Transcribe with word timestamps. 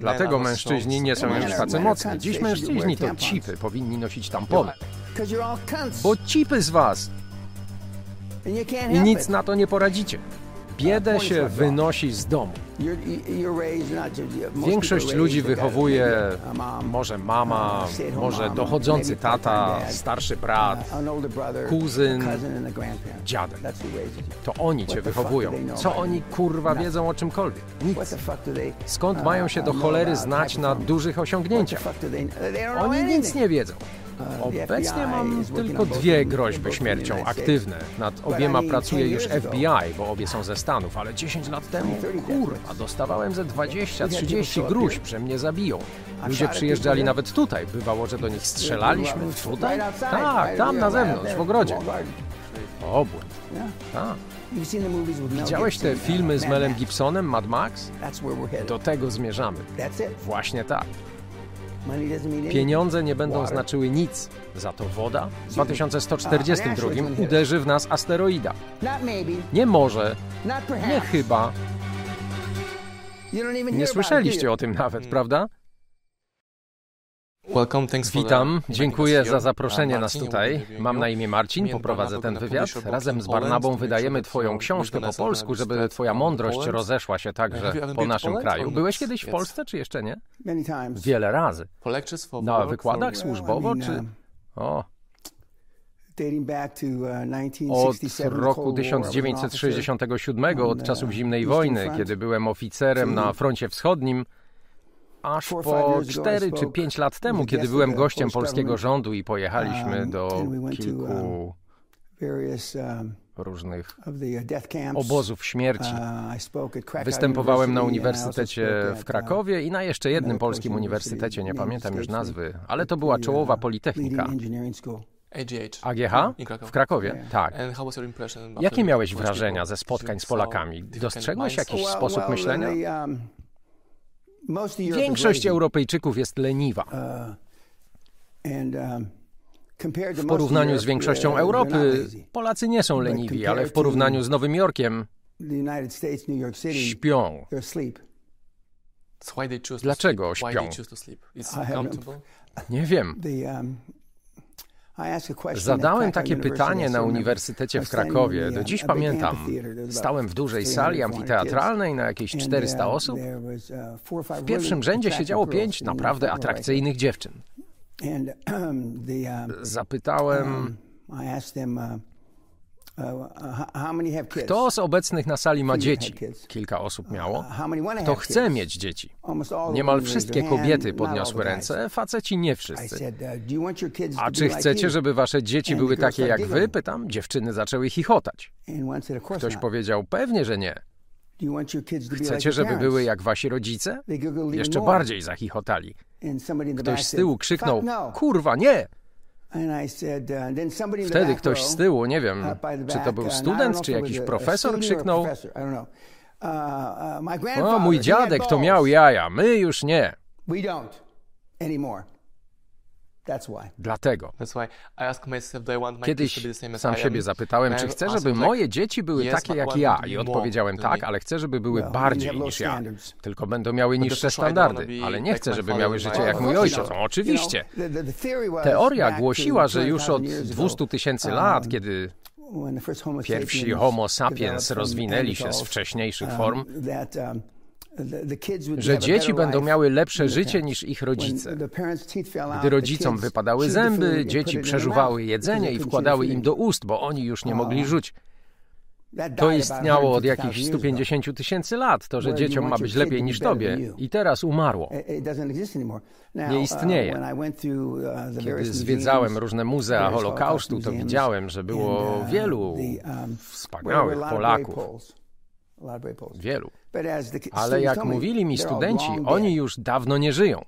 Dlatego 0.00 0.38
mężczyźni 0.38 1.00
nie 1.00 1.16
są 1.16 1.36
już 1.36 1.50
tacy 1.56 1.80
mocni. 1.80 2.18
Dziś 2.18 2.40
mężczyźni 2.40 2.96
to 2.96 3.14
cipy, 3.16 3.56
powinni 3.56 3.98
nosić 3.98 4.28
tampony. 4.30 4.72
Bo 6.02 6.16
cipy 6.16 6.62
z 6.62 6.70
was! 6.70 7.10
I 8.90 9.00
nic 9.00 9.28
na 9.28 9.42
to 9.42 9.54
nie 9.54 9.66
poradzicie. 9.66 10.18
Biedę 10.78 11.20
się 11.20 11.48
wynosi 11.48 12.12
z 12.12 12.26
domu. 12.26 12.52
Większość 14.66 15.14
ludzi 15.14 15.42
wychowuje 15.42 16.12
może 16.84 17.18
mama, 17.18 17.86
może 18.16 18.50
dochodzący 18.50 19.16
tata, 19.16 19.78
starszy 19.90 20.36
brat, 20.36 20.90
kuzyn, 21.68 22.24
dziadek. 23.24 23.58
To 24.44 24.54
oni 24.54 24.86
cię 24.86 25.02
wychowują. 25.02 25.52
Co 25.76 25.96
oni 25.96 26.22
kurwa 26.22 26.74
wiedzą 26.74 27.08
o 27.08 27.14
czymkolwiek? 27.14 27.64
Nic. 27.84 27.98
Skąd 28.86 29.24
mają 29.24 29.48
się 29.48 29.62
do 29.62 29.72
cholery 29.72 30.16
znać 30.16 30.58
na 30.58 30.74
dużych 30.74 31.18
osiągnięciach? 31.18 31.82
Oni 32.78 33.04
nic 33.04 33.34
nie 33.34 33.48
wiedzą. 33.48 33.74
Obecnie 34.42 35.06
mam 35.06 35.44
tylko 35.44 35.86
dwie 35.86 36.24
groźby 36.26 36.72
śmiercią 36.72 37.24
aktywne. 37.24 37.76
Nad 37.98 38.14
obiema 38.24 38.62
pracuje 38.62 39.08
już 39.08 39.24
FBI, 39.24 39.94
bo 39.98 40.06
obie 40.10 40.26
są 40.26 40.42
ze 40.42 40.56
Stanów, 40.56 40.96
ale 40.96 41.14
10 41.14 41.48
lat 41.48 41.70
temu, 41.70 41.96
kurwa, 42.26 42.74
dostawałem 42.74 43.34
ze 43.34 43.44
20-30 43.44 44.68
gruźb, 44.68 45.06
że 45.06 45.18
mnie 45.18 45.38
zabiją. 45.38 45.78
Ludzie 46.28 46.48
przyjeżdżali 46.48 47.04
nawet 47.04 47.32
tutaj. 47.32 47.66
Bywało, 47.66 48.06
że 48.06 48.18
do 48.18 48.28
nich 48.28 48.46
strzelaliśmy. 48.46 49.20
Tutaj? 49.42 49.78
Tak, 50.00 50.56
tam 50.56 50.78
na 50.78 50.90
zewnątrz, 50.90 51.34
w 51.34 51.40
ogrodzie. 51.40 51.76
Obłęd. 52.92 53.34
Tak. 53.92 54.14
Widziałeś 55.30 55.78
te 55.78 55.96
filmy 55.96 56.38
z 56.38 56.46
Melem 56.46 56.74
Gibsonem, 56.74 57.26
Mad 57.26 57.46
Max? 57.46 57.90
Do 58.68 58.78
tego 58.78 59.10
zmierzamy. 59.10 59.58
Właśnie 60.22 60.64
tak. 60.64 60.86
Pieniądze 62.50 63.02
nie 63.02 63.14
będą 63.14 63.46
znaczyły 63.46 63.90
nic. 63.90 64.28
Za 64.56 64.72
to 64.72 64.84
woda 64.84 65.28
w 65.48 65.52
2142 65.52 66.88
uderzy 67.18 67.60
w 67.60 67.66
nas 67.66 67.86
asteroida. 67.90 68.54
Nie 69.52 69.66
może, 69.66 70.16
nie 70.88 71.00
chyba. 71.00 71.52
Nie 73.72 73.86
słyszeliście 73.86 74.52
o 74.52 74.56
tym 74.56 74.72
nawet, 74.74 75.06
prawda? 75.06 75.46
Witam, 78.14 78.60
dziękuję 78.68 79.24
za 79.24 79.40
zaproszenie 79.40 79.98
nas 79.98 80.12
tutaj. 80.12 80.66
Mam 80.78 80.98
na 80.98 81.08
imię 81.08 81.28
Marcin, 81.28 81.68
poprowadzę 81.68 82.20
ten 82.20 82.38
wywiad. 82.38 82.68
Razem 82.84 83.22
z 83.22 83.26
Barnabą 83.26 83.76
wydajemy 83.76 84.22
Twoją 84.22 84.58
książkę 84.58 85.00
po 85.00 85.12
polsku, 85.12 85.54
żeby 85.54 85.88
Twoja 85.88 86.14
mądrość 86.14 86.66
rozeszła 86.66 87.18
się 87.18 87.32
także 87.32 87.72
po 87.96 88.06
naszym 88.06 88.36
kraju. 88.36 88.70
Byłeś 88.70 88.98
kiedyś 88.98 89.22
w 89.22 89.30
Polsce, 89.30 89.64
czy 89.64 89.78
jeszcze 89.78 90.02
nie? 90.02 90.16
Wiele 91.04 91.32
razy. 91.32 91.68
Na 92.42 92.66
wykładach 92.66 93.16
służbowo, 93.16 93.74
czy... 93.76 94.04
O, 94.56 94.84
od 97.70 97.96
roku 98.32 98.72
1967, 98.72 100.60
od 100.60 100.82
czasów 100.82 101.10
zimnej 101.10 101.46
wojny, 101.46 101.90
kiedy 101.96 102.16
byłem 102.16 102.48
oficerem 102.48 103.14
na 103.14 103.32
froncie 103.32 103.68
wschodnim, 103.68 104.24
aż 105.22 105.48
po 105.48 106.00
4 106.08 106.52
czy 106.52 106.66
5 106.66 106.98
lat 106.98 107.20
temu, 107.20 107.46
kiedy 107.46 107.68
byłem 107.68 107.94
gościem 107.94 108.30
polskiego 108.30 108.76
rządu 108.76 109.12
i 109.12 109.24
pojechaliśmy 109.24 110.06
do 110.06 110.44
kilku 110.70 111.54
różnych 113.36 113.96
obozów 114.94 115.46
śmierci. 115.46 115.90
Występowałem 117.04 117.74
na 117.74 117.82
uniwersytecie 117.82 118.68
w 118.96 119.04
Krakowie 119.04 119.62
i 119.62 119.70
na 119.70 119.82
jeszcze 119.82 120.10
jednym 120.10 120.38
polskim 120.38 120.74
uniwersytecie, 120.74 121.44
nie 121.44 121.54
pamiętam 121.54 121.96
już 121.96 122.08
nazwy, 122.08 122.58
ale 122.68 122.86
to 122.86 122.96
była 122.96 123.18
czołowa 123.18 123.56
politechnika. 123.56 124.26
AGH? 125.82 126.12
W 126.62 126.70
Krakowie? 126.70 127.24
Tak. 127.30 127.54
Jakie 128.60 128.84
miałeś 128.84 129.14
wrażenia 129.14 129.66
ze 129.66 129.76
spotkań 129.76 130.20
z 130.20 130.26
Polakami? 130.26 130.84
Dostrzegłeś 130.84 131.56
jakiś 131.56 131.86
sposób 131.86 132.28
myślenia? 132.28 133.06
Większość 134.96 135.46
Europejczyków 135.46 136.18
jest 136.18 136.38
leniwa. 136.38 136.84
W 140.14 140.26
porównaniu 140.26 140.78
z 140.78 140.84
większością 140.84 141.36
Europy, 141.36 142.08
Polacy 142.32 142.68
nie 142.68 142.82
są 142.82 143.00
leniwi, 143.00 143.46
ale 143.46 143.66
w 143.66 143.72
porównaniu 143.72 144.22
z 144.22 144.28
Nowym 144.28 144.54
Jorkiem 144.54 145.06
śpią. 146.72 147.46
Dlaczego 149.82 150.34
śpią? 150.34 150.68
Nie 152.70 152.82
wiem. 152.86 153.20
Zadałem 155.54 156.12
takie 156.12 156.36
pytanie 156.36 156.90
na 156.90 157.02
Uniwersytecie 157.02 157.80
w 157.82 157.90
Krakowie. 157.90 158.50
Do 158.50 158.64
dziś 158.64 158.84
pamiętam. 158.84 159.36
Stałem 159.90 160.28
w 160.28 160.34
dużej 160.34 160.66
sali 160.66 161.02
amfiteatralnej 161.02 161.94
na 161.94 162.02
jakieś 162.02 162.36
400 162.36 162.86
osób. 162.88 163.18
W 164.40 164.44
pierwszym 164.44 164.82
rzędzie 164.82 165.10
siedziało 165.10 165.46
pięć 165.46 165.82
naprawdę 165.82 166.32
atrakcyjnych 166.32 166.96
dziewczyn. 166.96 167.32
Zapytałem, 169.62 170.76
kto 174.28 174.70
z 174.70 174.78
obecnych 174.78 175.26
na 175.26 175.36
sali 175.36 175.64
ma 175.64 175.78
dzieci? 175.78 176.14
Kilka 176.48 176.80
osób 176.80 177.10
miało. 177.10 177.44
Kto 178.02 178.14
chce 178.14 178.50
mieć 178.50 178.74
dzieci? 178.74 179.10
Niemal 179.72 180.02
wszystkie 180.02 180.42
kobiety 180.42 180.92
podniosły 180.92 181.44
ręce, 181.44 181.88
faceci 181.88 182.38
nie 182.38 182.56
wszyscy. 182.56 183.12
A 184.16 184.30
czy 184.30 184.48
chcecie, 184.48 184.90
żeby 184.90 185.14
wasze 185.14 185.42
dzieci 185.42 185.76
były 185.76 185.96
takie 185.96 186.26
jak 186.26 186.46
wy? 186.46 186.68
Pytam. 186.68 187.10
Dziewczyny 187.10 187.52
zaczęły 187.52 187.90
chichotać. 187.90 188.52
Ktoś 189.36 189.56
powiedział, 189.56 190.04
pewnie, 190.04 190.44
że 190.44 190.58
nie. 190.58 190.74
Chcecie, 192.16 192.52
żeby 192.52 192.76
były 192.76 193.02
jak 193.02 193.22
wasi 193.22 193.48
rodzice? 193.48 194.02
Jeszcze 194.52 194.80
bardziej 194.80 195.22
zachichotali. 195.22 195.94
Ktoś 196.78 197.04
z 197.04 197.10
tyłu 197.10 197.38
krzyknął, 197.38 197.82
kurwa, 198.14 198.56
nie! 198.56 198.88
Wtedy 201.08 201.34
ktoś 201.34 201.64
z 201.64 201.76
tyłu, 201.76 202.04
nie 202.06 202.20
wiem, 202.20 202.44
czy 202.88 202.98
to 203.04 203.12
był 203.12 203.30
student, 203.30 203.80
czy 203.80 203.92
jakiś 203.92 204.20
profesor, 204.20 204.78
krzyknął: 204.80 205.26
O, 207.64 207.78
mój 207.78 208.00
dziadek 208.00 208.46
to 208.46 208.58
miał 208.58 208.86
jaja, 208.86 209.30
my 209.30 209.54
już 209.54 209.82
nie. 209.82 210.14
Dlatego. 213.78 214.32
Kiedyś 216.04 216.46
sam 216.76 216.96
siebie 216.96 217.22
zapytałem, 217.22 217.74
czy 217.74 217.88
chcę, 217.88 218.10
żeby 218.10 218.34
moje 218.34 218.68
dzieci 218.68 219.02
były 219.02 219.26
takie 219.26 219.54
jak 219.54 219.76
ja. 219.76 220.00
I 220.06 220.16
odpowiedziałem 220.16 220.78
tak, 220.78 221.04
ale 221.04 221.20
chcę, 221.20 221.38
żeby 221.38 221.60
były 221.60 221.82
bardziej 221.82 222.40
niż 222.40 222.60
ja. 222.60 222.80
Tylko 223.22 223.46
będą 223.46 223.72
miały 223.72 223.98
niższe 223.98 224.30
standardy. 224.30 225.00
Ale 225.04 225.20
nie 225.20 225.34
chcę, 225.34 225.54
żeby 225.54 225.74
miały 225.74 225.98
życie 225.98 226.22
jak 226.22 226.40
mój 226.40 226.56
ojciec. 226.56 226.88
No, 226.90 227.02
oczywiście. 227.02 227.64
Teoria 228.64 229.10
głosiła, 229.18 229.68
że 229.68 229.86
już 229.86 230.08
od 230.08 230.22
200 230.22 230.86
tysięcy 230.86 231.30
lat, 231.30 231.68
kiedy 231.68 232.10
pierwsi 233.22 233.70
homo 233.70 234.08
sapiens 234.08 234.70
rozwinęli 234.70 235.34
się 235.34 235.52
z 235.52 235.62
wcześniejszych 235.62 236.32
form, 236.32 236.64
że 238.78 238.98
dzieci 238.98 239.34
będą 239.34 239.60
miały 239.60 239.90
lepsze 239.90 240.28
życie 240.28 240.62
niż 240.62 240.82
ich 240.82 241.02
rodzice. 241.02 241.56
Gdy 242.60 242.70
rodzicom 242.70 243.18
wypadały 243.18 243.70
zęby, 243.70 244.26
dzieci 244.26 244.58
przeżuwały 244.58 245.22
jedzenie 245.22 245.72
i 245.72 245.78
wkładały 245.78 246.26
im 246.26 246.42
do 246.42 246.54
ust, 246.54 246.86
bo 246.86 247.00
oni 247.00 247.24
już 247.24 247.44
nie 247.44 247.54
mogli 247.54 247.86
rzuć. 247.86 248.14
To 249.36 249.50
istniało 249.52 250.16
od 250.16 250.24
jakichś 250.24 250.64
150 250.64 251.36
tysięcy 251.36 251.76
lat, 251.76 252.08
to, 252.08 252.20
że 252.20 252.34
dzieciom 252.34 252.68
ma 252.68 252.78
być 252.78 252.94
lepiej 252.94 253.22
niż 253.22 253.40
tobie. 253.40 253.78
I 253.98 254.08
teraz 254.08 254.44
umarło. 254.44 254.92
Nie 256.34 256.62
istnieje. 256.62 257.34
Kiedy 258.44 258.64
zwiedzałem 258.64 259.38
różne 259.38 259.64
muzea 259.64 260.10
Holokaustu, 260.10 260.80
to 260.80 260.92
widziałem, 260.92 261.48
że 261.48 261.64
było 261.64 262.24
wielu 262.30 262.76
wspaniałych 263.38 264.18
Polaków. 264.18 265.17
Wielu. 266.34 266.70
Ale 267.52 267.80
jak 267.80 268.04
mówili 268.04 268.44
mi 268.44 268.58
studenci, 268.58 269.10
oni 269.26 269.54
już 269.54 269.80
dawno 269.80 270.18
nie 270.18 270.32
żyją. 270.32 270.64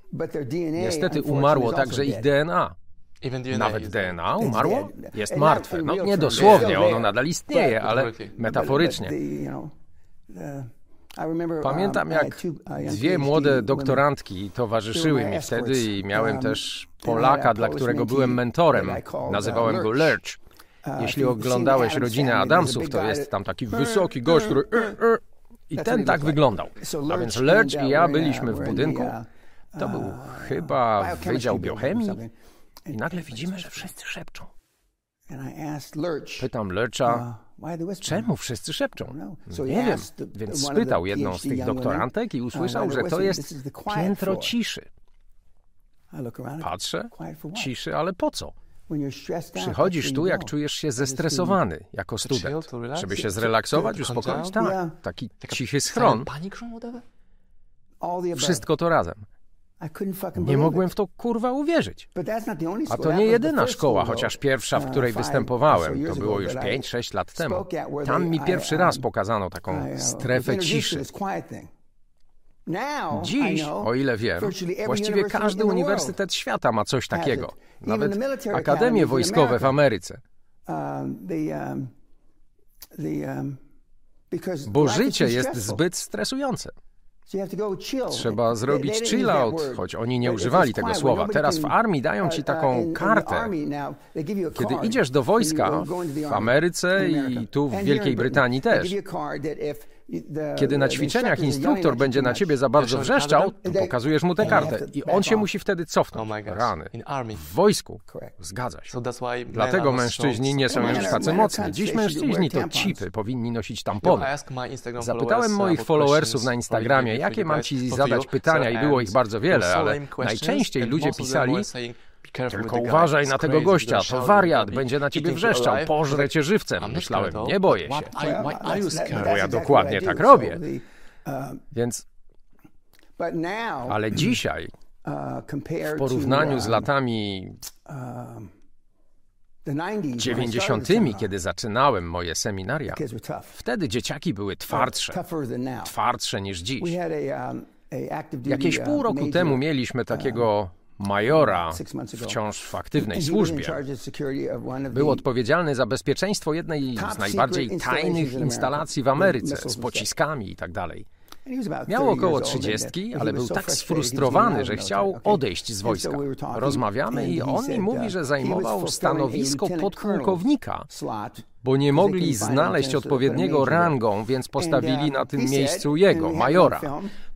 Niestety 0.73 1.23
umarło 1.23 1.73
także 1.73 2.07
ich 2.07 2.21
DNA. 2.21 2.75
Nawet 3.59 3.89
DNA 3.89 4.37
umarło? 4.37 4.89
Jest 5.15 5.37
martwe. 5.37 5.83
No 5.83 5.95
nie 5.95 6.19
dosłownie, 6.19 6.81
ono 6.81 7.01
nadal 7.01 7.27
istnieje, 7.27 7.83
ale 7.83 8.13
metaforycznie. 8.39 9.11
Pamiętam, 11.63 12.11
jak 12.11 12.37
dwie 12.91 13.19
młode 13.19 13.63
doktorantki 13.63 14.51
towarzyszyły 14.51 15.25
mi 15.25 15.41
wtedy 15.41 15.81
i 15.81 16.05
miałem 16.05 16.39
też 16.39 16.89
Polaka, 17.05 17.55
dla 17.55 17.69
którego 17.69 18.07
byłem 18.07 18.35
mentorem. 18.35 18.91
Nazywałem 19.33 19.83
go 19.83 19.91
Lurch. 19.91 20.39
Jeśli 21.01 21.25
oglądałeś 21.25 21.95
rodzinę 21.95 22.37
Adamsów, 22.37 22.91
to 22.91 23.05
jest 23.05 23.31
tam 23.31 23.45
taki 23.45 23.67
wysoki 23.67 24.23
gość, 24.23 24.47
który 24.47 24.63
I 25.71 25.77
ten 25.77 26.05
tak 26.05 26.21
wyglądał. 26.21 26.69
A 27.13 27.19
więc 27.19 27.37
Lurch 27.37 27.75
i 27.85 27.89
ja 27.89 28.09
byliśmy 28.09 28.53
w 28.53 28.65
budynku. 28.65 29.03
To 29.79 29.89
był 29.89 30.13
chyba 30.49 31.15
wydział 31.17 31.59
biochemii. 31.59 32.11
I 32.87 32.97
nagle 32.97 33.23
widzimy, 33.23 33.59
że 33.59 33.71
wszyscy 33.71 34.07
szepczą. 34.07 34.47
Pytam 36.41 36.73
Lurcha, 36.73 37.39
czemu 38.01 38.37
wszyscy 38.37 38.73
szepczą? 38.73 39.33
Nie 39.67 39.85
wiem, 39.85 39.99
więc 40.35 40.67
spytał 40.67 41.07
jedną 41.07 41.39
z 41.39 41.43
tych 41.43 41.65
doktorantek 41.65 42.35
i 42.35 42.43
usłyszał, 42.43 42.91
że 42.91 43.03
to 43.03 43.21
jest 43.21 43.55
piętro 43.95 44.37
ciszy. 44.37 44.89
Patrzę, 46.63 47.09
ciszy, 47.55 47.97
ale 47.97 48.13
po 48.13 48.31
co? 48.31 48.53
Przychodzisz 49.55 50.13
tu, 50.13 50.27
jak 50.27 50.45
czujesz 50.45 50.73
się 50.73 50.93
zestresowany 50.93 51.85
jako 51.93 52.19
student, 52.19 52.71
żeby 52.95 53.17
się 53.17 53.31
zrelaksować, 53.31 54.01
uspokoić? 54.01 54.51
Tak, 54.51 54.91
taki 55.03 55.31
cichy 55.49 55.81
schron. 55.81 56.25
Wszystko 58.37 58.77
to 58.77 58.89
razem. 58.89 59.15
Nie 60.37 60.57
mogłem 60.57 60.89
w 60.89 60.95
to 60.95 61.07
kurwa 61.07 61.53
uwierzyć. 61.53 62.09
A 62.91 62.97
to 62.97 63.13
nie 63.13 63.27
jedyna 63.27 63.67
szkoła, 63.67 64.05
chociaż 64.05 64.37
pierwsza, 64.37 64.81
w 64.81 64.91
której 64.91 65.13
występowałem. 65.13 66.07
To 66.07 66.17
było 66.17 66.41
już 66.41 66.55
5-6 66.55 67.15
lat 67.15 67.33
temu. 67.33 67.67
Tam 68.07 68.27
mi 68.27 68.41
pierwszy 68.41 68.77
raz 68.77 68.99
pokazano 68.99 69.51
taką 69.51 69.99
strefę 69.99 70.59
ciszy. 70.59 71.05
Dziś, 73.23 73.63
o 73.63 73.95
ile 73.95 74.17
wiem, 74.17 74.41
właściwie 74.87 75.25
każdy 75.25 75.65
uniwersytet 75.65 76.35
świata 76.35 76.73
ma 76.73 76.85
coś 76.85 77.09
takiego. 77.09 77.53
Nawet 77.81 78.19
akademie 78.55 79.07
wojskowe 79.07 79.59
w 79.59 79.65
Ameryce. 79.65 80.21
Bo 84.69 84.89
życie 84.89 85.29
jest 85.29 85.55
zbyt 85.55 85.97
stresujący. 85.97 86.71
Trzeba 88.11 88.55
zrobić 88.55 88.95
chill 89.11 89.31
out, 89.31 89.63
choć 89.77 89.95
oni 89.95 90.19
nie 90.19 90.33
używali 90.33 90.75
tego 90.75 90.95
słowa. 90.95 91.29
Teraz 91.29 91.59
w 91.59 91.65
armii 91.65 92.03
dają 92.03 92.29
ci 92.29 92.45
taką 92.45 92.93
kartę. 92.93 93.51
Kiedy 94.59 94.75
idziesz 94.83 95.11
do 95.11 95.23
wojska 95.23 95.83
w 96.29 96.33
Ameryce 96.33 97.09
i 97.09 97.49
tu 97.49 97.69
w 97.69 97.83
Wielkiej 97.83 98.17
Brytanii 98.17 98.61
też, 98.61 98.95
kiedy 100.57 100.79
na 100.79 100.89
ćwiczeniach 100.89 101.39
instruktor 101.39 101.97
będzie 101.97 102.23
na 102.23 102.35
ciebie 102.35 102.57
za 102.57 102.69
bardzo 102.69 102.99
wrzeszczał, 102.99 103.53
to 103.63 103.73
pokazujesz 103.81 104.23
mu 104.23 104.35
tę 104.35 104.47
kartę 104.47 104.87
i 104.95 105.05
on 105.05 105.23
się 105.23 105.37
musi 105.37 105.59
wtedy 105.59 105.87
cofnąć. 105.87 106.31
Oh 106.31 106.55
Rany. 106.55 106.91
W 107.37 107.55
wojsku. 107.55 108.01
Zgadza 108.41 108.85
się. 108.85 109.01
Dlatego 109.47 109.93
mężczyźni 109.93 110.55
nie 110.55 110.69
są 110.69 110.89
już 110.89 111.05
tacy 111.11 111.33
mocni. 111.33 111.73
Dziś 111.73 111.95
mężczyźni 111.95 112.51
to 112.51 112.69
cipy, 112.69 113.11
powinni 113.11 113.51
nosić 113.51 113.83
tampony. 113.83 114.25
Zapytałem 115.01 115.53
moich 115.53 115.85
followersów 115.85 116.45
na 116.45 116.55
Instagramie, 116.55 117.17
jakie 117.17 117.45
mam 117.45 117.63
ci 117.63 117.89
zadać 117.89 118.27
pytania 118.27 118.71
i 118.71 118.79
było 118.79 119.01
ich 119.01 119.11
bardzo 119.11 119.41
wiele, 119.41 119.75
ale 119.75 120.01
najczęściej 120.19 120.83
ludzie 120.83 121.11
pisali, 121.19 121.55
tylko 122.33 122.77
uważaj 122.77 123.27
na 123.27 123.39
tego 123.39 123.61
gościa, 123.61 124.01
to 124.11 124.27
wariat, 124.27 124.71
będzie 124.71 124.99
na 124.99 125.11
ciebie 125.11 125.33
wrzeszczał, 125.33 125.77
pożre 125.87 126.29
cię 126.29 126.43
żywcem. 126.43 126.93
Myślałem, 126.93 127.33
nie 127.47 127.61
boję 127.61 127.89
się. 127.89 128.01
Bo 129.25 129.37
ja 129.37 129.49
dokładnie 129.49 130.03
tak 130.03 130.21
robię. 130.21 130.59
Więc... 131.73 132.07
Ale 133.91 134.13
dzisiaj, 134.13 134.69
w 135.95 135.99
porównaniu 135.99 136.61
z 136.61 136.67
latami 136.69 137.53
90., 140.17 140.89
kiedy 141.19 141.39
zaczynałem 141.39 142.11
moje 142.11 142.35
seminaria, 142.35 142.95
wtedy 143.43 143.89
dzieciaki 143.89 144.35
były 144.35 144.57
twardsze, 144.57 145.25
twardsze 145.85 146.41
niż 146.41 146.59
dziś. 146.59 146.83
Jakieś 148.45 148.79
pół 148.79 149.03
roku 149.03 149.31
temu 149.31 149.57
mieliśmy 149.57 150.05
takiego 150.05 150.71
majora, 151.01 151.73
wciąż 152.17 152.63
w 152.63 152.75
aktywnej 152.75 153.23
służbie, 153.23 153.65
był 154.91 155.11
odpowiedzialny 155.11 155.75
za 155.75 155.87
bezpieczeństwo 155.87 156.55
jednej 156.55 156.97
z 157.15 157.19
najbardziej 157.19 157.79
tajnych 157.79 158.33
instalacji 158.33 159.03
w 159.03 159.09
Ameryce 159.09 159.71
z 159.71 159.77
pociskami 159.77 160.51
i 160.51 160.57
tak. 160.57 160.71
Miał 161.89 162.11
około 162.11 162.41
trzydziestki, 162.41 163.15
ale 163.15 163.33
był 163.33 163.49
tak 163.49 163.73
sfrustrowany, 163.73 164.65
że 164.65 164.77
chciał 164.77 165.21
odejść 165.25 165.73
z 165.73 165.83
wojska. 165.83 166.17
Rozmawiamy 166.55 167.29
i 167.29 167.43
on 167.43 167.69
mi 167.69 167.81
mówi, 167.81 168.11
że 168.11 168.25
zajmował 168.25 168.89
stanowisko 168.89 169.69
podpułkownika, 169.69 170.85
bo 171.65 171.77
nie 171.77 171.93
mogli 171.93 172.35
znaleźć 172.35 172.95
odpowiedniego 172.95 173.65
rangą, 173.65 174.25
więc 174.25 174.49
postawili 174.49 175.11
na 175.11 175.27
tym 175.27 175.41
miejscu 175.41 175.97
jego, 175.97 176.33
majora. 176.33 176.81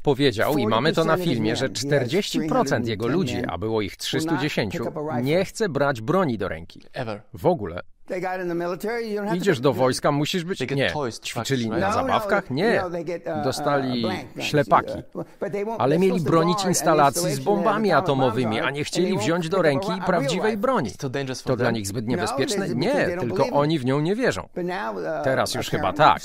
Powiedział, 0.04 0.58
i 0.58 0.66
mamy 0.66 0.92
to 0.92 1.04
na 1.04 1.16
filmie, 1.16 1.56
że 1.56 1.68
40% 1.68 2.86
jego 2.88 3.08
ludzi, 3.08 3.42
a 3.48 3.58
było 3.58 3.82
ich 3.82 3.96
310, 3.96 4.78
nie 5.22 5.44
chce 5.44 5.68
brać 5.68 6.00
broni 6.00 6.38
do 6.38 6.48
ręki. 6.48 6.82
W 7.34 7.46
ogóle. 7.46 7.80
Idziesz 9.34 9.60
do 9.60 9.72
wojska, 9.72 10.12
musisz 10.12 10.44
być... 10.44 10.60
Nie. 10.76 10.92
Ćwiczyli 11.24 11.68
na 11.68 11.92
zabawkach? 11.92 12.50
Nie. 12.50 12.82
Dostali 13.44 14.04
ślepaki. 14.38 14.92
Ale 15.78 15.98
mieli 15.98 16.20
bronić 16.20 16.64
instalacji 16.64 17.34
z 17.34 17.40
bombami 17.40 17.92
atomowymi, 17.92 18.60
a 18.60 18.70
nie 18.70 18.84
chcieli 18.84 19.18
wziąć 19.18 19.48
do 19.48 19.62
ręki 19.62 19.92
prawdziwej 20.06 20.56
broni. 20.56 20.90
To 21.44 21.56
dla 21.56 21.70
nich 21.70 21.86
zbyt 21.86 22.06
niebezpieczne? 22.06 22.68
Nie, 22.68 23.16
tylko 23.20 23.46
oni 23.46 23.78
w 23.78 23.84
nią 23.84 24.00
nie 24.00 24.16
wierzą. 24.16 24.48
Teraz 25.24 25.54
już 25.54 25.70
chyba 25.70 25.92
tak. 25.92 26.22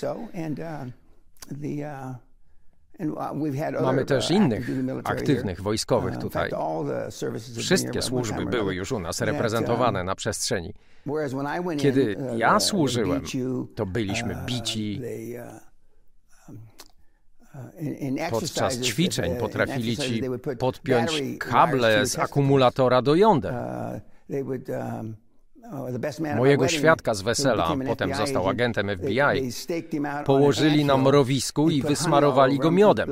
Mamy 3.81 4.06
też 4.06 4.31
innych 4.31 4.69
aktywnych 5.04 5.62
wojskowych 5.62 6.18
tutaj. 6.18 6.51
Wszystkie 7.57 8.01
służby 8.01 8.46
były 8.46 8.75
już 8.75 8.92
u 8.92 9.00
nas 9.00 9.22
reprezentowane 9.22 10.04
na 10.04 10.16
przestrzeni. 10.16 10.74
Kiedy 11.78 12.18
ja 12.36 12.60
służyłem, 12.60 13.22
to 13.75 13.86
byliśmy 13.86 14.38
bici. 14.46 15.01
Podczas 18.30 18.80
ćwiczeń 18.80 19.36
potrafili 19.36 19.98
ci 19.98 20.22
podpiąć 20.60 21.12
kable 21.40 22.06
z 22.06 22.19
akumulatora 22.19 23.01
do 23.01 23.16
jąder. 23.16 23.54
Mojego 26.36 26.68
świadka 26.68 27.13
z 27.13 27.21
wesela, 27.21 27.75
potem 27.88 28.16
został 28.16 28.50
agentem 28.50 28.89
FBI, 28.98 29.51
położyli 30.25 30.86
na 30.86 30.98
mrowisku 30.98 31.69
i 31.69 31.81
wysmarowali 31.81 32.60
go 32.60 32.71
miodem. 32.71 33.10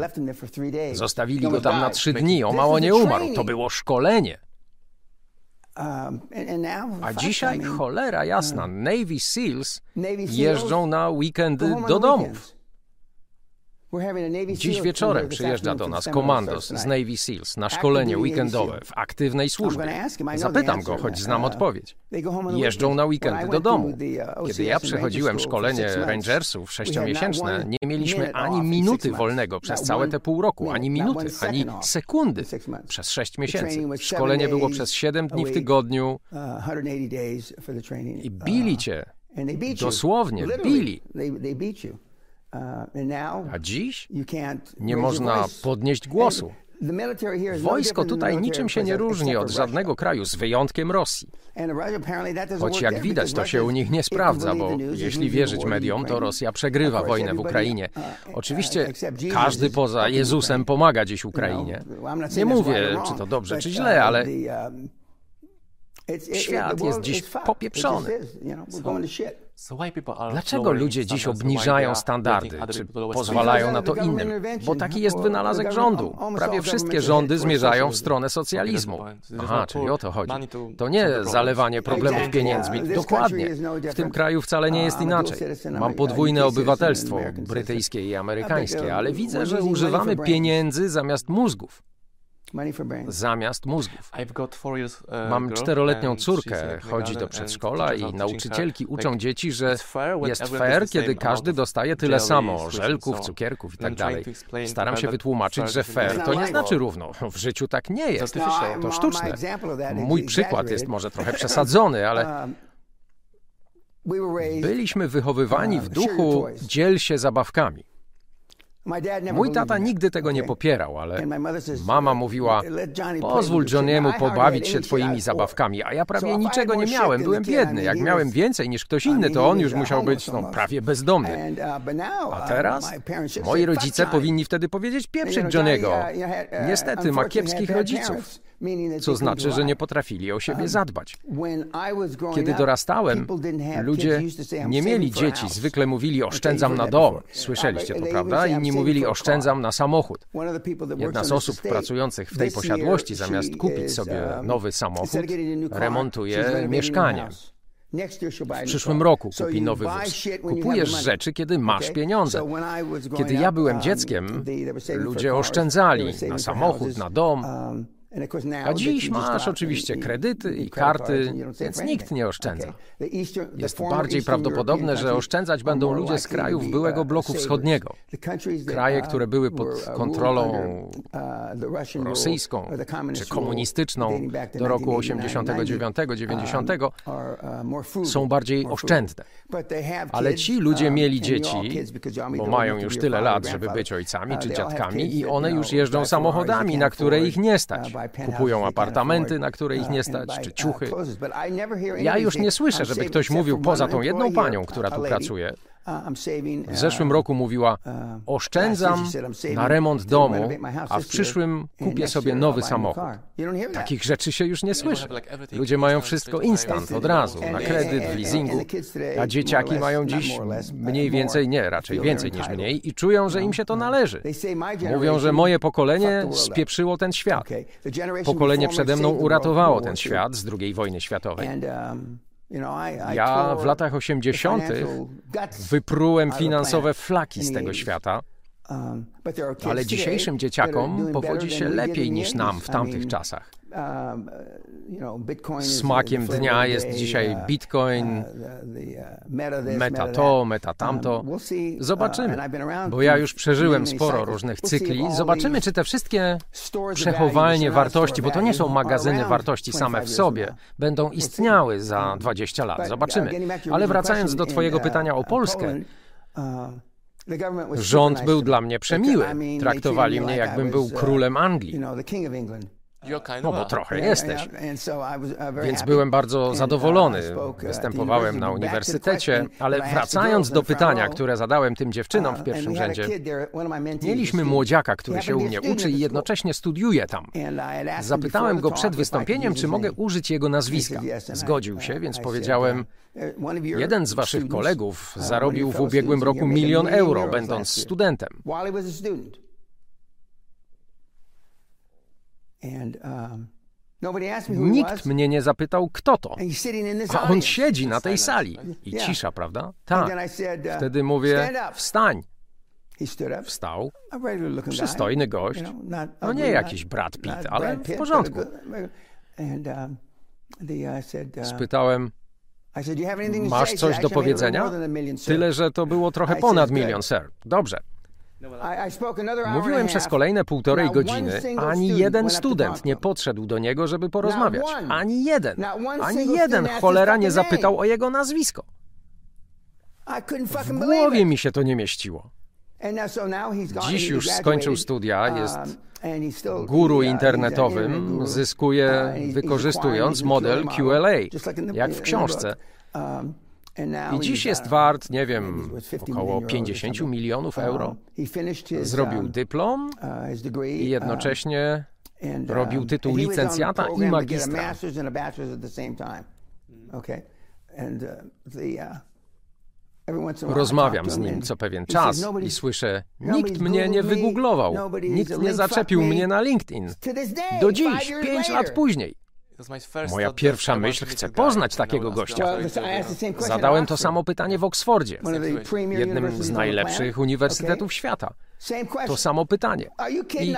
Zostawili 0.94 1.50
go 1.50 1.62
tam 1.62 1.82
na 1.82 1.90
trzy 1.90 2.14
dni, 2.14 2.44
o 2.44 2.54
mało 2.54 2.80
nie 2.80 2.96
umarł. 2.96 3.26
To 3.36 3.44
było 3.44 3.70
szkolenie. 3.70 4.40
A 7.02 7.14
dzisiaj 7.14 7.60
cholera 7.64 8.26
jasna, 8.26 8.68
Navy 8.68 9.20
SEALs 9.20 9.82
jeżdżą 10.30 10.88
na 10.88 11.10
weekendy 11.10 11.76
do 11.88 12.00
domów. 12.00 12.57
Dziś 14.54 14.82
wieczorem 14.82 15.30
przyjeżdża 15.30 15.76
do 15.76 15.88
nas 15.88 16.06
komandos 16.06 16.68
z 16.68 16.86
Navy 16.86 17.18
SEALs 17.18 17.58
na 17.58 17.70
szkolenie 17.70 18.18
weekendowe 18.18 18.80
w 18.86 18.92
aktywnej 18.96 19.50
służbie. 19.50 20.06
Zapytam 20.36 20.82
go, 20.82 20.98
choć 20.98 21.20
znam 21.20 21.42
uh, 21.42 21.48
odpowiedź. 21.48 21.98
Jeżdżą 22.56 22.96
na 22.96 23.06
weekendy 23.06 23.48
do 23.48 23.60
domu. 23.60 23.88
Uh, 23.88 24.48
Kiedy 24.48 24.64
ja 24.64 24.80
przechodziłem 24.80 25.40
szkolenie 25.40 25.96
Rangersów 25.96 26.72
sześciomiesięczne, 26.72 27.66
nie 27.68 27.88
mieliśmy 27.88 28.34
ani 28.34 28.62
minuty 28.62 29.12
wolnego 29.12 29.60
przez 29.60 29.82
całe 29.82 30.08
te 30.08 30.20
pół 30.20 30.42
roku, 30.42 30.72
ani 30.72 30.90
minuty, 30.90 31.26
ani 31.42 31.66
sekundy 31.82 32.44
przez 32.88 33.10
sześć 33.10 33.38
miesięcy. 33.38 33.88
Szkolenie 34.00 34.50
było 34.50 34.70
przez 34.70 34.92
siedem 34.92 35.28
dni 35.28 35.46
w 35.46 35.54
tygodniu 35.54 36.20
i 38.24 38.32
bili 38.32 38.78
cię. 38.78 39.06
Dosłownie, 39.80 40.46
bili. 40.64 41.02
Uh, 42.58 43.54
A 43.54 43.60
dziś 43.60 44.08
nie 44.80 44.98
można 44.98 45.46
podnieść 45.64 46.08
głosu. 46.08 46.52
Wojsko 47.62 48.06
tutaj 48.06 48.38
niczym 48.38 48.70
się 48.70 48.84
nie 48.84 48.98
różni 48.98 49.36
od 49.36 49.50
żadnego 49.50 49.96
kraju, 49.96 50.26
z 50.26 50.36
wyjątkiem 50.36 50.92
Rosji. 50.92 51.30
Choć 52.60 52.82
jak 52.82 53.02
widać, 53.02 53.34
to 53.34 53.46
się 53.46 53.64
u 53.64 53.70
nich 53.70 53.90
nie 53.90 54.04
sprawdza, 54.04 54.56
bo 54.56 54.78
jeśli 54.94 55.30
wierzyć 55.30 55.66
mediom, 55.66 56.06
to 56.06 56.20
Rosja 56.20 56.52
przegrywa 56.52 57.04
wojnę 57.04 57.34
w 57.34 57.40
Ukrainie. 57.40 57.90
Uh, 57.96 58.04
Oczywiście 58.34 58.94
każdy 59.34 59.70
poza 59.70 60.10
Jezusem 60.10 60.66
pomaga 60.66 61.06
dziś 61.06 61.26
Ukrainie. 61.26 61.84
Nie 62.38 62.46
mówię, 62.46 62.98
czy 63.08 63.14
to 63.14 63.26
dobrze, 63.26 63.58
czy 63.58 63.70
źle, 63.70 64.04
ale 64.04 64.26
um, 64.26 64.90
świat 66.34 66.82
jest 66.82 67.02
dziś 67.02 67.24
popieprzony. 67.46 68.10
Dlaczego 70.32 70.72
ludzie 70.72 71.06
dziś 71.06 71.28
obniżają 71.28 71.96
standardy, 71.96 72.60
czy 72.72 72.86
pozwalają 72.86 73.72
na 73.72 73.82
to 73.82 73.96
innym? 73.96 74.30
Bo 74.66 74.76
taki 74.76 75.02
jest 75.02 75.20
wynalazek 75.20 75.72
rządu. 75.72 76.18
Prawie 76.36 76.62
wszystkie 76.62 77.02
rządy 77.02 77.38
zmierzają 77.38 77.90
w 77.90 77.96
stronę 77.96 78.30
socjalizmu. 78.30 79.06
Aha, 79.40 79.66
czyli 79.68 79.90
o 79.90 79.98
to 79.98 80.12
chodzi. 80.12 80.34
To 80.78 80.90
nie 80.90 81.10
zalewanie 81.22 81.82
problemów 81.82 82.30
pieniędzmi. 82.30 82.82
Dokładnie. 82.96 83.56
W 83.92 83.96
tym 83.96 84.12
kraju 84.12 84.42
wcale 84.42 84.72
nie 84.72 84.84
jest 84.84 85.02
inaczej. 85.02 85.38
Mam 85.80 85.94
podwójne 85.94 86.46
obywatelstwo, 86.46 87.20
brytyjskie 87.38 88.08
i 88.08 88.16
amerykańskie, 88.16 88.96
ale 88.96 89.12
widzę, 89.12 89.46
że 89.46 89.62
używamy 89.62 90.18
pieniędzy 90.18 90.90
zamiast 90.90 91.30
mózgów 91.30 91.84
zamiast 93.08 93.66
mózgów. 93.66 94.12
Uh, 94.14 95.30
Mam 95.30 95.52
czteroletnią 95.52 96.16
córkę, 96.16 96.80
chodzi 96.80 97.16
do 97.16 97.28
przedszkola 97.28 97.94
i 97.94 98.14
nauczycielki 98.14 98.86
uczą 98.86 99.18
dzieci, 99.18 99.52
że 99.52 99.78
jest 100.26 100.44
fair, 100.58 100.90
kiedy 100.90 101.16
każdy 101.16 101.54
dostaje 101.54 101.96
tyle 101.96 102.20
samo, 102.20 102.72
żelków, 102.72 103.20
cukierków 103.20 103.72
itd. 103.72 103.96
Tak 103.96 104.68
Staram 104.68 104.98
się 104.98 105.08
wytłumaczyć, 105.08 105.72
że 105.72 105.84
fair 105.84 106.24
to 106.24 106.34
nie 106.34 106.48
znaczy 106.48 106.78
równo. 106.78 107.12
W 107.32 107.38
życiu 107.38 107.68
tak 107.68 107.90
nie 107.90 108.12
jest. 108.12 108.38
To 108.82 108.92
sztuczne. 108.92 109.34
Mój 109.94 110.24
przykład 110.24 110.70
jest 110.70 110.88
może 110.88 111.12
trochę 111.12 111.34
przesadzony, 111.34 112.10
ale 112.10 112.48
byliśmy 114.62 115.08
wychowywani 115.08 115.82
w 115.82 115.90
duchu 115.90 116.48
dziel 116.62 117.00
się 117.00 117.18
zabawkami. 117.18 117.97
Mój 119.34 119.52
tata 119.52 119.78
nigdy 119.78 120.12
tego 120.12 120.32
nie 120.32 120.44
popierał, 120.44 121.00
ale 121.00 121.22
mama 121.86 122.14
mówiła: 122.14 122.62
Pozwól 123.22 123.66
Johniemu 123.74 124.14
pobawić 124.20 124.68
się 124.68 124.80
twoimi 124.80 125.22
zabawkami, 125.22 125.84
a 125.84 125.94
ja 125.94 126.06
prawie 126.06 126.38
niczego 126.38 126.76
nie 126.76 126.86
miałem, 126.86 127.24
byłem 127.24 127.44
biedny. 127.44 127.84
Jak 127.84 128.00
miałem 128.00 128.32
więcej 128.32 128.70
niż 128.70 128.86
ktoś 128.86 129.06
inny, 129.06 129.30
to 129.30 129.50
on 129.50 129.60
już 129.60 129.74
musiał 129.74 130.04
być 130.04 130.28
no, 130.28 130.44
prawie 130.44 130.82
bezdomny. 130.82 131.56
Uh, 131.58 132.34
A 132.34 132.48
teraz 132.48 132.92
moi 133.46 133.66
rodzice 133.66 134.06
powinni 134.06 134.46
wtedy 134.46 134.70
powiedzieć: 134.70 135.08
Pieprzyć 135.08 135.54
Johniego. 135.54 135.90
uh, 135.90 136.68
Niestety 136.68 137.12
ma 137.12 137.26
kiepskich 137.26 137.70
rodziców 137.70 138.40
co 139.02 139.16
znaczy, 139.16 139.52
że 139.52 139.66
nie 139.66 139.76
potrafili 139.76 140.32
o 140.32 140.40
siebie 140.40 140.68
zadbać. 140.68 141.18
Kiedy 142.36 142.54
dorastałem, 142.54 143.28
ludzie 143.84 144.22
nie 144.68 144.82
mieli 144.82 145.12
dzieci, 145.12 145.50
zwykle 145.50 145.86
mówili 145.86 146.24
oszczędzam 146.24 146.76
na 146.76 146.88
dom. 146.88 147.22
Słyszeliście 147.32 147.96
to, 147.96 148.06
prawda? 148.06 148.48
Inni 148.48 148.72
mówili 148.72 149.06
oszczędzam 149.06 149.62
na 149.62 149.72
samochód. 149.72 150.28
Jedna 150.98 151.24
z 151.24 151.32
osób 151.32 151.62
pracujących 151.62 152.30
w 152.30 152.38
tej 152.38 152.52
posiadłości, 152.52 153.16
zamiast 153.16 153.58
kupić 153.58 153.94
sobie 153.94 154.28
nowy 154.44 154.72
samochód, 154.72 155.10
remontuje 155.72 156.68
mieszkanie. 156.70 157.30
W 158.64 158.66
przyszłym 158.66 159.02
roku 159.02 159.30
kupi 159.38 159.62
nowy 159.62 159.86
wóz. 159.86 160.28
Kupujesz 160.42 160.90
rzeczy, 160.90 161.34
kiedy 161.34 161.60
masz 161.60 161.92
pieniądze. 161.92 162.42
Kiedy 163.18 163.34
ja 163.34 163.52
byłem 163.52 163.82
dzieckiem, 163.82 164.46
ludzie 164.96 165.36
oszczędzali 165.36 166.14
na 166.30 166.38
samochód, 166.40 166.98
na 166.98 167.10
dom. 167.10 167.46
A 168.66 168.74
dziś 168.74 169.10
masz 169.10 169.48
oczywiście 169.48 169.98
kredyty 169.98 170.56
i 170.56 170.70
karty, 170.70 171.34
więc 171.60 171.84
nikt 171.84 172.12
nie 172.12 172.28
oszczędza. 172.28 172.74
Jest 173.58 173.80
bardziej 173.90 174.24
prawdopodobne, 174.24 174.98
że 174.98 175.14
oszczędzać 175.14 175.64
będą 175.64 175.94
ludzie 175.94 176.18
z 176.18 176.28
krajów 176.28 176.72
byłego 176.72 177.06
bloku 177.06 177.34
wschodniego. 177.34 177.94
Kraje, 178.68 179.02
które 179.02 179.28
były 179.28 179.52
pod 179.52 179.68
kontrolą 179.96 180.54
rosyjską 182.04 182.72
czy 183.14 183.26
komunistyczną 183.26 184.22
do 184.56 184.68
roku 184.68 185.00
89-90 185.00 186.92
są 188.06 188.28
bardziej 188.28 188.66
oszczędne. 188.66 189.24
Ale 190.12 190.36
ci 190.36 190.60
ludzie 190.60 190.92
mieli 190.92 191.22
dzieci, 191.22 191.58
bo 192.38 192.46
mają 192.46 192.78
już 192.78 192.98
tyle 192.98 193.22
lat, 193.22 193.48
żeby 193.48 193.70
być 193.70 193.92
ojcami 193.92 194.38
czy 194.38 194.50
dziadkami 194.50 195.16
i 195.16 195.26
one 195.26 195.52
już 195.52 195.72
jeżdżą 195.72 196.06
samochodami, 196.06 196.78
na 196.78 196.90
które 196.90 197.20
ich 197.20 197.38
nie 197.38 197.60
stać. 197.60 197.94
Kupują 198.26 198.66
apartamenty, 198.68 199.40
na 199.40 199.52
które 199.52 199.78
ich 199.78 199.90
nie 199.90 200.04
stać, 200.04 200.30
czy 200.44 200.54
ciuchy. 200.54 200.92
Ja 201.98 202.18
już 202.18 202.38
nie 202.38 202.52
słyszę, 202.52 202.86
żeby 202.86 203.06
ktoś 203.06 203.30
mówił 203.30 203.62
poza 203.62 203.88
tą 203.88 204.02
jedną 204.02 204.34
panią, 204.34 204.66
która 204.66 204.92
tu 204.92 205.02
pracuje. 205.02 205.54
W 206.68 206.78
zeszłym 206.78 207.12
roku 207.12 207.34
mówiła: 207.34 207.78
Oszczędzam 208.26 209.06
na 209.54 209.68
remont 209.68 210.06
domu, 210.06 210.50
a 210.90 211.00
w 211.00 211.08
przyszłym 211.08 211.68
kupię 211.80 212.08
sobie 212.08 212.36
nowy 212.36 212.62
samochód. 212.62 213.04
Takich 213.74 214.04
rzeczy 214.04 214.32
się 214.32 214.46
już 214.46 214.64
nie 214.64 214.74
słyszy. 214.74 215.08
Ludzie 215.52 215.78
mają 215.78 216.02
wszystko 216.02 216.42
instant, 216.42 216.92
od 216.92 217.06
razu, 217.06 217.40
na 217.52 217.60
kredyt, 217.60 218.04
w 218.04 218.16
leasingu, 218.16 218.62
a 219.20 219.28
dzieciaki 219.28 219.80
mają 219.80 220.06
dziś 220.06 220.40
mniej 220.74 221.12
więcej, 221.12 221.48
nie, 221.48 221.70
raczej 221.70 222.02
więcej 222.02 222.32
niż 222.32 222.50
mniej 222.50 222.88
i 222.88 222.94
czują, 222.94 223.30
że 223.30 223.44
im 223.44 223.54
się 223.54 223.66
to 223.66 223.76
należy. 223.76 224.22
Mówią, 224.94 225.20
że 225.20 225.32
moje 225.32 225.60
pokolenie 225.60 226.28
spieprzyło 226.32 226.98
ten 226.98 227.12
świat. 227.12 227.50
Pokolenie 228.26 228.70
przede 228.70 228.96
mną 228.96 229.10
uratowało 229.10 229.82
ten 229.82 229.96
świat 229.96 230.36
z 230.36 230.48
II 230.60 230.74
wojny 230.74 231.02
światowej. 231.02 231.50
Ja 233.14 233.56
w 233.56 233.66
latach 233.66 233.94
80. 233.94 234.64
wyprułem 235.70 236.32
finansowe 236.32 236.94
flaki 236.94 237.44
z 237.44 237.54
tego 237.54 237.74
świata. 237.74 238.22
Um, 238.70 239.06
ale 239.70 239.86
dzisiejszym 239.86 240.40
dzieciakom 240.40 241.08
powodzi 241.14 241.52
się 241.52 241.70
lepiej 241.70 242.12
niż 242.12 242.34
nam 242.34 242.62
w 242.62 242.70
tamtych 242.70 243.08
czasach. 243.08 243.57
Um, 243.72 244.30
uh, 245.50 245.64
Smakiem 245.64 246.26
dnia 246.26 246.66
jest 246.66 246.90
dzisiaj 246.90 247.36
uh, 247.36 247.46
Bitcoin, 247.46 248.18
uh, 248.18 249.78
meta 249.78 250.08
to, 250.08 250.46
meta 250.46 250.74
tamto. 250.74 251.24
Um, 251.28 251.40
Zobaczymy, 251.80 252.38
bo 252.90 253.02
ja 253.02 253.18
już 253.18 253.34
przeżyłem 253.34 253.88
sporo 253.88 254.26
różnych 254.26 254.62
cykli. 254.62 255.06
Zobaczymy, 255.16 255.62
czy 255.62 255.72
te 255.72 255.84
wszystkie 255.84 256.38
przechowalnie 256.94 257.72
wartości, 257.72 258.22
bo 258.22 258.32
to 258.32 258.42
nie 258.42 258.54
są 258.54 258.68
magazyny 258.68 259.26
wartości 259.26 259.74
same 259.74 260.02
w 260.02 260.10
sobie, 260.10 260.56
będą 260.80 261.12
istniały 261.12 261.80
za 261.80 262.16
20 262.20 262.66
lat. 262.66 262.88
Zobaczymy. 262.88 263.32
Ale 263.72 263.88
wracając 263.88 264.36
do 264.36 264.46
Twojego 264.46 264.80
pytania 264.80 265.16
o 265.16 265.24
Polskę. 265.24 265.76
Rząd 267.74 268.26
był 268.26 268.42
dla 268.42 268.62
mnie 268.62 268.80
przemiły. 268.80 269.26
Traktowali 269.60 270.22
mnie, 270.22 270.38
jakbym 270.38 270.72
był 270.72 270.90
królem 270.90 271.38
Anglii. 271.38 271.80
No 273.44 273.52
bo 273.52 273.66
trochę 273.66 274.00
jesteś. 274.00 274.50
Więc 275.64 275.84
byłem 275.84 276.12
bardzo 276.12 276.56
zadowolony. 276.56 277.22
Występowałem 277.58 278.40
na 278.40 278.52
uniwersytecie, 278.52 279.46
ale 279.60 279.82
wracając 279.82 280.50
do 280.50 280.64
pytania, 280.64 281.10
które 281.10 281.38
zadałem 281.38 281.76
tym 281.76 281.92
dziewczynom 281.92 282.36
w 282.36 282.44
pierwszym 282.44 282.76
rzędzie, 282.76 283.08
mieliśmy 284.04 284.46
młodziaka, 284.46 284.96
który 284.96 285.22
się 285.22 285.36
u 285.36 285.40
mnie 285.40 285.62
uczy 285.62 285.92
i 285.92 286.00
jednocześnie 286.00 286.54
studiuje 286.54 287.08
tam. 287.08 287.26
Zapytałem 288.02 288.60
go 288.60 288.72
przed 288.72 288.96
wystąpieniem, 288.96 289.56
czy 289.56 289.68
mogę 289.68 289.92
użyć 289.92 290.32
jego 290.32 290.50
nazwiska. 290.50 291.02
Zgodził 291.34 291.82
się, 291.82 292.00
więc 292.00 292.20
powiedziałem, 292.20 292.86
jeden 293.64 294.06
z 294.06 294.14
waszych 294.14 294.48
kolegów 294.48 295.14
zarobił 295.16 295.72
w 295.72 295.82
ubiegłym 295.82 296.24
roku 296.24 296.48
milion 296.48 296.88
euro, 296.88 297.28
będąc 297.28 297.70
studentem. 297.70 298.30
Um, 298.46 298.66
Nikt 304.50 305.06
mnie 305.06 305.28
nie 305.28 305.42
zapytał, 305.42 305.90
kto 305.90 306.18
to. 306.18 306.36
A 307.14 307.22
on 307.22 307.42
siedzi 307.42 307.88
na 307.88 308.02
tej 308.02 308.18
sali. 308.18 308.58
I 308.86 308.98
cisza, 308.98 309.32
prawda? 309.32 309.74
Tak. 309.86 310.08
Uh, 310.08 310.78
Wtedy 310.78 311.04
mówię, 311.04 311.50
wstań. 311.74 312.22
Wstał. 313.44 313.92
Przystojny 314.70 315.28
gość. 315.28 315.64
No 316.22 316.34
nie 316.34 316.48
jakiś 316.48 316.86
Brad 316.86 317.18
Pitt, 317.18 317.46
ale 317.50 317.78
w 317.78 317.98
porządku. 317.98 318.40
Um, 319.40 319.98
Spytałem, 321.44 322.12
masz 323.50 323.74
coś 323.74 324.00
do 324.00 324.10
powiedzenia? 324.10 324.72
Tyle, 325.26 325.54
że 325.54 325.72
to 325.72 325.86
było 325.86 326.12
trochę 326.12 326.36
ponad 326.36 326.72
milion, 326.72 327.04
sir. 327.04 327.30
Dobrze. 327.46 327.80
Mówiłem 329.54 329.88
przez 329.88 330.08
kolejne 330.08 330.46
półtorej 330.46 330.92
godziny, 330.92 331.42
ani 331.58 331.98
jeden 331.98 332.30
student 332.30 332.86
nie 332.86 332.96
podszedł 332.96 333.46
do 333.46 333.60
niego, 333.60 333.88
żeby 333.88 334.10
porozmawiać. 334.10 334.64
Ani 334.90 335.24
jeden. 335.24 335.66
Ani 336.02 336.34
jeden 336.34 336.68
cholera 336.82 337.18
nie 337.18 337.32
zapytał 337.32 337.80
o 337.80 337.84
jego 337.84 338.10
nazwisko. 338.10 338.64
W 340.64 340.80
głowie 340.80 341.26
mi 341.26 341.38
się 341.38 341.52
to 341.52 341.64
nie 341.64 341.76
mieściło. 341.76 342.30
Dziś 343.90 344.08
już 344.08 344.30
skończył 344.30 344.76
studia, 344.76 345.22
um, 345.22 345.38
jest 345.38 345.58
guru 346.66 347.02
internetowym, 347.02 348.22
zyskuje 348.28 349.16
wykorzystując 349.34 350.24
model 350.24 350.66
QLA, 350.66 351.10
jak 351.74 351.94
w 351.94 352.02
książce. 352.02 352.56
Um, 353.78 354.16
i 354.16 354.20
dziś 354.20 354.46
jest 354.46 354.64
uh, 354.64 354.68
wart, 354.68 355.10
nie 355.10 355.26
wiem, 355.26 355.72
około 356.02 356.42
50 356.42 357.02
milionów 357.02 357.58
euro. 357.58 357.96
Uh, 358.18 358.28
Zrobił 358.82 359.20
um, 359.20 359.32
dyplom 359.32 359.90
uh, 360.56 360.66
i 360.66 360.90
jednocześnie 360.90 361.86
robił 362.48 362.80
um, 362.80 362.88
tytuł 362.90 363.16
licencjata 363.16 363.88
i 363.98 364.00
magistra. 364.00 364.74
Rozmawiam 370.42 371.10
z 371.10 371.18
nim 371.18 371.42
co 371.42 371.58
pewien 371.58 371.86
czas 371.86 372.26
i 372.42 372.52
słyszę, 372.52 373.04
nikt 373.20 373.60
mnie 373.60 373.90
nie 373.90 374.04
wygooglował, 374.04 374.92
nikt 375.02 375.38
nie 375.38 375.54
zaczepił 375.54 376.04
mnie 376.04 376.28
na 376.28 376.42
LinkedIn. 376.42 376.94
Do 377.62 377.72
dziś, 377.72 378.14
pięć 378.24 378.50
lat 378.50 378.70
później. 378.70 379.16
Moja 380.10 380.34
pierwsza 380.34 380.76
myśl, 380.76 381.06
chcę 381.06 381.30
poznać 381.30 381.76
takiego 381.76 382.12
gościa. 382.12 382.46
Zadałem 383.38 383.86
to 383.86 383.98
samo 383.98 384.24
pytanie 384.24 384.58
w 384.58 384.64
Oksfordzie, 384.64 385.20
jednym 385.90 386.44
z 386.44 386.50
najlepszych 386.50 387.18
uniwersytetów 387.18 387.94
świata. 387.94 388.34
To 389.08 389.18
samo 389.18 389.46
pytanie. 389.46 389.90
I 390.40 390.56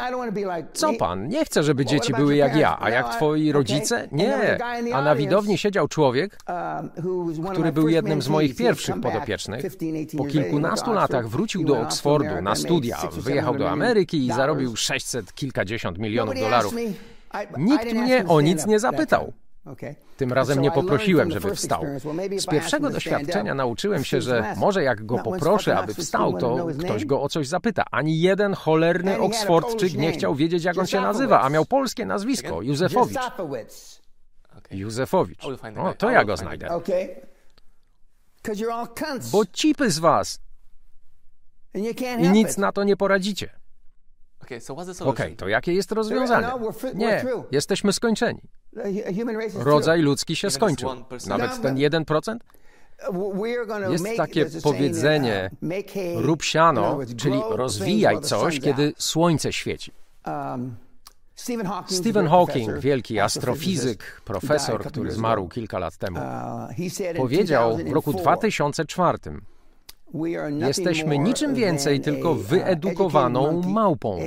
co 0.74 0.94
pan? 0.94 1.28
Nie 1.28 1.46
chcę, 1.46 1.64
żeby 1.64 1.86
dzieci 1.86 2.14
były 2.14 2.36
jak 2.36 2.56
ja. 2.56 2.78
A 2.80 2.90
jak 2.90 3.16
twoi 3.16 3.52
rodzice? 3.52 4.08
Nie. 4.12 4.58
A 4.94 5.02
na 5.02 5.16
widowni 5.16 5.58
siedział 5.58 5.88
człowiek, 5.88 6.38
który 7.52 7.72
był 7.72 7.90
jednym 7.90 8.22
z 8.22 8.28
moich 8.28 8.56
pierwszych 8.56 9.02
podopiecznych. 9.02 9.66
Po 10.18 10.26
kilkunastu 10.26 10.94
latach 10.94 11.28
wrócił 11.30 11.64
do 11.64 11.82
Oksfordu 11.82 12.42
na 12.42 12.56
studia, 12.56 12.98
wyjechał 13.12 13.58
do 13.58 13.70
Ameryki 13.70 14.26
i 14.26 14.28
zarobił 14.28 14.76
600 14.76 15.34
kilkadziesiąt 15.34 15.98
milionów 15.98 16.36
dolarów. 16.40 16.74
Nikt 17.58 17.94
mnie 17.94 18.26
o 18.28 18.42
nic 18.42 18.66
nie 18.66 18.80
zapytał. 18.80 19.34
Tym 20.18 20.34
razem 20.34 20.62
nie 20.62 20.72
poprosiłem, 20.72 21.32
żeby 21.32 21.56
wstał. 21.56 21.86
Z 22.38 22.46
pierwszego 22.46 22.90
doświadczenia 22.90 23.56
nauczyłem 23.56 24.04
się, 24.04 24.22
że 24.22 24.54
może 24.58 24.84
jak 24.84 25.06
go 25.06 25.20
poproszę, 25.20 25.78
aby 25.78 25.94
wstał, 25.94 26.38
to 26.38 26.68
ktoś 26.80 27.06
go 27.06 27.22
o 27.22 27.30
coś 27.30 27.48
zapyta. 27.48 27.84
Ani 27.92 28.20
jeden 28.20 28.54
cholerny 28.54 29.20
Oksfordczyk 29.20 29.94
nie 29.94 30.12
chciał 30.12 30.36
wiedzieć, 30.36 30.64
jak 30.64 30.78
on 30.78 30.88
się 30.88 31.02
nazywa, 31.02 31.42
a 31.42 31.50
miał 31.50 31.66
polskie 31.66 32.06
nazwisko 32.06 32.62
Józefowicz. 32.62 33.20
Józefowicz. 34.72 35.46
O, 35.78 35.94
to 35.94 36.10
ja 36.10 36.26
go 36.26 36.38
znajdę. 36.38 36.70
Bo 39.32 39.46
cipy 39.46 39.92
z 39.92 40.00
was. 40.00 40.40
I 42.20 42.30
nic 42.30 42.58
na 42.58 42.72
to 42.72 42.84
nie 42.84 42.98
poradzicie. 42.98 43.59
Okej, 45.02 45.26
okay, 45.26 45.36
to 45.36 45.48
jakie 45.48 45.74
jest 45.74 45.92
rozwiązanie? 45.92 46.48
Nie, 46.94 47.24
jesteśmy 47.52 47.94
skończeni. 47.94 48.42
Rodzaj 49.56 50.02
ludzki 50.02 50.36
się 50.36 50.50
skończył. 50.50 50.90
Nawet 51.28 51.62
ten 51.62 51.76
1%? 51.76 52.38
Jest 53.90 54.06
takie 54.18 54.46
powiedzenie, 54.64 55.52
rób 56.16 56.44
siano, 56.44 57.00
czyli 57.18 57.42
rozwijaj 57.50 58.22
coś, 58.22 58.60
kiedy 58.60 58.94
słońce 58.98 59.54
świeci. 59.54 59.92
Stephen 61.88 62.28
Hawking, 62.28 62.80
wielki 62.80 63.20
astrofizyk, 63.20 64.22
profesor, 64.26 64.86
który 64.86 65.12
zmarł 65.12 65.48
kilka 65.48 65.80
lat 65.80 65.98
temu, 65.98 66.20
powiedział 67.18 67.78
w 67.78 67.92
roku 67.92 68.14
2004, 68.14 69.18
Jesteśmy 70.68 71.18
niczym 71.18 71.56
więcej, 71.56 72.02
tylko 72.02 72.36
wyedukowaną 72.36 73.62
małpą. 73.62 74.20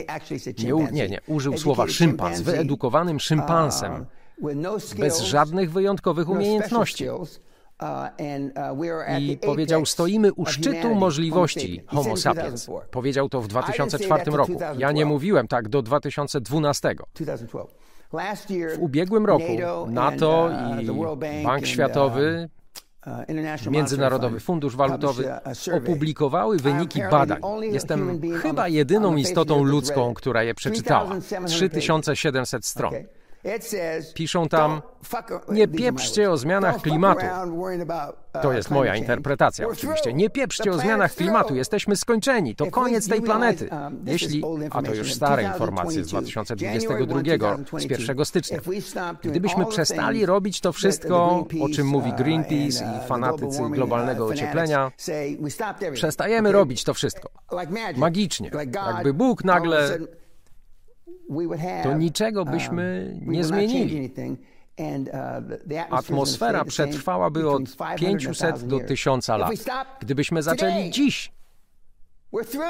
Nie, 0.64 0.72
nie, 0.92 1.08
nie, 1.08 1.20
użył 1.26 1.58
słowa 1.58 1.88
szympans, 1.88 2.40
wyedukowanym 2.40 3.20
szympansem, 3.20 4.06
bez 4.98 5.20
żadnych 5.20 5.72
wyjątkowych 5.72 6.28
umiejętności. 6.28 7.06
I 9.20 9.36
powiedział, 9.36 9.86
stoimy 9.86 10.32
u 10.32 10.46
szczytu 10.46 10.94
możliwości 10.94 11.82
Homo 11.86 12.16
sapiens. 12.16 12.70
Powiedział 12.90 13.28
to 13.28 13.40
w 13.40 13.48
2004 13.48 14.30
roku. 14.30 14.58
Ja 14.78 14.92
nie 14.92 15.06
mówiłem 15.06 15.48
tak 15.48 15.68
do 15.68 15.82
2012. 15.82 16.94
W 18.76 18.78
ubiegłym 18.78 19.26
roku 19.26 19.52
NATO 19.88 20.50
i 20.80 20.86
Bank 21.44 21.66
Światowy 21.66 22.48
Międzynarodowy 23.70 24.40
Fundusz 24.40 24.76
Walutowy 24.76 25.32
opublikowały 25.72 26.56
wyniki 26.56 27.02
badań. 27.10 27.40
Jestem 27.62 28.20
chyba 28.42 28.68
jedyną 28.68 29.16
istotą 29.16 29.62
ludzką, 29.64 30.14
która 30.14 30.42
je 30.42 30.54
przeczytała. 30.54 31.10
3700 31.46 32.66
stron. 32.66 32.94
Piszą 34.14 34.48
tam, 34.48 34.82
nie 35.48 35.68
pieprzcie 35.68 36.30
o 36.30 36.36
zmianach 36.36 36.80
klimatu. 36.80 37.26
To 38.42 38.52
jest 38.52 38.70
moja 38.70 38.96
interpretacja 38.96 39.68
oczywiście. 39.68 40.12
Nie 40.12 40.30
pieprzcie 40.30 40.70
o 40.70 40.78
zmianach 40.78 41.14
klimatu, 41.14 41.54
jesteśmy 41.54 41.96
skończeni, 41.96 42.56
to 42.56 42.66
koniec 42.66 43.08
tej 43.08 43.22
planety. 43.22 43.68
Jeśli, 44.06 44.42
a 44.70 44.82
to 44.82 44.94
już 44.94 45.14
stare 45.14 45.42
informacje 45.42 46.04
z 46.04 46.08
2022, 46.08 47.78
z 47.78 47.84
1 47.84 48.24
stycznia, 48.24 48.58
gdybyśmy 49.22 49.66
przestali 49.66 50.26
robić 50.26 50.60
to 50.60 50.72
wszystko, 50.72 51.46
o 51.60 51.68
czym 51.74 51.86
mówi 51.86 52.12
Greenpeace 52.12 52.84
i 52.84 53.08
fanatycy 53.08 53.62
globalnego 53.70 54.26
ocieplenia, 54.26 54.92
przestajemy 55.92 56.52
robić 56.52 56.84
to 56.84 56.94
wszystko. 56.94 57.30
Magicznie. 57.96 58.50
Jakby 58.74 59.14
Bóg 59.14 59.44
nagle 59.44 59.98
to 61.82 61.94
niczego 61.94 62.44
byśmy 62.44 63.14
nie 63.20 63.44
zmienili. 63.44 64.12
Atmosfera 65.90 66.64
przetrwałaby 66.64 67.50
od 67.50 67.62
500 67.96 68.66
do 68.66 68.80
1000 68.80 69.28
lat. 69.28 69.52
Gdybyśmy 70.00 70.42
zaczęli 70.42 70.90
dziś, 70.90 71.32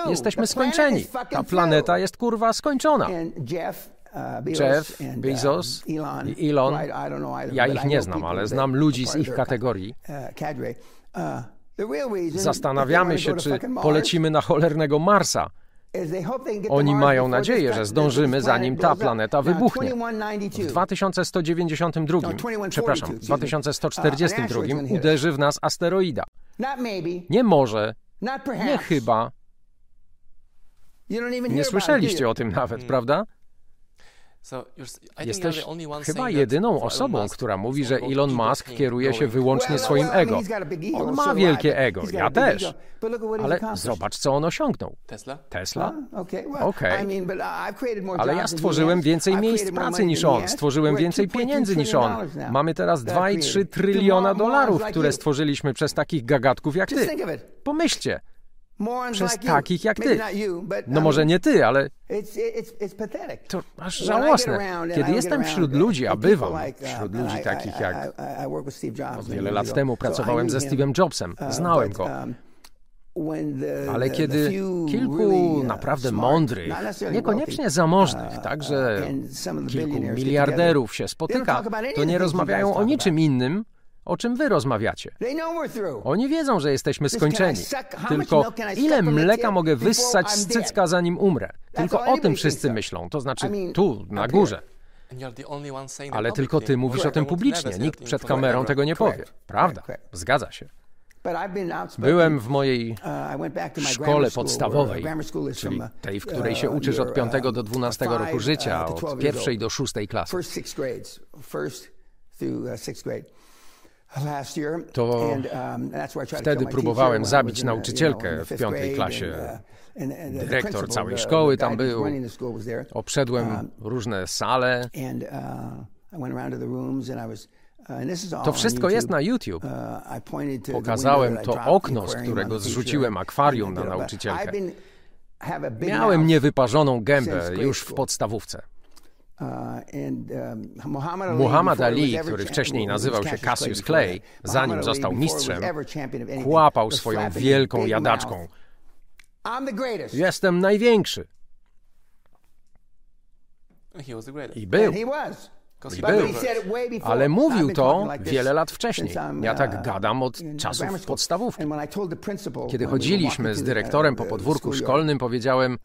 jesteśmy 0.09 0.47
skończeni. 0.47 1.07
Ta 1.31 1.43
planeta 1.43 1.99
jest 1.99 2.17
kurwa 2.17 2.53
skończona. 2.53 3.09
Jeff, 3.51 3.93
Bezos 5.17 5.83
i 6.37 6.51
Elon, 6.51 6.79
ja 7.53 7.67
ich 7.67 7.85
nie 7.85 8.03
znam, 8.03 8.25
ale 8.25 8.47
znam 8.47 8.77
ludzi 8.77 9.07
z 9.07 9.17
ich 9.17 9.35
kategorii. 9.35 9.95
Zastanawiamy 12.31 13.19
się, 13.19 13.37
czy 13.37 13.59
polecimy 13.83 14.31
na 14.31 14.41
cholernego 14.41 14.99
Marsa. 14.99 15.51
Oni 16.69 16.95
mają 16.95 17.29
nadzieję, 17.29 17.75
że 17.75 17.87
zdążymy, 17.87 18.41
zanim 18.41 18.77
ta 18.77 18.97
planeta 18.97 19.43
wybuchnie. 19.43 19.95
W 20.59 20.67
2192, 20.67 22.21
przepraszam, 22.71 23.09
w 23.17 23.19
2142 23.19 24.61
uderzy 24.91 25.33
w 25.33 25.39
nas 25.39 25.59
asteroida. 25.63 26.25
Nie 27.31 27.45
może, 27.45 27.95
nie 28.65 28.79
chyba. 28.79 29.31
Nie 31.51 31.65
słyszeliście 31.65 32.29
o 32.29 32.35
tym 32.35 32.53
nawet, 32.53 32.85
prawda? 32.85 33.25
Jesteś 35.25 35.65
chyba 36.05 36.31
jedyną 36.31 36.83
osobą, 36.83 37.27
która 37.29 37.57
mówi, 37.57 37.85
że 37.85 37.97
Elon 37.97 38.33
Musk 38.33 38.71
kieruje 38.71 39.15
się 39.15 39.27
wyłącznie 39.27 39.79
swoim 39.79 40.07
ego. 40.13 40.41
On 40.95 41.15
ma 41.15 41.35
wielkie 41.35 41.79
ego, 41.79 42.03
ja 42.13 42.31
też. 42.31 42.75
Ale 43.43 43.61
zobacz, 43.75 44.19
co 44.19 44.35
on 44.35 44.45
osiągnął. 44.45 44.97
Tesla? 45.49 45.93
Okej. 46.61 46.97
Ale 48.19 48.35
ja 48.35 48.47
stworzyłem 48.47 49.01
więcej 49.01 49.37
miejsc 49.37 49.71
pracy 49.71 50.05
niż 50.05 50.25
on. 50.25 50.49
Stworzyłem 50.49 50.97
więcej 50.97 51.29
pieniędzy 51.29 51.77
niż 51.77 51.95
on. 51.95 52.13
Mamy 52.51 52.75
teraz 52.75 53.05
2,3 53.05 53.67
tryliona 53.69 54.35
dolarów, 54.35 54.83
które 54.85 55.13
stworzyliśmy 55.13 55.75
przez 55.75 55.95
takich 55.95 56.25
gagatków 56.25 56.77
jak 56.77 56.89
ty. 56.89 57.09
Pomyślcie 57.65 58.21
przez 59.13 59.39
takich 59.39 59.85
jak 59.85 59.97
ty. 59.97 60.21
No 60.87 61.01
może 61.01 61.27
nie 61.27 61.41
ty, 61.41 61.67
ale 61.67 61.89
to 63.49 63.63
aż 63.79 63.99
żałosne. 63.99 64.59
Kiedy 64.95 65.13
jestem 65.13 65.45
wśród 65.45 65.73
ludzi, 65.73 66.07
a 66.07 66.17
bywam 66.17 66.53
wśród 66.83 67.15
ludzi 67.15 67.37
takich 67.45 67.81
jak... 67.81 68.13
Wiele 69.29 69.51
lat 69.51 69.73
temu 69.73 69.97
pracowałem 69.97 70.51
ze 70.51 70.59
Steve'em 70.59 70.99
Jobsem, 70.99 71.35
znałem 71.51 71.93
go. 71.93 72.09
Ale 73.95 74.11
kiedy 74.11 74.51
kilku 74.89 75.63
naprawdę 75.65 76.13
mądrych, 76.13 76.75
niekoniecznie 77.13 77.71
zamożnych, 77.71 78.39
także 78.43 79.09
kilku 79.69 80.01
miliarderów 80.01 80.95
się 80.95 81.09
spotyka, 81.09 81.63
to 81.95 82.05
nie 82.05 82.19
rozmawiają 82.19 82.75
o 82.75 82.85
niczym 82.85 83.19
innym, 83.19 83.65
o 84.05 84.17
czym 84.17 84.37
wy 84.37 84.49
rozmawiacie. 84.49 85.11
Oni 86.05 86.29
wiedzą, 86.29 86.61
że 86.61 86.73
jesteśmy 86.73 87.09
skończeni. 87.09 87.59
Tylko 88.09 88.53
ile 88.77 89.03
mleka 89.03 89.51
mogę 89.51 89.77
wyssać 89.77 90.31
z 90.31 90.47
cycka, 90.47 90.87
zanim 90.87 91.19
umrę? 91.19 91.49
Tylko 91.73 92.05
o 92.05 92.19
tym 92.19 92.35
wszyscy 92.35 92.73
myślą, 92.73 93.11
to 93.11 93.21
znaczy 93.21 93.47
tu, 93.75 94.07
na 94.11 94.29
górze. 94.29 94.63
Ale 96.13 96.33
tylko 96.33 96.61
ty 96.61 96.77
mówisz 96.77 97.07
o 97.07 97.11
tym 97.11 97.27
publicznie. 97.27 97.79
Nikt 97.79 98.05
przed 98.05 98.25
kamerą 98.25 98.65
tego 98.65 98.85
nie 98.85 98.97
powie. 98.97 99.25
Prawda, 99.47 99.83
zgadza 100.13 100.53
się. 100.53 100.69
Byłem 101.99 102.41
w 102.41 102.49
mojej 102.49 102.97
uh, 103.79 103.89
szkole 103.89 104.31
podstawowej, 104.31 105.05
czyli 105.57 105.81
tej, 106.01 106.21
w 106.21 106.27
której 106.27 106.57
się 106.57 106.71
uh, 106.71 106.77
uczysz 106.77 106.99
od 106.99 107.15
5 107.15 107.33
do 107.53 107.63
12 107.63 108.05
roku 108.05 108.41
życia, 108.41 108.87
uh, 108.87 109.05
od 109.05 109.19
pierwszej 109.19 109.59
do 109.59 109.71
szóstej 109.71 110.09
klasy 110.09 110.37
to 114.93 115.29
um, 115.75 115.91
wtedy 116.27 116.67
próbowałem 116.67 117.25
zabić 117.25 117.65
nauczycielkę 117.65 118.45
w 118.45 118.59
piątej 118.59 118.95
klasie. 118.95 119.35
Uh, 119.97 120.09
Dyrektor 120.33 120.89
całej 120.89 121.19
szkoły 121.19 121.57
tam 121.57 121.77
był. 121.77 122.05
Obszedłem 122.93 123.49
um, 123.49 123.71
różne 123.81 124.27
sale. 124.27 124.91
To 128.45 128.53
wszystko 128.53 128.91
jest 128.91 129.11
na 129.11 129.21
YouTube. 129.21 129.65
Pokazałem 130.73 131.37
to 131.37 131.65
okno, 131.65 132.09
z 132.09 132.15
którego 132.15 132.59
zrzuciłem 132.59 133.17
akwarium 133.17 133.75
na 133.75 133.85
nauczycielkę. 133.85 134.53
Miałem 135.81 136.27
niewyparzoną 136.27 137.05
gębę 137.05 137.51
już 137.61 137.81
w 137.81 137.95
podstawówce. 137.95 138.63
Muhammad 141.37 141.81
Ali, 141.81 142.19
który 142.19 142.45
wcześniej 142.45 142.87
nazywał 142.87 143.25
się 143.25 143.39
Cassius 143.39 143.83
Clay, 143.83 144.21
zanim 144.45 144.83
został 144.83 145.13
mistrzem, 145.13 145.63
kłapał 146.45 146.91
swoją 146.91 147.31
wielką 147.31 147.87
jadaczką. 147.87 148.49
Jestem 150.13 150.59
największy. 150.59 151.27
I 154.55 154.67
był. 154.67 154.93
I 154.93 156.03
był. 156.03 156.29
Ale 157.03 157.29
mówił 157.29 157.73
to 157.73 158.09
wiele 158.21 158.53
lat 158.53 158.71
wcześniej. 158.71 159.15
Ja 159.43 159.55
tak 159.55 159.83
gadam 159.83 160.23
od 160.23 160.39
czasów 160.59 161.07
podstawówki. 161.07 161.65
Kiedy 162.71 162.87
chodziliśmy 162.87 163.55
z 163.55 163.63
dyrektorem 163.63 164.17
po 164.17 164.25
podwórku 164.25 164.73
szkolnym, 164.73 165.19
powiedziałem: 165.19 165.79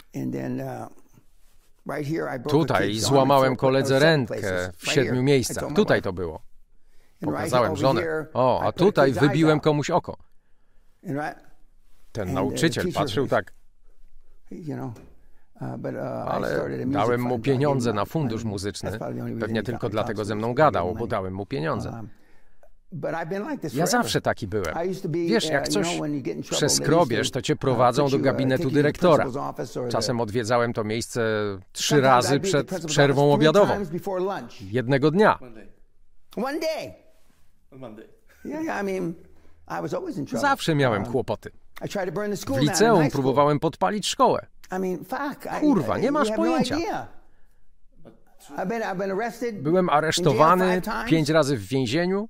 Tutaj 2.50 2.94
złamałem 3.00 3.56
koledze 3.56 4.00
rękę 4.00 4.72
w 4.78 4.92
siedmiu 4.92 5.24
miejscach. 5.24 5.74
Tutaj 5.76 6.02
to 6.02 6.14
było. 6.14 6.42
Pokazałem 7.22 7.76
żonę. 7.76 8.26
O, 8.34 8.62
a 8.62 8.72
tutaj 8.72 9.14
wybiłem 9.14 9.60
komuś 9.60 9.90
oko. 9.90 10.18
Ten 12.12 12.34
nauczyciel 12.34 12.94
patrzył 12.94 13.28
tak. 13.28 13.54
Ale 16.28 16.70
dałem 16.86 17.22
mu 17.22 17.40
pieniądze 17.40 17.94
na 17.94 18.06
fundusz 18.06 18.44
muzyczny. 18.44 19.00
Pewnie 19.40 19.64
tylko 19.64 19.90
dlatego 19.90 20.26
ze 20.26 20.36
mną 20.36 20.54
gadał, 20.54 20.96
bo 20.96 21.08
dałem 21.08 21.34
mu 21.34 21.46
pieniądze. 21.46 22.04
Ja 23.74 23.86
zawsze 23.86 24.22
taki 24.22 24.48
byłem. 24.48 24.74
Wiesz, 25.28 25.46
jak 25.50 25.68
coś 25.68 26.00
przeskrobiesz, 26.52 27.32
to 27.32 27.42
cię 27.42 27.56
prowadzą 27.56 28.10
do 28.10 28.20
gabinetu 28.20 28.70
dyrektora. 28.72 29.26
Czasem 29.90 30.22
odwiedzałem 30.22 30.74
to 30.74 30.84
miejsce 30.84 31.22
trzy 31.72 32.02
razy 32.02 32.40
przed 32.40 32.86
przerwą 32.86 33.34
obiadową. 33.34 33.74
Jednego 34.62 35.12
dnia. 35.12 35.40
Zawsze 40.34 40.76
miałem 40.76 41.06
kłopoty. 41.06 41.52
W 42.48 42.60
liceum 42.60 43.12
próbowałem 43.12 43.60
podpalić 43.60 44.08
szkołę. 44.08 44.46
Kurwa, 45.62 45.98
nie 45.98 46.12
masz 46.12 46.32
pojęcia. 46.32 46.78
Byłem 49.54 49.90
aresztowany 49.90 50.82
pięć 51.08 51.30
razy 51.30 51.58
w 51.58 51.68
więzieniu. 51.68 52.30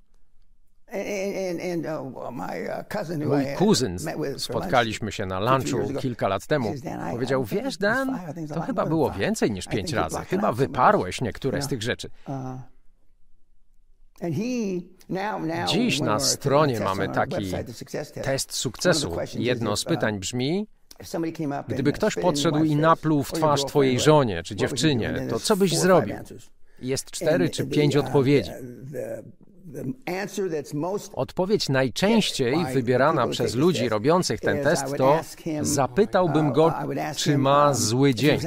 Mój 3.26 3.45
kuzyn, 3.58 3.97
spotkaliśmy 4.38 5.12
się 5.12 5.26
na 5.26 5.39
lunchu 5.39 5.78
kilka 6.00 6.28
lat 6.28 6.47
temu, 6.47 6.73
powiedział, 7.12 7.43
wiesz 7.43 7.78
Dan, 7.78 8.19
to 8.54 8.62
chyba 8.62 8.86
było 8.86 9.12
więcej 9.12 9.52
niż 9.52 9.65
pięć 9.67 9.93
razy, 9.93 10.17
chyba 10.17 10.52
wyparłeś 10.52 11.21
niektóre 11.21 11.62
z 11.62 11.67
tych 11.67 11.82
rzeczy. 11.82 12.10
Dziś 15.67 16.00
na 16.00 16.19
stronie 16.19 16.80
mamy 16.80 17.10
taki 17.10 17.52
test 18.23 18.54
sukcesu. 18.54 19.17
Jedno 19.34 19.78
z 19.78 19.86
pytań 19.86 20.19
brzmi, 20.19 20.67
gdyby 21.67 21.91
ktoś 21.91 22.15
podszedł 22.15 22.63
i 22.63 22.76
napluł 22.76 23.23
w 23.23 23.32
twarz 23.32 23.65
twojej 23.65 24.00
żonie 24.00 24.43
czy 24.43 24.56
dziewczynie, 24.56 25.28
to 25.30 25.39
co 25.39 25.58
byś 25.58 25.78
zrobił? 25.78 26.15
Jest 26.82 27.12
cztery 27.12 27.50
czy 27.50 27.65
pięć 27.67 27.95
odpowiedzi. 27.95 28.52
Odpowiedź 31.13 31.69
najczęściej 31.69 32.65
wybierana 32.73 33.27
przez 33.27 33.56
ludzi 33.56 33.89
robiących 33.89 34.39
ten 34.39 34.63
test 34.63 34.86
to 34.97 35.19
zapytałbym 35.62 36.53
go, 36.53 36.73
czy 37.15 37.38
ma 37.38 37.73
zły 37.73 38.15
dzień. 38.15 38.39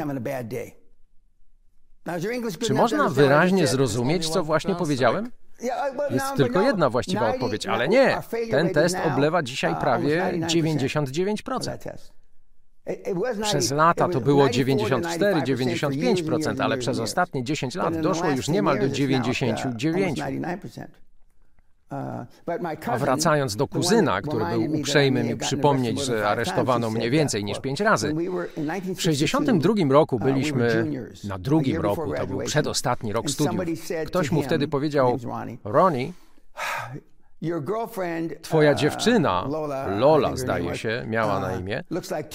Czy 2.60 2.74
można 2.74 3.08
wyraźnie 3.08 3.66
zrozumieć, 3.66 4.28
co 4.28 4.44
właśnie 4.44 4.74
powiedziałem? 4.74 5.30
Jest 6.10 6.34
tylko 6.36 6.62
jedna 6.62 6.90
właściwa 6.90 7.30
odpowiedź, 7.30 7.66
ale 7.66 7.88
nie. 7.88 8.18
Ten 8.50 8.70
test 8.70 8.96
oblewa 9.06 9.42
dzisiaj 9.42 9.74
prawie 9.80 10.32
99%. 10.46 11.78
Przez 13.42 13.70
lata 13.70 14.08
to 14.08 14.20
było 14.20 14.46
94-95%, 14.46 16.62
ale 16.62 16.78
przez 16.78 16.98
ostatnie 16.98 17.44
10 17.44 17.74
lat 17.74 18.00
doszło 18.00 18.30
już 18.30 18.48
niemal 18.48 18.78
do 18.78 18.86
99%. 18.86 20.86
A 22.86 22.98
wracając 22.98 23.56
do 23.56 23.66
kuzyna, 23.66 24.22
który 24.22 24.44
był 24.44 24.80
uprzejmy 24.80 25.24
mi 25.24 25.36
przypomnieć, 25.36 26.00
że 26.00 26.28
aresztowano 26.28 26.90
mnie 26.90 27.10
więcej 27.10 27.44
niż 27.44 27.60
pięć 27.60 27.80
razy, 27.80 28.14
w 28.96 29.02
62 29.02 29.74
roku 29.90 30.18
byliśmy 30.18 30.86
na 31.24 31.38
drugim 31.38 31.80
roku, 31.82 32.14
to 32.16 32.26
był 32.26 32.38
przedostatni 32.38 33.12
rok 33.12 33.30
studiów. 33.30 33.64
Ktoś 34.06 34.30
mu 34.30 34.42
wtedy 34.42 34.68
powiedział, 34.68 35.18
Ronnie, 35.64 36.12
Twoja 38.42 38.74
dziewczyna, 38.74 39.48
Lola 39.98 40.36
zdaje 40.36 40.76
się, 40.76 41.04
miała 41.06 41.40
na 41.40 41.56
imię, 41.56 41.84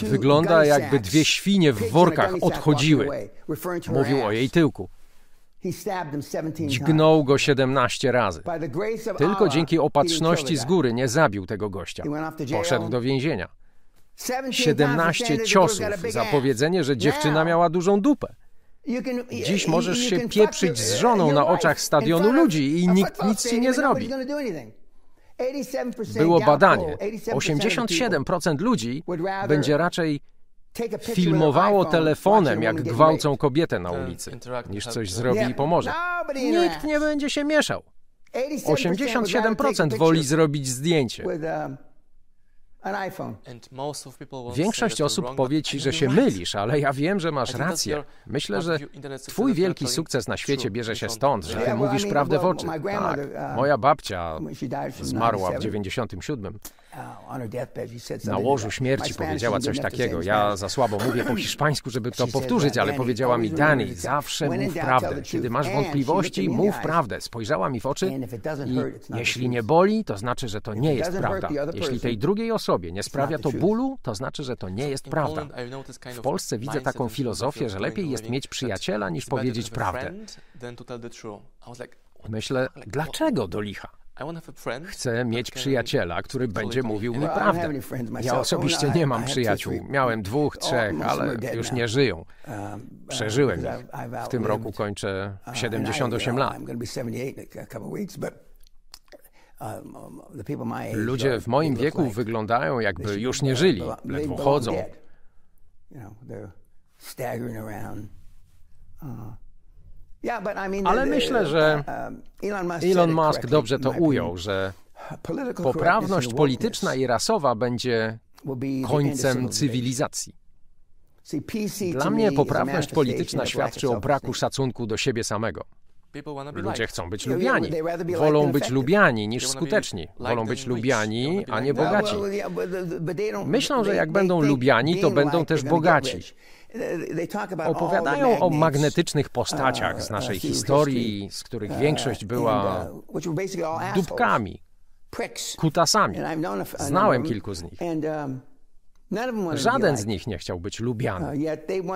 wygląda 0.01 0.65
jakby 0.65 0.99
dwie 0.99 1.25
świnie 1.25 1.73
w 1.73 1.91
workach 1.91 2.31
odchodziły. 2.41 3.29
Mówił 3.93 4.25
o 4.25 4.31
jej 4.31 4.49
tyłku. 4.49 4.89
Dźgnął 6.67 7.23
go 7.23 7.37
17 7.37 8.11
razy. 8.11 8.41
Tylko 9.17 9.49
dzięki 9.49 9.79
opatrzności 9.79 10.57
z 10.57 10.65
góry 10.65 10.93
nie 10.93 11.07
zabił 11.07 11.45
tego 11.45 11.69
gościa. 11.69 12.03
Poszedł 12.51 12.89
do 12.89 13.01
więzienia. 13.01 13.47
17 14.51 15.43
ciosów 15.43 15.85
za 16.09 16.25
powiedzenie, 16.25 16.83
że 16.83 16.97
dziewczyna 16.97 17.45
miała 17.45 17.69
dużą 17.69 18.01
dupę. 18.01 18.35
Dziś 19.31 19.67
możesz 19.67 19.99
się 19.99 20.29
pieprzyć 20.29 20.79
z 20.79 20.95
żoną 20.95 21.31
na 21.31 21.47
oczach 21.47 21.81
stadionu 21.81 22.31
ludzi 22.31 22.79
i 22.79 22.87
nikt 22.87 23.23
nic 23.23 23.49
ci 23.49 23.61
nie 23.61 23.73
zrobi. 23.73 24.09
Było 26.17 26.39
badanie. 26.39 26.97
87% 27.33 28.61
ludzi 28.61 29.03
będzie 29.47 29.77
raczej 29.77 30.19
filmowało 31.01 31.85
telefonem, 31.85 32.63
jak 32.63 32.81
gwałcą 32.81 33.37
kobietę 33.37 33.79
na 33.79 33.91
ulicy, 33.91 34.31
niż 34.69 34.87
coś 34.87 35.11
zrobi 35.11 35.49
i 35.49 35.53
pomoże. 35.53 35.93
Nikt 36.35 36.83
nie 36.83 36.99
będzie 36.99 37.29
się 37.29 37.43
mieszał. 37.43 37.83
87% 38.65 39.97
woli 39.97 40.23
zrobić 40.23 40.67
zdjęcie. 40.67 41.25
Większość 44.55 45.01
osób 45.01 45.35
powie 45.35 45.61
ci, 45.61 45.79
że 45.79 45.93
się 45.93 46.09
mylisz, 46.09 46.55
ale 46.55 46.79
ja 46.79 46.93
wiem, 46.93 47.19
że 47.19 47.31
masz 47.31 47.53
rację. 47.53 48.03
Myślę, 48.27 48.61
że 48.61 48.77
twój 49.27 49.53
wielki 49.53 49.87
sukces 49.87 50.27
na 50.27 50.37
świecie 50.37 50.71
bierze 50.71 50.95
się 50.95 51.09
stąd, 51.09 51.45
że 51.45 51.57
ty 51.57 51.75
mówisz 51.75 52.05
prawdę 52.05 52.39
w 52.39 52.45
oczy. 52.45 52.67
Tak, 52.67 52.81
moja 53.55 53.77
babcia 53.77 54.39
zmarła 55.01 55.51
w 55.51 55.59
97. 55.59 56.59
Na 58.25 58.37
łożu 58.37 58.71
śmierci 58.71 59.13
powiedziała 59.13 59.59
coś 59.59 59.79
takiego. 59.79 60.21
Ja 60.21 60.55
za 60.55 60.69
słabo 60.69 60.97
mówię 61.05 61.23
po 61.23 61.35
hiszpańsku, 61.45 61.89
żeby 61.89 62.11
to 62.11 62.27
powtórzyć, 62.27 62.77
ale 62.77 62.93
powiedziała 62.93 63.37
mi, 63.37 63.49
Dani, 63.49 63.95
zawsze 63.95 64.49
mów 64.49 64.73
prawdę. 64.73 65.21
Kiedy 65.21 65.49
masz 65.49 65.69
wątpliwości, 65.69 66.49
mów 66.49 66.75
prawdę. 66.79 67.21
Spojrzała 67.21 67.69
mi 67.69 67.79
w 67.79 67.85
oczy 67.85 68.11
i 68.65 69.17
jeśli 69.17 69.49
nie 69.49 69.63
boli, 69.63 70.05
to 70.05 70.17
znaczy, 70.17 70.47
że 70.47 70.61
to 70.61 70.73
nie 70.73 70.95
jest 70.95 71.17
prawda. 71.17 71.49
Jeśli 71.73 71.99
tej 71.99 72.17
drugiej 72.17 72.51
osobie 72.51 72.91
nie 72.91 73.03
sprawia 73.03 73.39
to 73.39 73.51
bólu, 73.51 73.97
to 74.01 74.15
znaczy, 74.15 74.43
że 74.43 74.57
to 74.57 74.69
nie 74.69 74.89
jest 74.89 75.09
prawda. 75.09 75.47
W 76.13 76.21
Polsce 76.21 76.57
widzę 76.57 76.81
taką 76.81 77.09
filozofię, 77.09 77.69
że 77.69 77.79
lepiej 77.79 78.09
jest 78.09 78.29
mieć 78.29 78.47
przyjaciela, 78.47 79.09
niż 79.09 79.25
powiedzieć 79.25 79.69
prawdę. 79.69 80.13
Myślę, 82.29 82.67
dlaczego 82.87 83.47
do 83.47 83.61
licha? 83.61 84.04
Chcę 84.85 85.25
mieć 85.25 85.51
przyjaciela, 85.51 86.21
który 86.21 86.47
będzie 86.47 86.83
mówił 86.83 87.13
mi 87.13 87.27
prawdę. 87.27 87.69
Ja 88.21 88.39
osobiście 88.39 88.91
nie 88.95 89.07
mam 89.07 89.23
przyjaciół. 89.25 89.73
Miałem 89.89 90.21
dwóch, 90.21 90.57
trzech, 90.57 90.93
ale 91.07 91.37
już 91.53 91.71
nie 91.71 91.87
żyją. 91.87 92.25
Przeżyłem 93.07 93.59
ich. 93.59 93.65
W 94.25 94.27
tym 94.27 94.45
roku 94.45 94.71
kończę 94.71 95.37
78 95.53 96.37
lat. 96.37 96.57
Ludzie 100.93 101.41
w 101.41 101.47
moim 101.47 101.75
wieku 101.75 102.09
wyglądają, 102.09 102.79
jakby 102.79 103.19
już 103.19 103.41
nie 103.41 103.55
żyli, 103.55 103.83
ledwo 104.05 104.37
chodzą. 104.37 104.75
Ale 110.85 111.05
myślę, 111.05 111.45
że 111.45 111.83
Elon 112.83 113.11
Musk 113.11 113.45
dobrze 113.45 113.79
to 113.79 113.91
ujął, 113.91 114.37
że 114.37 114.73
poprawność 115.63 116.33
polityczna 116.33 116.95
i 116.95 117.07
rasowa 117.07 117.55
będzie 117.55 118.19
końcem 118.87 119.49
cywilizacji. 119.49 120.35
Dla 121.91 122.09
mnie 122.09 122.31
poprawność 122.31 122.91
polityczna 122.91 123.45
świadczy 123.45 123.89
o 123.89 123.99
braku 123.99 124.33
szacunku 124.33 124.87
do 124.87 124.97
siebie 124.97 125.23
samego. 125.23 125.65
Ludzie 126.53 126.87
chcą 126.87 127.09
być 127.09 127.25
lubiani. 127.25 127.69
Wolą 128.17 128.51
być 128.51 128.69
lubiani 128.69 129.27
niż 129.27 129.47
skuteczni. 129.47 130.07
Wolą 130.19 130.45
być 130.45 130.65
lubiani, 130.65 131.45
a 131.49 131.59
nie 131.59 131.73
bogaci. 131.73 132.15
Myślą, 133.45 133.83
że 133.83 133.95
jak 133.95 134.11
będą 134.11 134.41
lubiani, 134.41 135.01
to 135.01 135.11
będą 135.11 135.45
też 135.45 135.63
bogaci. 135.63 136.19
Opowiadają 137.65 138.39
o 138.39 138.49
magnetycznych 138.49 139.29
postaciach 139.29 140.03
z 140.03 140.05
uh, 140.05 140.11
naszej 140.11 140.35
uh, 140.35 140.41
historii, 140.41 141.29
z 141.31 141.43
których 141.43 141.71
uh, 141.71 141.77
większość 141.77 142.25
była 142.25 142.87
uh, 142.89 143.93
dupkami, 143.95 144.61
kutasami. 145.57 146.17
Znałem 146.77 147.23
kilku 147.23 147.53
z 147.53 147.63
nich. 147.63 147.79
um, 147.81 148.41
Żaden 149.53 149.97
z 149.97 150.05
nich 150.05 150.27
nie 150.27 150.37
chciał 150.37 150.59
być 150.59 150.79
Uh, 150.79 150.85
lubiany. 150.85 151.37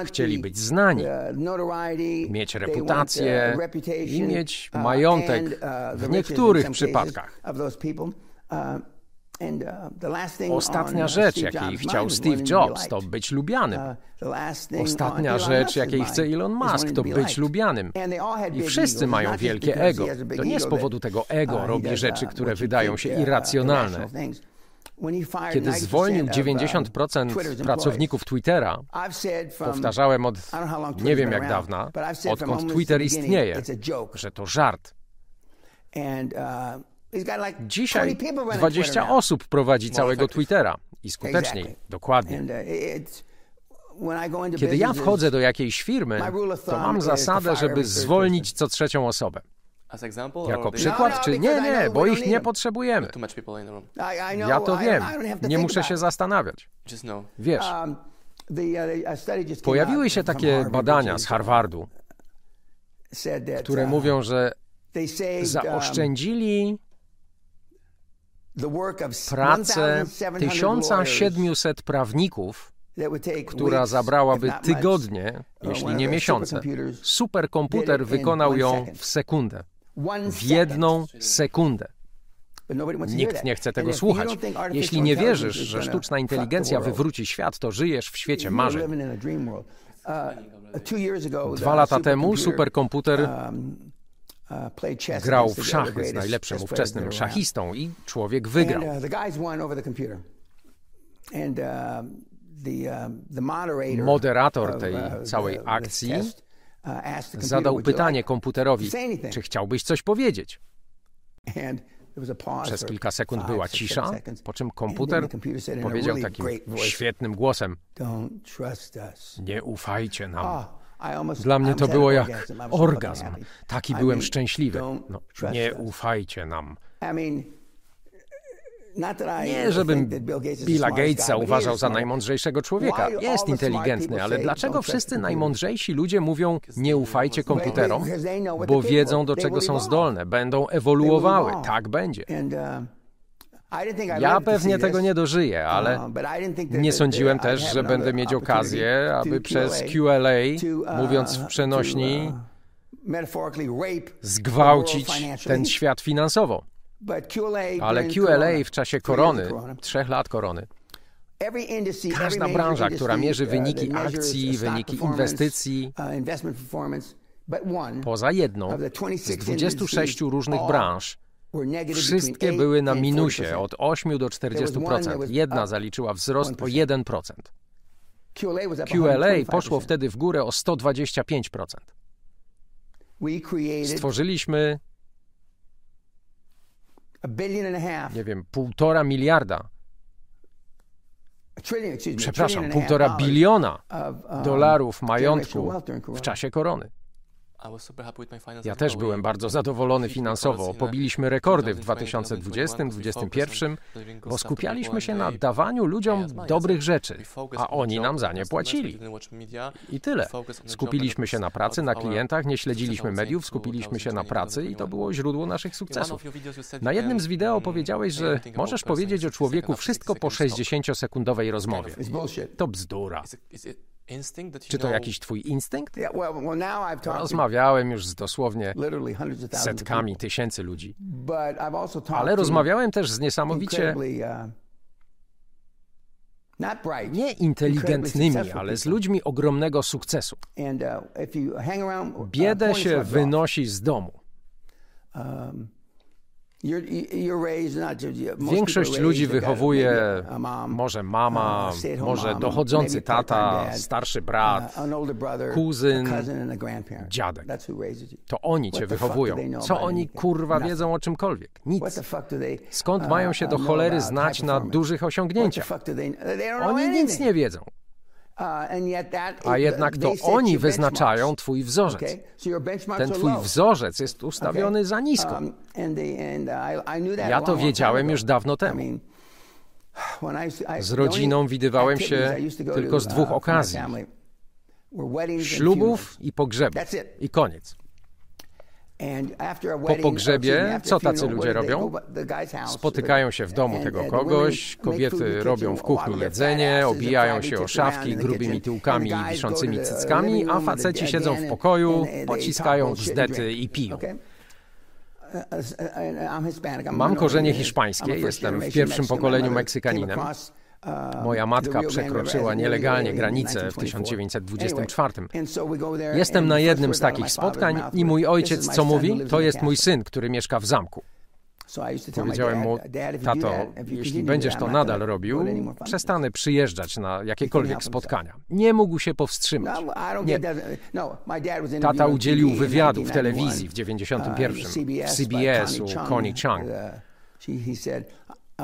Chcieli 0.06 0.40
być 0.40 0.58
znani, 0.58 1.04
uh, 1.04 2.30
mieć 2.30 2.56
reputację 2.56 3.58
uh, 3.76 3.88
i 4.08 4.22
mieć 4.22 4.72
uh, 4.74 4.82
majątek 4.82 5.44
uh, 5.46 6.00
w 6.00 6.10
niektórych 6.10 6.72
przypadkach. 6.72 7.42
Uh, 9.42 10.56
Ostatnia 10.56 11.06
uh, 11.06 11.12
rzecz, 11.12 11.38
jakiej 11.38 11.78
chciał 11.78 12.10
Steve 12.10 12.44
Jobs, 12.50 12.88
to 12.88 13.02
być 13.02 13.32
lubianym. 13.32 13.82
Uh, 14.22 14.82
Ostatnia 14.82 15.38
rzecz, 15.38 15.76
jakiej 15.76 16.04
chce 16.04 16.24
Elon 16.24 16.54
Musk, 16.54 16.92
to 16.92 17.04
być 17.04 17.38
lubianym. 17.38 17.92
I 18.54 18.62
wszyscy 18.64 19.08
mają 19.08 19.38
wielkie 19.38 19.82
ego. 19.82 20.06
To 20.38 20.44
nie 20.44 20.60
z 20.60 20.68
powodu 20.68 21.00
tego 21.00 21.26
ego 21.30 21.68
robi 21.68 21.98
rzeczy, 21.98 22.28
które 22.28 22.56
wydają 22.56 22.98
się 22.98 23.22
irracjonalne. 23.22 24.08
Kiedy 25.54 25.72
90% 25.72 25.80
zwolnił 25.80 26.26
of, 26.26 26.30
uh, 26.30 26.36
90% 26.36 27.34
Twitter's 27.34 27.64
pracowników 27.64 28.26
Twittera, 28.26 28.80
powtarzałem 29.60 30.26
od 30.26 30.36
nie 31.02 31.16
wiem 31.16 31.32
jak 31.32 31.48
dawna, 31.50 31.92
odkąd 32.32 32.74
Twitter 32.74 33.02
istnieje, 33.02 33.62
że 34.14 34.32
to 34.32 34.46
żart. 34.46 34.94
Dzisiaj 37.60 38.16
20 38.16 38.26
people 38.26 38.44
running 38.44 38.60
20 38.60 38.84
Twitter 38.84 39.04
now. 39.04 39.18
osób 39.18 39.48
prowadzi 39.48 39.92
całego. 39.92 40.28
Twittera 40.28 40.76
i 41.04 41.12
skuteczniej, 41.12 41.76
dokładnie. 41.90 42.44
Uh, 44.00 44.56
Kiedy 44.60 44.78
ja 44.78 44.94
wchodzę 44.94 45.32
do 45.32 45.40
jakiejś 45.40 45.84
firmy, 45.84 46.22
to 46.66 46.80
mam 46.80 47.02
zasadę, 47.02 47.56
żeby 47.56 47.86
zwolnić 47.86 48.52
co 48.52 48.68
trzecią 48.68 49.08
osobę. 49.08 49.42
Jako 50.50 50.72
przykład, 50.72 51.14
no, 51.16 51.24
czy 51.24 51.32
because 51.32 51.62
nie, 51.62 51.72
nie, 51.72 51.90
bo 51.90 52.06
ich 52.06 52.26
nie 52.28 52.40
potrzebujemy. 52.40 53.08
Ja 54.36 54.60
to 54.60 54.78
wiem, 54.78 55.04
nie 55.42 55.58
muszę 55.58 55.84
się 55.84 55.98
zastanawiać. 55.98 56.70
Wiesz, 57.40 57.66
Um, 57.72 57.96
uh, 58.52 59.62
pojawiły 59.64 60.10
się 60.10 60.24
takie 60.24 60.66
badania 60.72 61.18
z 61.18 61.26
Harvardu, 61.26 61.88
które 63.60 63.84
uh, 63.84 63.90
mówią, 63.90 64.22
że 64.22 64.52
um, 64.96 65.46
zaoszczędzili 65.46 66.78
pracę 69.30 70.06
1,700 70.06 70.22
lawyers 70.22 70.88
1700 70.88 71.82
prawników, 71.82 72.72
która 73.48 73.86
zabrałaby 73.86 74.54
tygodnie, 74.64 75.44
jeśli 75.64 75.96
nie 75.96 76.08
miesiące. 76.08 76.62
Superkomputer 77.02 78.06
wykonał 78.06 78.58
ją 78.58 78.86
w 78.96 79.06
sekundę. 79.06 79.64
W 80.32 80.44
jedną 80.44 81.06
sekundę. 81.20 81.88
Nikt 83.08 83.44
nie 83.44 83.56
chce 83.56 83.74
tego 83.74 83.94
słuchać. 83.94 84.38
Jeśli 84.72 85.02
nie 85.02 85.16
wierzysz, 85.16 85.56
że 85.56 85.84
sztuczna 85.84 86.20
inteligencja 86.20 86.80
wywróci 86.80 87.26
świat, 87.26 87.60
to 87.60 87.72
żyjesz 87.72 88.10
w 88.10 88.18
świecie 88.18 88.52
marzeń. 88.52 88.92
Uh, 90.06 91.56
Dwa 91.56 91.76
lata 91.76 92.00
temu 92.00 92.38
superkomputer 92.38 93.30
grał 95.24 95.54
w 95.54 95.68
szachy 95.68 96.06
z 96.06 96.14
najlepszym 96.14 96.62
ówczesnym 96.62 97.12
szachistą 97.12 97.74
i 97.74 97.92
człowiek 98.06 98.48
wygrał. 98.48 98.84
uh, 104.00 104.06
moderator 104.06 104.80
tej 104.80 104.96
całej 105.24 105.60
akcji 105.66 106.14
Zadał 107.34 107.74
"Would 107.74 107.88
you 107.88 107.94
pytanie 107.94 108.20
like-" 108.20 108.28
komputerowi, 108.28 108.90
czy 109.32 109.42
chciałbyś 109.42 109.84
coś 109.84 110.02
powiedzieć? 110.02 110.62
Przez 112.64 112.86
kilka 112.86 113.12
sekund 113.12 113.46
była 113.46 113.68
cisza, 113.68 114.12
po 114.44 114.54
czym 114.54 114.72
komputer 114.72 115.28
powiedział 115.82 116.18
takim 116.18 116.46
świetnym 116.76 117.36
głosem. 117.36 117.78
Nie 119.40 119.64
ufajcie 119.64 120.28
nam. 120.28 120.66
Dla 121.44 121.60
mnie 121.60 121.76
to 121.76 121.88
było 121.88 122.12
jak 122.12 122.48
orgazm. 122.72 123.26
Taki 123.68 123.96
byłem 123.96 124.22
szczęśliwy. 124.22 124.80
No, 125.10 125.22
nie 125.52 125.74
ufajcie 125.74 126.46
nam. 126.46 126.78
Nie, 129.46 129.72
żebym 129.72 130.10
Billa 130.66 130.92
Gatesa 130.92 131.36
uważał 131.36 131.78
za 131.78 131.90
najmądrzejszego 131.90 132.62
człowieka. 132.62 133.10
Jest 133.10 133.50
inteligentny, 133.50 134.24
ale 134.24 134.38
dlaczego 134.38 134.74
"Don't 134.74 134.76
trust 134.76 134.90
wszyscy 134.90 135.10
computers"? 135.10 135.22
najmądrzejsi 135.22 135.94
ludzie 135.94 136.22
mówią 136.22 136.60
nie 136.78 136.98
ufajcie 136.98 137.44
komputerom? 137.44 138.04
Bo 138.68 138.82
wiedzą, 138.82 139.26
do 139.26 139.36
czego 139.36 139.62
są 139.62 139.80
zdolne, 139.80 140.26
będą 140.26 140.68
ewoluowały. 140.68 141.52
Tak 141.66 141.88
będzie. 141.88 142.24
Ja 144.20 144.42
pewnie 144.42 144.78
tego 144.78 145.02
nie 145.02 145.14
dożyję, 145.14 145.68
ale 145.68 146.00
uh, 146.00 146.72
nie 146.72 146.92
sądziłem 146.94 147.40
też, 147.40 147.74
że 147.74 147.84
będę 147.84 148.14
mieć 148.14 148.34
okazję, 148.34 149.14
aby 149.16 149.42
przez 149.42 149.84
QLA, 149.92 150.40
uh, 150.82 150.98
mówiąc 150.98 151.38
w 151.38 151.46
przenośni, 151.48 152.34
uh, 153.06 153.30
the 153.56 154.12
zgwałcić 154.22 155.08
ten 155.48 155.66
świat 155.66 156.02
finansowo. 156.02 156.64
Ale 157.82 158.04
QLA 158.04 158.64
w 158.66 158.72
czasie 158.72 159.02
korony, 159.02 159.50
trzech 159.82 160.10
lat 160.10 160.30
korony, 160.30 160.68
każda 162.18 162.48
branża, 162.48 162.90
która 162.90 163.18
mierzy 163.18 163.46
wyniki 163.46 163.94
akcji, 163.94 164.58
wyniki 164.58 164.98
inwestycji, 165.04 165.94
poza 168.04 168.32
jedną, 168.32 168.70
z 168.70 168.92
26 168.94 169.38
26 169.40 170.22
industries, 170.22 170.32
różnych 170.32 170.62
branż, 170.68 171.18
wszystkie 171.94 172.54
były 172.54 172.78
8 172.78 172.86
na 172.86 172.96
minusie 172.96 173.44
40%. 173.44 173.58
od 173.58 173.76
8 173.78 174.18
do 174.18 174.28
40%. 174.28 175.30
Jedna 175.30 175.68
zaliczyła 175.68 176.14
wzrost 176.14 176.52
o 176.62 176.66
1%. 176.66 177.34
QLA 178.34 178.70
was 178.70 178.80
up 178.80 178.92
QLA 178.92 179.28
125%. 179.28 179.46
poszło 179.46 179.80
wtedy 179.80 180.10
w 180.10 180.18
górę 180.18 180.44
o 180.44 180.50
125%. 180.50 181.76
We 183.22 183.40
created 183.40 183.98
Stworzyliśmy, 183.98 184.80
nie 188.16 188.24
wiem, 188.24 188.46
półtora 188.52 189.04
miliarda, 189.04 189.70
przepraszam, 192.18 192.70
półtora 192.70 193.18
biliona 193.18 193.82
um, 193.92 194.44
dolarów 194.44 195.02
majątku 195.02 195.74
w 196.08 196.22
czasie 196.22 196.52
korony. 196.52 196.90
Ja 198.64 198.76
też 198.76 198.98
byłem 198.98 199.22
bardzo 199.22 199.50
zadowolony 199.50 200.10
finansowo. 200.10 200.74
Pobiliśmy 200.74 201.30
rekordy 201.30 201.74
w 201.74 201.80
2020, 201.80 202.78
2020-2021, 202.78 203.78
delivering 203.94 204.24
good 204.24 204.32
bo 204.32 204.38
stuff 204.38 204.50
to 204.50 204.56
skupialiśmy 204.56 205.02
się 205.02 205.16
na 205.16 205.32
dawaniu 205.32 205.86
ludziom 205.86 206.20
money. 206.20 206.48
dobrych 206.48 206.82
rzeczy, 206.82 207.24
a 207.58 207.70
oni 207.70 208.00
nam 208.00 208.20
za 208.20 208.34
nie 208.34 208.46
płacili. 208.46 209.00
I 209.90 210.02
tyle. 210.02 210.28
Skupiliśmy 210.66 211.28
się 211.28 211.40
na 211.40 211.52
pracy, 211.52 211.82
na 211.82 211.96
klientach, 211.96 212.46
nie 212.46 212.58
śledziliśmy 212.58 213.12
mediów, 213.12 213.46
skupiliśmy 213.46 214.00
się 214.00 214.10
na 214.10 214.24
2020, 214.24 214.30
pracy 214.30 214.72
i 214.72 214.76
to 214.76 214.88
2021. 214.88 214.90
było 214.90 215.14
źródło 215.14 215.46
naszych 215.46 215.76
sukcesów. 215.76 216.24
Na 216.82 216.94
jednym 216.94 217.20
z 217.20 217.28
wideo 217.28 217.52
mm, 217.52 217.62
powiedziałeś, 217.62 218.14
że 218.14 218.40
możesz 218.56 218.84
powiedzieć 218.84 219.26
o 219.26 219.30
60 219.30 219.34
człowieku 219.34 219.76
wszystko 219.76 220.16
po 220.16 220.30
60 220.30 220.86
seconds. 220.86 221.10
60-sekundowej 221.10 221.52
rozmowie. 221.52 221.96
To 222.58 222.68
bzdura. 222.68 223.24
Czy 224.68 224.78
to 224.78 224.90
jakiś 224.90 225.20
twój 225.20 225.48
instynkt? 225.48 225.96
Rozmawiałem 227.06 227.92
już 227.92 228.08
z 228.08 228.16
dosłownie 228.16 228.74
setkami, 229.54 230.16
tysięcy 230.16 230.64
ludzi. 230.64 230.96
Ale 232.08 232.36
rozmawiałem 232.36 232.92
też 232.92 233.12
z 233.12 233.20
niesamowicie 233.20 233.96
uh, 233.98 234.02
nie 237.12 237.32
inteligentnymi, 237.32 238.52
ale 238.52 238.78
z 238.78 238.86
ludzi 238.86 239.24
ogromnego 239.24 239.84
sukcesu. 239.84 240.38
Uh, 240.58 240.66
uh, 242.16 242.30
Biedę 242.30 242.76
się 242.76 243.04
wynosi 243.04 243.66
z 243.66 243.82
domu. 243.82 244.20
Większość 248.52 249.00
ludzi 249.00 249.28
wychowuje 249.28 250.24
może 250.68 251.04
mama, 251.04 251.72
może 252.00 252.36
dochodzący 252.36 253.02
tata, 253.02 253.66
starszy 253.74 254.22
brat. 254.22 254.78
kuzyn, 255.54 256.10
dziadek. 257.08 257.46
To 258.28 258.42
oni 258.42 258.72
cię 258.72 258.88
wychowują. 258.88 259.60
Co 259.62 259.82
oni 259.82 260.10
kurwa 260.10 260.60
wiedzą 260.60 260.94
o 260.94 261.00
czymkolwiek? 261.00 261.52
Nic. 261.66 261.84
Skąd 262.70 263.04
uh, 263.04 263.10
mają 263.10 263.34
się 263.34 263.48
do 263.48 263.56
uh, 263.56 263.66
cholery 263.66 264.02
znać 264.02 264.44
na 264.44 264.60
dużych 264.60 265.04
osiągnięciach? 265.04 265.68
Oni 266.62 266.90
nic 266.90 267.20
nie 267.20 267.34
wiedzą. 267.34 267.60
A 269.46 269.58
jednak 269.58 269.98
to 269.98 270.14
oni 270.22 270.58
wyznaczają 270.58 271.36
twój 271.36 271.64
wzorzec. 271.64 272.18
Ten 272.98 273.12
twój 273.12 273.32
wzorzec 273.42 274.00
jest 274.00 274.24
ustawiony 274.24 274.86
za 274.86 275.00
nisko. 275.00 275.34
Um, 275.34 275.54
Ja 277.30 277.42
to 277.42 277.58
wiedziałem 277.58 278.10
już 278.10 278.24
dawno 278.24 278.58
temu. 278.58 279.00
Z 280.80 280.92
rodziną 280.92 281.48
widywałem 281.48 282.00
się 282.00 282.36
tylko 282.74 283.00
z 283.00 283.06
uh, 283.06 283.12
dwóch 283.12 283.32
okazji: 283.32 283.80
ślubów 285.44 286.18
i 286.22 286.34
pogrzebów. 286.34 286.82
I 287.20 287.30
koniec. 287.30 287.79
Po 289.88 289.96
pogrzebie, 289.96 290.80
co 290.84 291.00
tacy 291.00 291.28
ludzie 291.28 291.54
robią? 291.54 291.92
Spotykają 292.68 293.32
się 293.32 293.46
w 293.46 293.54
domu 293.54 293.84
tego 293.84 294.04
kogoś, 294.04 294.76
kobiety 294.76 295.44
robią 295.44 295.76
w 295.76 295.82
kuchni 295.82 296.20
jedzenie, 296.20 296.88
obijają 296.88 297.42
się 297.42 297.60
o 297.60 297.68
szafki 297.68 298.16
grubymi 298.16 298.62
tyłkami 298.62 299.12
i 299.12 299.32
wiszącymi 299.32 299.80
cyckami, 299.84 300.50
a 300.50 300.60
faceci 300.60 301.08
siedzą 301.08 301.36
w 301.36 301.50
pokoju, 301.50 302.08
pociskają 302.28 302.94
bzdety 302.94 303.54
i 303.54 303.70
piją. 303.70 303.98
Mam 306.92 307.16
korzenie 307.16 307.54
hiszpańskie, 307.54 308.20
jestem 308.20 308.62
w 308.62 308.74
pierwszym 308.74 309.08
pokoleniu 309.08 309.52
Meksykaninem. 309.52 310.20
Moja 311.24 311.46
matka 311.46 311.84
przekroczyła 311.84 312.54
nielegalnie 312.54 313.14
granicę 313.14 313.72
w 313.72 313.76
1924. 313.76 315.14
Jestem 316.14 316.48
na 316.48 316.60
jednym 316.60 316.94
z 316.94 317.00
takich 317.00 317.32
spotkań 317.32 317.82
i 317.94 318.06
mój 318.06 318.26
ojciec 318.26 318.68
co 318.68 318.86
mówi? 318.86 319.22
To 319.30 319.40
jest 319.40 319.62
mój 319.62 319.78
syn, 319.78 320.04
który 320.04 320.30
mieszka 320.30 320.60
w 320.60 320.66
zamku. 320.66 321.04
Powiedziałem 322.16 322.60
mu, 322.60 322.78
tato, 323.24 323.54
jeśli 323.88 324.24
będziesz 324.24 324.56
to 324.56 324.68
nadal 324.68 325.00
robił, 325.00 325.46
przestanę 325.86 326.32
przyjeżdżać 326.32 326.98
na 326.98 327.24
jakiekolwiek 327.24 327.84
spotkania. 327.84 328.34
Nie 328.50 328.74
mógł 328.74 329.00
się 329.00 329.14
powstrzymać. 329.14 329.80
Nie. 330.26 330.40
Tata 331.82 332.08
udzielił 332.08 332.50
wywiadu 332.56 333.06
w 333.06 333.12
telewizji 333.12 333.70
w 333.70 333.74
91 333.74 334.54
w 335.08 335.12
CBS 335.12 335.80
u 335.80 335.86
Connie 336.10 336.34
Chung. 336.34 336.64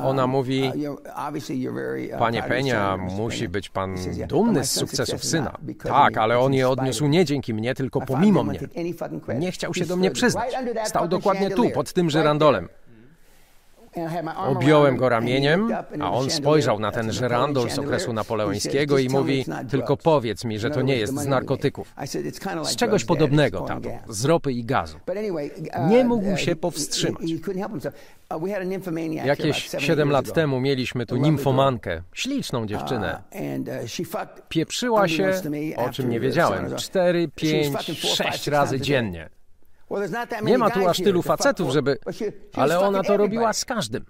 Ona 0.03 0.27
mówi, 0.27 0.71
panie 2.19 2.43
Penia, 2.43 2.97
musi 2.97 3.49
być 3.49 3.69
pan 3.69 3.95
dumny 4.27 4.65
z 4.65 4.71
sukcesów 4.71 5.25
syna. 5.25 5.58
Tak, 5.84 6.17
ale 6.17 6.39
on 6.39 6.53
je 6.53 6.69
odniósł 6.69 7.08
nie 7.08 7.25
dzięki 7.25 7.53
mnie, 7.53 7.75
tylko 7.75 8.01
pomimo 8.01 8.43
mnie. 8.43 8.60
Nie 9.39 9.51
chciał 9.51 9.73
się 9.73 9.86
do 9.86 9.95
mnie 9.97 10.12
przyznać. 10.12 10.53
Stał 10.84 11.08
dokładnie 11.08 11.49
tu, 11.49 11.69
pod 11.69 11.93
tym 11.93 12.10
żyrandolem. 12.10 12.69
Objąłem 14.38 14.97
go 14.97 15.10
ramieniem, 15.10 15.73
a 16.01 16.12
on 16.12 16.29
spojrzał 16.29 16.79
na 16.79 16.91
ten 16.91 17.12
żyrandol 17.12 17.69
z 17.69 17.79
okresu 17.79 18.13
napoleońskiego 18.13 18.97
i 18.97 19.10
mówi, 19.10 19.45
tylko 19.69 19.97
powiedz 19.97 20.45
mi, 20.45 20.60
że 20.60 20.69
to 20.69 20.81
nie 20.81 20.97
jest 20.97 21.17
z 21.17 21.25
narkotyków. 21.25 21.93
Z 22.63 22.75
czegoś 22.75 23.05
podobnego, 23.05 23.62
tato, 23.62 23.89
z 24.10 24.25
ropy 24.25 24.53
i 24.53 24.63
gazu. 24.63 24.97
Nie 25.88 26.03
mógł 26.03 26.38
się 26.38 26.55
powstrzymać. 26.55 27.21
Jakieś 29.25 29.69
7 29.77 30.10
lat 30.10 30.34
temu 30.34 30.60
mieliśmy 30.60 31.05
tu 31.05 31.15
nimfomankę, 31.17 32.01
śliczną 32.13 32.65
dziewczynę. 32.65 33.21
Pieprzyła 34.49 35.08
się, 35.08 35.34
o 35.75 35.89
czym 35.89 36.10
nie 36.10 36.19
wiedziałem, 36.19 36.75
4, 36.75 37.29
5, 37.36 37.77
6 37.97 38.47
razy 38.47 38.81
dziennie. 38.81 39.29
Nie 40.41 40.58
ma 40.58 40.69
tu 40.69 40.80
aż 40.89 40.98
tylu 40.98 41.21
facetów, 41.21 41.71
żeby. 41.71 41.98
Ale 42.54 42.80
ona 42.80 43.04
to 43.04 43.17
robiła 43.17 43.54
z 43.54 43.65
każdym. 43.65 44.06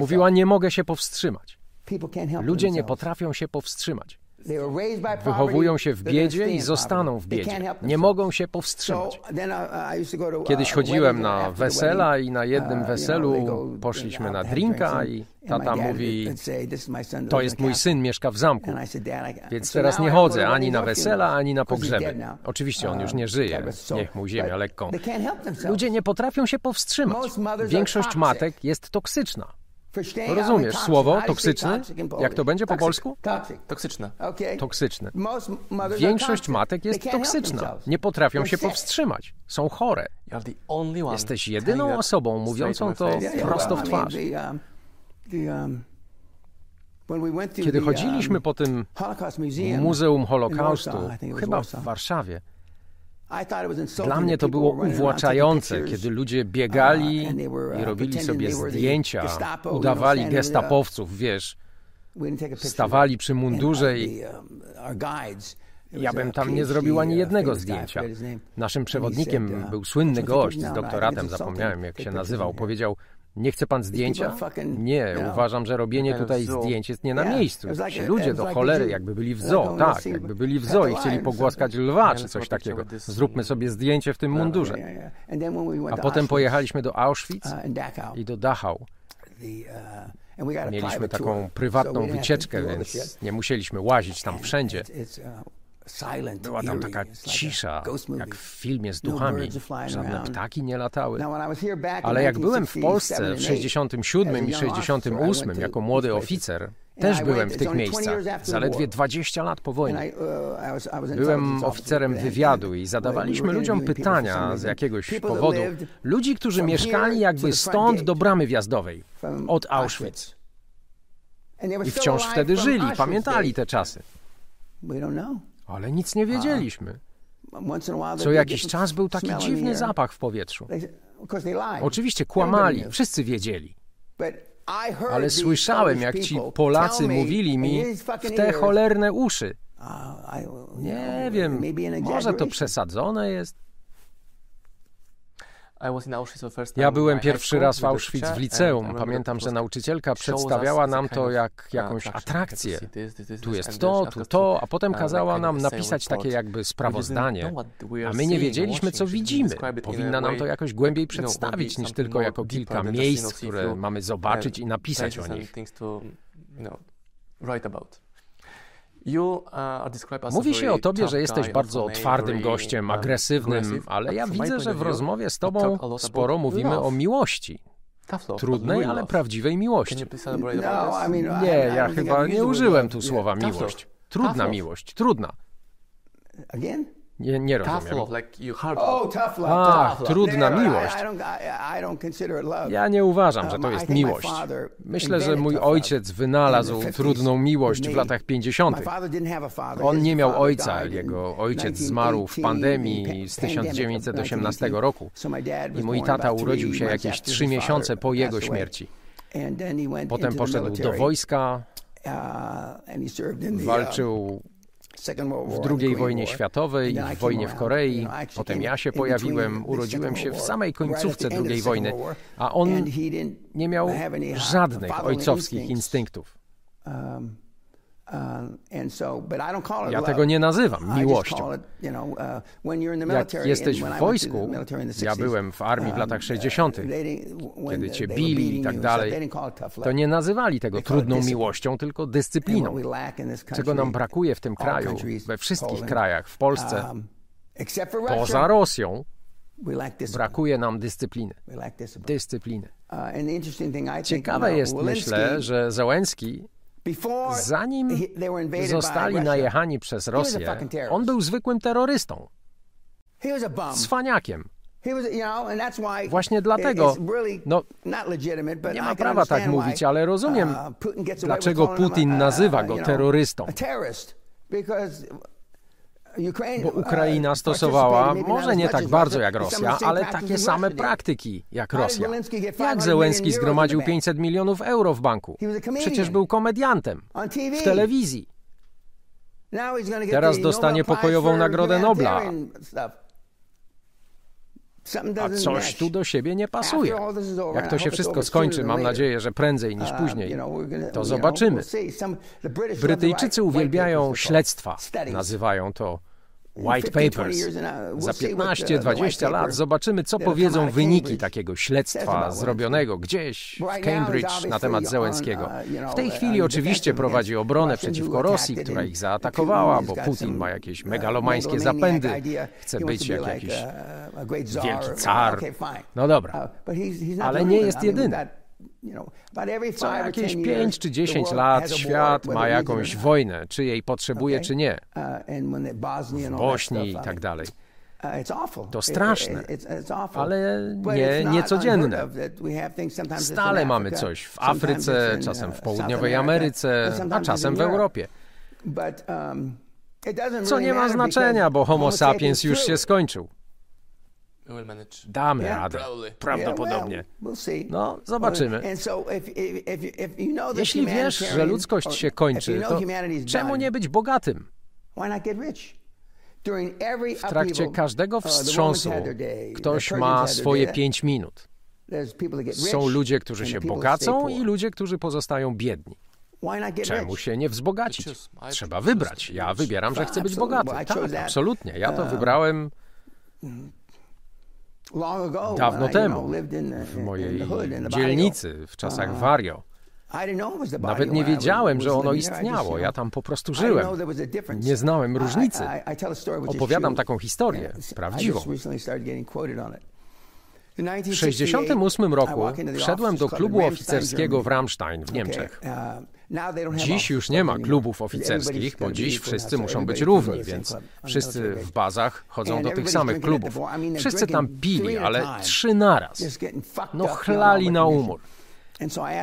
Mówiła, 0.00 0.30
nie 0.30 0.46
mogę 0.46 0.70
się 0.70 0.84
powstrzymać. 0.84 1.58
Ludzie 2.42 2.70
nie 2.70 2.84
potrafią 2.84 3.32
się 3.32 3.48
powstrzymać. 3.48 4.18
Wychowują 5.24 5.78
się 5.78 5.94
w 5.94 6.02
biedzie 6.02 6.48
i 6.48 6.60
zostaną 6.60 7.18
w 7.18 7.26
biedzie. 7.26 7.74
Nie 7.82 7.98
mogą 7.98 8.30
się 8.30 8.48
powstrzymać. 8.48 9.20
Kiedyś 10.46 10.72
chodziłem 10.72 11.20
na 11.20 11.50
wesela 11.50 12.18
i 12.18 12.30
na 12.30 12.44
jednym 12.44 12.84
weselu 12.84 13.34
poszliśmy 13.80 14.30
na 14.30 14.44
drinka 14.44 15.04
i 15.04 15.24
tata 15.48 15.76
mówi, 15.76 16.28
to 17.30 17.40
jest 17.40 17.58
mój 17.58 17.74
syn, 17.74 18.02
mieszka 18.02 18.30
w 18.30 18.36
zamku. 18.36 18.70
Więc 19.50 19.72
teraz 19.72 19.98
nie 19.98 20.10
chodzę 20.10 20.48
ani 20.48 20.70
na 20.70 20.82
wesela, 20.82 21.32
ani 21.32 21.54
na 21.54 21.64
pogrzeby. 21.64 22.14
Oczywiście 22.44 22.90
on 22.90 23.00
już 23.00 23.14
nie 23.14 23.28
żyje, 23.28 23.62
niech 23.94 24.14
mu 24.14 24.26
ziemia 24.26 24.56
lekką. 24.56 24.90
Ludzie 25.68 25.90
nie 25.90 26.02
potrafią 26.02 26.46
się 26.46 26.58
powstrzymać. 26.58 27.32
Większość 27.66 28.16
matek 28.16 28.64
jest 28.64 28.90
toksyczna. 28.90 29.46
Rozumiesz 30.36 30.76
słowo 30.78 31.22
toksyczny? 31.26 31.80
Jak 32.18 32.34
to 32.34 32.44
będzie 32.44 32.66
po 32.66 32.76
polsku? 32.76 33.16
Toksyczne. 33.66 34.10
Toksyczny. 34.58 35.10
Większość 35.98 36.48
matek 36.48 36.84
jest 36.84 37.10
toksyczna. 37.10 37.74
Nie 37.86 37.98
potrafią 37.98 38.44
się 38.44 38.58
powstrzymać. 38.58 39.34
Są 39.46 39.68
chore. 39.68 40.06
Jesteś 41.12 41.48
jedyną 41.48 41.98
osobą 41.98 42.38
mówiącą 42.38 42.94
to 42.94 43.10
prosto 43.42 43.76
w 43.76 43.82
twarz. 43.82 44.14
Kiedy 47.54 47.80
chodziliśmy 47.80 48.40
po 48.40 48.54
tym 48.54 48.86
Muzeum 49.78 50.26
Holokaustu, 50.26 50.98
chyba 51.40 51.62
w 51.62 51.82
Warszawie, 51.82 52.40
dla 54.04 54.20
mnie 54.20 54.38
to 54.38 54.48
było 54.48 54.70
uwłaczające, 54.70 55.82
kiedy 55.82 56.10
ludzie 56.10 56.44
biegali 56.44 57.28
i 57.80 57.84
robili 57.84 58.22
sobie 58.22 58.52
zdjęcia, 58.52 59.26
udawali 59.70 60.26
gestapowców, 60.26 61.16
wiesz, 61.16 61.56
stawali 62.56 63.18
przy 63.18 63.34
mundurze 63.34 63.98
i 63.98 64.22
ja 65.92 66.12
bym 66.12 66.32
tam 66.32 66.54
nie 66.54 66.64
zrobił 66.64 67.00
ani 67.00 67.16
jednego 67.16 67.54
zdjęcia. 67.54 68.02
Naszym 68.56 68.84
przewodnikiem 68.84 69.64
był 69.70 69.84
słynny 69.84 70.22
gość 70.22 70.60
z 70.60 70.72
doktoratem, 70.72 71.28
zapomniałem 71.28 71.84
jak 71.84 72.00
się 72.00 72.10
nazywał, 72.10 72.54
powiedział, 72.54 72.96
nie 73.36 73.52
chce 73.52 73.66
pan 73.66 73.84
zdjęcia? 73.84 74.34
Nie, 74.78 75.16
uważam, 75.32 75.66
że 75.66 75.76
robienie 75.76 76.14
tutaj 76.14 76.44
zdjęć 76.44 76.88
jest 76.88 77.04
nie 77.04 77.14
na 77.14 77.24
miejscu. 77.24 77.68
Ci 77.90 78.02
ludzie 78.02 78.34
do 78.34 78.46
cholery 78.54 78.88
jakby 78.88 79.14
byli 79.14 79.34
w 79.34 79.42
zoo, 79.42 79.76
tak, 79.78 80.06
jakby 80.06 80.34
byli 80.34 80.60
w 80.60 80.64
zoo 80.64 80.86
i 80.86 80.94
chcieli 80.96 81.18
pogłaskać 81.18 81.74
lwa 81.74 82.14
czy 82.14 82.28
coś 82.28 82.48
takiego. 82.48 82.84
Zróbmy 82.96 83.44
sobie 83.44 83.70
zdjęcie 83.70 84.14
w 84.14 84.18
tym 84.18 84.32
mundurze. 84.32 84.74
A 85.90 85.96
potem 85.96 86.28
pojechaliśmy 86.28 86.82
do 86.82 86.96
Auschwitz 86.98 87.46
i 88.14 88.24
do 88.24 88.36
Dachau. 88.36 88.86
Mieliśmy 90.70 91.08
taką 91.08 91.50
prywatną 91.54 92.06
wycieczkę, 92.06 92.62
więc 92.62 93.18
nie 93.22 93.32
musieliśmy 93.32 93.80
łazić 93.80 94.22
tam 94.22 94.38
wszędzie. 94.38 94.82
Była 96.42 96.62
tam 96.62 96.80
taka 96.80 97.04
cisza, 97.24 97.82
jak 98.18 98.34
w 98.34 98.38
filmie 98.38 98.92
z 98.92 99.00
duchami. 99.00 99.48
Żadne 99.86 100.22
ptaki 100.24 100.62
nie 100.62 100.76
latały. 100.76 101.20
Ale 102.02 102.22
jak 102.22 102.38
byłem 102.38 102.66
w 102.66 102.80
Polsce 102.80 103.34
w 103.34 103.42
67 103.42 104.48
i 104.48 104.54
68 104.54 105.60
jako 105.60 105.80
młody 105.80 106.14
oficer, 106.14 106.70
też 107.00 107.22
byłem 107.22 107.50
w 107.50 107.56
tych 107.56 107.74
miejscach, 107.74 108.22
zaledwie 108.42 108.88
20 108.88 109.42
lat 109.42 109.60
po 109.60 109.72
wojnie. 109.72 110.12
Byłem 111.16 111.64
oficerem 111.64 112.14
wywiadu 112.14 112.74
i 112.74 112.86
zadawaliśmy 112.86 113.52
ludziom 113.52 113.80
pytania 113.80 114.56
z 114.56 114.62
jakiegoś 114.62 115.20
powodu. 115.20 115.60
Ludzi, 116.02 116.34
którzy 116.34 116.62
mieszkali 116.62 117.20
jakby 117.20 117.52
stąd 117.52 118.00
do 118.00 118.14
bramy 118.14 118.46
wjazdowej, 118.46 119.04
od 119.46 119.66
Auschwitz. 119.70 120.36
I 121.84 121.90
wciąż 121.90 122.26
wtedy 122.26 122.56
żyli, 122.56 122.86
pamiętali 122.96 123.54
te 123.54 123.66
czasy. 123.66 124.02
Ale 125.66 125.92
nic 125.92 126.14
nie 126.14 126.26
wiedzieliśmy. 126.26 126.98
Co 128.18 128.32
jakiś 128.32 128.66
czas 128.66 128.92
był 128.92 129.08
taki 129.08 129.36
dziwny 129.38 129.76
zapach 129.76 130.12
w 130.12 130.18
powietrzu. 130.18 130.68
Oczywiście 131.82 132.26
kłamali, 132.26 132.84
wszyscy 132.90 133.24
wiedzieli. 133.24 133.76
Ale 135.10 135.30
słyszałem, 135.30 136.00
jak 136.00 136.18
ci 136.18 136.40
Polacy 136.54 137.08
mówili 137.08 137.58
mi 137.58 137.84
w 138.22 138.36
te 138.36 138.52
cholerne 138.52 139.12
uszy. 139.12 139.56
Nie 140.76 141.30
wiem, 141.32 141.62
może 142.02 142.34
to 142.34 142.46
przesadzone 142.46 143.30
jest. 143.30 143.56
Ja 146.76 146.90
byłem 146.92 147.20
pierwszy 147.20 147.58
raz 147.58 147.80
w 147.80 147.84
Auschwitz 147.84 148.26
w 148.26 148.38
liceum. 148.38 148.94
Pamiętam, 148.94 149.40
że 149.40 149.50
nauczycielka 149.52 150.14
przedstawiała 150.14 150.86
nam 150.86 151.08
to 151.08 151.30
jak 151.30 151.68
jakąś 151.72 152.06
atrakcję. 152.06 152.78
Tu 153.42 153.54
jest 153.54 153.78
to, 153.80 154.06
tu 154.06 154.26
to, 154.26 154.58
a 154.62 154.66
potem 154.66 154.94
kazała 154.94 155.38
nam 155.38 155.58
napisać 155.58 156.04
takie 156.04 156.28
jakby 156.28 156.64
sprawozdanie. 156.64 157.52
A 158.08 158.12
my 158.12 158.26
nie 158.26 158.38
wiedzieliśmy, 158.38 158.92
co 158.92 159.06
widzimy. 159.06 159.50
Powinna 159.82 160.20
nam 160.20 160.36
to 160.36 160.46
jakoś 160.46 160.74
głębiej 160.74 161.06
przedstawić, 161.06 161.78
niż 161.78 161.92
tylko 161.92 162.20
jako 162.20 162.44
kilka 162.44 162.82
miejsc, 162.82 163.34
które 163.34 163.76
mamy 163.76 164.02
zobaczyć 164.02 164.58
i 164.58 164.66
napisać 164.66 165.18
o 165.18 165.26
nich. 165.26 165.52
Mówi 170.32 170.54
się 170.54 170.72
o 170.72 170.78
tobie, 170.78 171.08
że 171.08 171.20
jesteś 171.20 171.48
bardzo 171.52 171.86
twardym 171.94 172.40
gościem, 172.40 172.90
agresywnym, 172.90 173.62
ale 173.86 174.14
ja 174.14 174.26
widzę, 174.26 174.60
że 174.60 174.74
w 174.74 174.82
rozmowie 174.82 175.30
z 175.30 175.38
tobą 175.38 175.78
sporo 175.98 176.38
mówimy 176.38 176.80
o 176.80 176.90
miłości. 176.90 177.62
Trudnej, 178.36 178.84
ale 178.84 179.06
prawdziwej 179.06 179.56
miłości. 179.56 179.96
Nie, 181.42 181.72
ja 181.76 181.88
chyba 181.88 182.26
nie 182.26 182.44
użyłem 182.44 182.88
tu 182.88 183.02
słowa 183.02 183.34
miłość. 183.34 183.88
Trudna 184.08 184.48
miłość, 184.48 184.94
trudna. 184.94 185.32
Nie, 187.20 187.38
nie 187.38 187.58
rozumiem. 187.58 187.80
Tough 187.80 187.92
love, 187.92 188.16
like 188.16 188.44
you 188.44 188.54
hard. 188.54 188.78
Oh, 188.82 189.02
tough 189.02 189.38
love. 189.38 189.52
A, 189.52 189.88
tough 189.90 190.00
love. 190.00 190.12
trudna 190.12 190.50
miłość. 190.50 190.96
Ja 192.68 192.88
nie 192.88 193.04
uważam, 193.04 193.50
że 193.50 193.58
to 193.58 193.70
jest 193.70 193.88
miłość. 193.88 194.28
Myślę, 194.84 195.20
że 195.20 195.36
mój 195.36 195.58
ojciec 195.58 196.10
wynalazł 196.10 196.82
trudną 196.92 197.38
miłość 197.38 197.88
w 197.88 197.96
latach 197.96 198.22
50. 198.22 198.82
On 199.82 200.02
nie 200.02 200.16
miał 200.16 200.42
ojca. 200.42 200.84
Jego 200.84 201.36
ojciec 201.36 201.78
zmarł 201.78 202.26
w 202.26 202.40
pandemii 202.40 203.28
z 203.28 203.36
1918 203.36 204.68
roku. 204.72 205.10
I 205.74 205.82
mój 205.82 206.02
tata 206.02 206.32
urodził 206.32 206.74
się 206.74 206.84
jakieś 206.84 207.22
trzy 207.22 207.46
miesiące 207.46 207.96
po 207.96 208.14
jego 208.14 208.40
śmierci. 208.40 208.88
Potem 210.08 210.34
poszedł 210.34 210.70
do 210.70 210.92
wojska, 210.92 211.62
walczył 213.52 214.42
w 215.46 215.80
II 215.80 215.96
wojnie 215.96 216.26
światowej 216.26 216.94
i 216.94 217.16
w 217.16 217.18
wojnie 217.18 217.48
w 217.48 217.54
Korei. 217.54 218.06
Potem 218.34 218.62
ja 218.62 218.76
się 218.76 218.92
pojawiłem, 218.92 219.66
urodziłem 219.66 220.16
się 220.16 220.30
w 220.30 220.40
samej 220.40 220.72
końcówce 220.72 221.28
II 221.48 221.62
wojny, 221.62 221.92
a 222.36 222.52
on 222.52 222.84
nie 223.54 223.68
miał 223.68 223.90
żadnych 224.34 225.04
ojcowskich 225.04 225.70
instynktów. 225.70 226.38
Ja 229.90 230.02
tego 230.02 230.24
nie 230.24 230.38
nazywam 230.38 230.98
miłością. 230.98 231.50
Jak 233.08 233.46
jesteś 233.46 233.82
w 233.82 233.98
wojsku, 233.98 234.50
ja 235.02 235.16
byłem 235.16 235.52
w 235.52 235.62
armii 235.62 235.92
w 235.92 235.96
latach 235.96 236.22
60., 236.22 236.76
kiedy 237.70 237.90
cię 237.90 238.08
bili 238.08 238.60
i 238.60 238.62
tak 238.62 238.80
dalej, 238.80 239.30
to 239.82 239.92
nie 239.92 240.06
nazywali 240.06 240.60
tego 240.60 240.82
trudną 240.82 241.20
miłością, 241.22 241.78
tylko 241.78 242.06
dyscypliną. 242.06 242.76
Czego 243.54 243.74
nam 243.74 243.92
brakuje 243.92 244.34
w 244.34 244.40
tym 244.40 244.56
kraju, 244.56 244.96
we 245.26 245.38
wszystkich 245.38 245.80
krajach, 245.80 246.28
w 246.28 246.38
Polsce, 246.38 246.84
poza 248.08 248.48
Rosją, 248.48 249.04
brakuje 250.12 250.58
nam 250.58 250.78
dyscypliny. 250.78 251.34
Dyscypliny. 251.96 252.68
Ciekawe 254.02 254.56
jest, 254.56 254.76
myślę, 254.76 255.42
że 255.42 255.72
Zełenski 255.72 256.48
Zanim 257.42 257.88
zostali 258.66 259.14
najechani 259.20 259.78
przez 259.78 260.08
Rosję, 260.08 260.56
on 260.90 261.04
był 261.06 261.20
zwykłym 261.20 261.60
terrorystą, 261.60 262.28
cwaniakiem. 263.74 264.48
Właśnie 266.08 266.42
dlatego, 266.42 266.96
no, 267.46 267.62
nie 268.74 268.82
ma 268.82 268.94
prawa 268.94 269.26
tak 269.26 269.46
mówić, 269.46 269.82
ale 269.82 270.06
rozumiem, 270.06 270.54
dlaczego 271.22 271.68
Putin 271.68 272.18
nazywa 272.18 272.62
go 272.62 272.76
terrorystą 272.78 273.46
bo 276.62 276.70
Ukraina 276.70 277.34
stosowała, 277.34 278.14
może 278.14 278.56
nie 278.56 278.68
tak 278.68 278.88
bardzo 278.88 279.20
jak 279.20 279.34
Rosja, 279.34 279.78
ale 279.84 280.04
takie 280.04 280.38
same 280.38 280.70
praktyki 280.70 281.44
jak 281.52 281.72
Rosja. 281.72 282.08
Jak 282.58 282.82
Zełenski 282.82 283.32
zgromadził 283.32 283.82
500 283.82 284.18
milionów 284.18 284.60
euro 284.60 284.94
w 284.94 285.00
banku? 285.00 285.38
Przecież 285.78 286.10
był 286.10 286.26
komediantem 286.26 287.02
w 287.60 287.62
telewizji. 287.64 288.28
Teraz 290.10 290.40
dostanie 290.40 290.84
pokojową 290.84 291.36
Nagrodę 291.36 291.78
Nobla. 291.78 292.22
A 295.22 295.28
coś 295.28 295.74
tu 295.74 295.90
do 295.90 296.04
siebie 296.04 296.34
nie 296.34 296.48
pasuje. 296.48 296.94
Jak 297.54 297.70
to 297.70 297.78
się 297.78 297.90
wszystko 297.90 298.22
skończy, 298.22 298.64
mam 298.64 298.82
nadzieję, 298.82 299.20
że 299.20 299.32
prędzej 299.32 299.76
niż 299.76 299.92
później, 299.92 300.36
to 300.92 301.04
zobaczymy. 301.04 301.62
Brytyjczycy 302.80 303.42
uwielbiają 303.42 304.14
śledztwa, 304.14 304.76
nazywają 305.12 305.72
to 305.72 305.98
White 306.56 306.90
Papers. 306.90 307.36
Za 307.98 308.12
15-20 308.12 309.30
lat 309.30 309.54
zobaczymy, 309.54 310.04
co 310.04 310.18
powiedzą 310.18 310.70
wyniki 310.70 311.16
takiego 311.16 311.56
śledztwa 311.56 312.30
zrobionego 312.30 312.98
gdzieś 312.98 313.60
w 313.60 313.84
Cambridge 313.84 314.44
na 314.48 314.58
temat 314.58 314.88
Zełenskiego. 314.88 315.48
W 315.92 315.94
tej 315.94 316.10
chwili 316.10 316.42
oczywiście 316.42 316.94
prowadzi 316.94 317.36
obronę 317.36 317.76
przeciwko 317.76 318.22
Rosji, 318.22 318.56
która 318.56 318.84
ich 318.84 318.96
zaatakowała, 318.96 319.82
bo 319.82 319.94
Putin 319.96 320.36
ma 320.36 320.50
jakieś 320.50 320.84
megalomańskie 320.84 321.60
zapędy, 321.60 322.10
chce 322.60 322.80
być 322.80 323.08
jak 323.08 323.26
jakiś 323.26 323.54
wielki 324.64 324.94
car. 324.96 325.40
No 325.96 326.08
dobra, 326.08 326.48
ale 327.22 327.44
nie 327.44 327.58
jest 327.58 327.82
jedyny. 327.82 328.28
Co 329.76 329.94
jakieś 329.94 330.36
5 330.36 330.78
czy 330.78 330.90
10 330.90 331.32
lat 331.32 331.70
świat 331.70 332.26
ma 332.26 332.48
jakąś 332.48 332.96
wojnę, 332.96 333.46
czy 333.48 333.64
jej 333.64 333.82
potrzebuje, 333.82 334.40
czy 334.40 334.56
nie. 334.56 334.78
W 335.72 336.30
Bośni 336.36 336.90
i 336.90 336.96
tak 337.04 337.20
dalej. 337.20 337.46
To 338.70 338.82
straszne, 338.82 339.42
ale 340.14 340.60
nie 340.94 341.24
niecodzienne. 341.24 342.08
Stale 343.18 343.64
mamy 343.64 343.90
coś 343.90 344.26
w 344.26 344.36
Afryce, 344.40 345.18
czasem 345.24 345.52
w 345.52 345.60
południowej 345.60 346.14
Ameryce, 346.14 346.92
a 347.10 347.20
czasem 347.20 347.56
w 347.56 347.60
Europie. 347.60 348.08
Co 350.44 350.60
nie 350.60 350.74
ma 350.74 350.88
znaczenia, 350.88 351.50
bo 351.50 351.64
Homo 351.64 351.92
sapiens 351.92 352.44
już 352.44 352.66
się 352.66 352.76
skończył. 352.76 353.28
Damy 355.08 355.48
radę. 355.48 355.78
Prawdopodobnie. 356.18 357.04
No, 357.70 358.00
zobaczymy. 358.04 358.62
Jeśli 360.56 360.86
wiesz, 360.86 361.18
że 361.18 361.46
ludzkość 361.46 361.94
się 361.94 362.10
kończy, 362.10 362.62
to 362.68 362.80
czemu 363.26 363.56
nie 363.56 363.70
być 363.70 363.88
bogatym? 363.88 364.48
W 367.16 367.28
trakcie 367.28 367.70
każdego 367.70 368.20
wstrząsu 368.20 368.90
ktoś 369.54 369.92
ma 369.92 370.26
swoje 370.26 370.66
pięć 370.66 371.02
minut. 371.02 371.48
Są 372.52 372.88
ludzie, 372.88 373.18
którzy 373.18 373.46
się 373.46 373.60
bogacą 373.60 374.28
i 374.28 374.40
ludzie, 374.40 374.70
którzy 374.70 374.98
pozostają 374.98 375.54
biedni. 375.54 375.96
Czemu 376.84 377.16
się 377.16 377.36
nie 377.36 377.48
wzbogacić? 377.48 378.08
Trzeba 378.50 378.80
wybrać. 378.80 379.30
Ja 379.30 379.54
wybieram, 379.54 379.94
że 379.94 380.04
chcę 380.04 380.20
być 380.20 380.36
bogaty. 380.36 380.70
Tak, 380.70 381.14
absolutnie. 381.24 381.78
Ja 381.78 381.92
to 381.92 382.04
wybrałem 382.04 382.70
dawno 385.56 385.88
temu, 385.88 386.30
w 386.84 387.04
mojej 387.04 387.42
dzielnicy, 387.88 388.66
w 388.66 388.76
czasach 388.76 389.14
Wario. 389.18 389.62
Nawet 390.80 391.12
nie 391.12 391.24
wiedziałem, 391.24 391.80
że 391.80 391.92
ono 391.92 392.12
istniało. 392.12 392.78
Ja 392.78 392.92
tam 392.92 393.10
po 393.10 393.22
prostu 393.22 393.54
żyłem. 393.54 393.86
Nie 394.60 394.76
znałem 394.76 395.16
różnicy. 395.16 395.64
Opowiadam 396.46 396.94
taką 396.94 397.18
historię, 397.18 397.72
prawdziwą. 397.94 398.40
W 398.40 398.42
1968 400.76 402.14
roku 402.14 402.42
wszedłem 402.76 403.16
do 403.16 403.28
klubu 403.28 403.64
oficerskiego 403.64 404.42
w 404.42 404.46
Ramstein 404.46 405.04
w 405.04 405.12
Niemczech. 405.12 405.60
Dziś 406.76 407.10
już 407.10 407.30
nie 407.30 407.44
ma 407.44 407.58
klubów 407.58 408.02
oficerskich, 408.02 408.76
bo 408.80 408.92
dziś 408.92 409.18
wszyscy 409.18 409.58
muszą 409.58 409.86
być 409.86 410.00
równi, 410.00 410.44
więc 410.44 410.76
wszyscy 411.04 411.52
w 411.54 411.72
bazach 411.72 412.24
chodzą 412.28 412.62
do 412.62 412.70
tych 412.70 412.90
samych 412.90 413.20
klubów. 413.20 413.58
Wszyscy 413.98 414.26
tam 414.26 414.48
pili, 414.48 414.98
ale 414.98 415.26
trzy 415.42 415.74
naraz. 415.74 416.38
No 416.94 417.06
chlali 417.06 417.70
na 417.70 417.84
umór. 417.84 418.20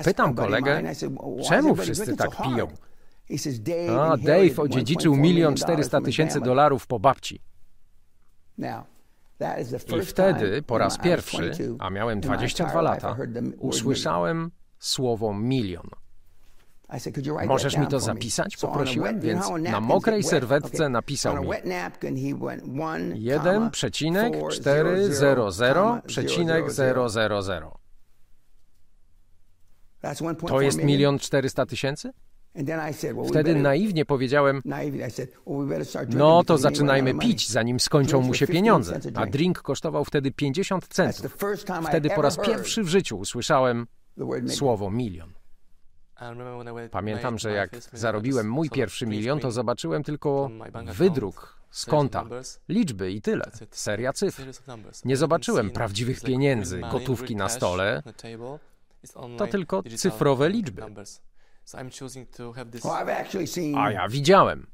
Pytam 0.04 0.36
kolegę, 0.36 0.84
czemu 1.50 1.76
wszyscy 1.76 2.16
tak 2.18 2.30
piją? 2.44 2.68
A, 4.00 4.18
Dave 4.18 4.60
odziedziczył 4.60 5.16
milion 5.16 5.56
czterysta 5.56 6.02
tysięcy 6.02 6.42
dolarów 6.42 6.88
po 6.88 7.00
babci. 7.00 7.40
I 10.02 10.06
wtedy, 10.06 10.62
po 10.62 10.78
raz 10.78 10.98
pierwszy, 10.98 11.52
a 11.80 11.90
miałem 11.90 12.22
22 12.22 12.82
lata, 12.82 13.18
usłyszałem 13.60 14.52
słowo 14.80 15.34
milion. 15.34 15.90
Możesz 17.48 17.78
mi 17.78 17.88
to 17.88 18.00
zapisać? 18.00 18.58
Poprosiłem, 18.58 19.20
więc 19.20 19.50
na 19.60 19.80
mokrej 19.80 20.24
serwetce 20.24 20.90
napisał 20.90 21.44
mi 21.44 21.50
1 23.16 23.72
przecinek 23.72 24.34
400 24.52 26.02
przecinek 26.08 26.72
000. 26.72 27.10
To 30.48 30.62
jest 30.62 30.84
milion 30.84 31.20
czterysta 31.20 31.66
tysięcy? 31.66 32.12
Wtedy 33.30 33.56
naiwnie 33.56 34.06
powiedziałem, 34.06 34.62
no 36.10 36.44
to 36.44 36.58
zaczynajmy 36.58 37.14
pić, 37.16 37.50
zanim 37.50 37.80
skończą 37.80 38.22
mu 38.22 38.34
się 38.34 38.48
pieniądze. 38.48 39.00
A 39.16 39.26
drink 39.26 39.62
kosztował 39.62 40.06
wtedy 40.06 40.32
50 40.32 40.88
centów. 40.88 41.38
Wtedy 41.88 42.10
po 42.10 42.22
raz 42.22 42.38
pierwszy 42.38 42.84
w 42.84 42.88
życiu 42.88 43.18
usłyszałem 43.18 43.88
słowo 44.48 44.92
milion. 44.92 45.34
Pamiętam, 46.92 47.40
że 47.40 47.52
jak 47.52 47.70
zarobiłem 47.94 48.50
mój 48.50 48.70
pierwszy 48.70 49.06
milion, 49.06 49.40
to 49.40 49.52
zobaczyłem 49.52 50.04
tylko 50.04 50.50
wydruk 50.86 51.60
z 51.72 51.86
konta, 51.86 52.26
liczby 52.70 53.12
i 53.12 53.22
tyle, 53.22 53.46
seria 53.72 54.14
cyfr. 54.14 54.44
Nie 55.06 55.18
zobaczyłem 55.18 55.72
prawdziwych 55.72 56.22
pieniędzy, 56.22 56.82
gotówki 56.92 57.36
na 57.36 57.50
stole, 57.50 58.04
to 59.38 59.48
tylko 59.48 59.84
cyfrowe 59.98 60.50
liczby. 60.50 60.84
A 63.76 63.92
ja 63.92 64.10
widziałem 64.10 64.68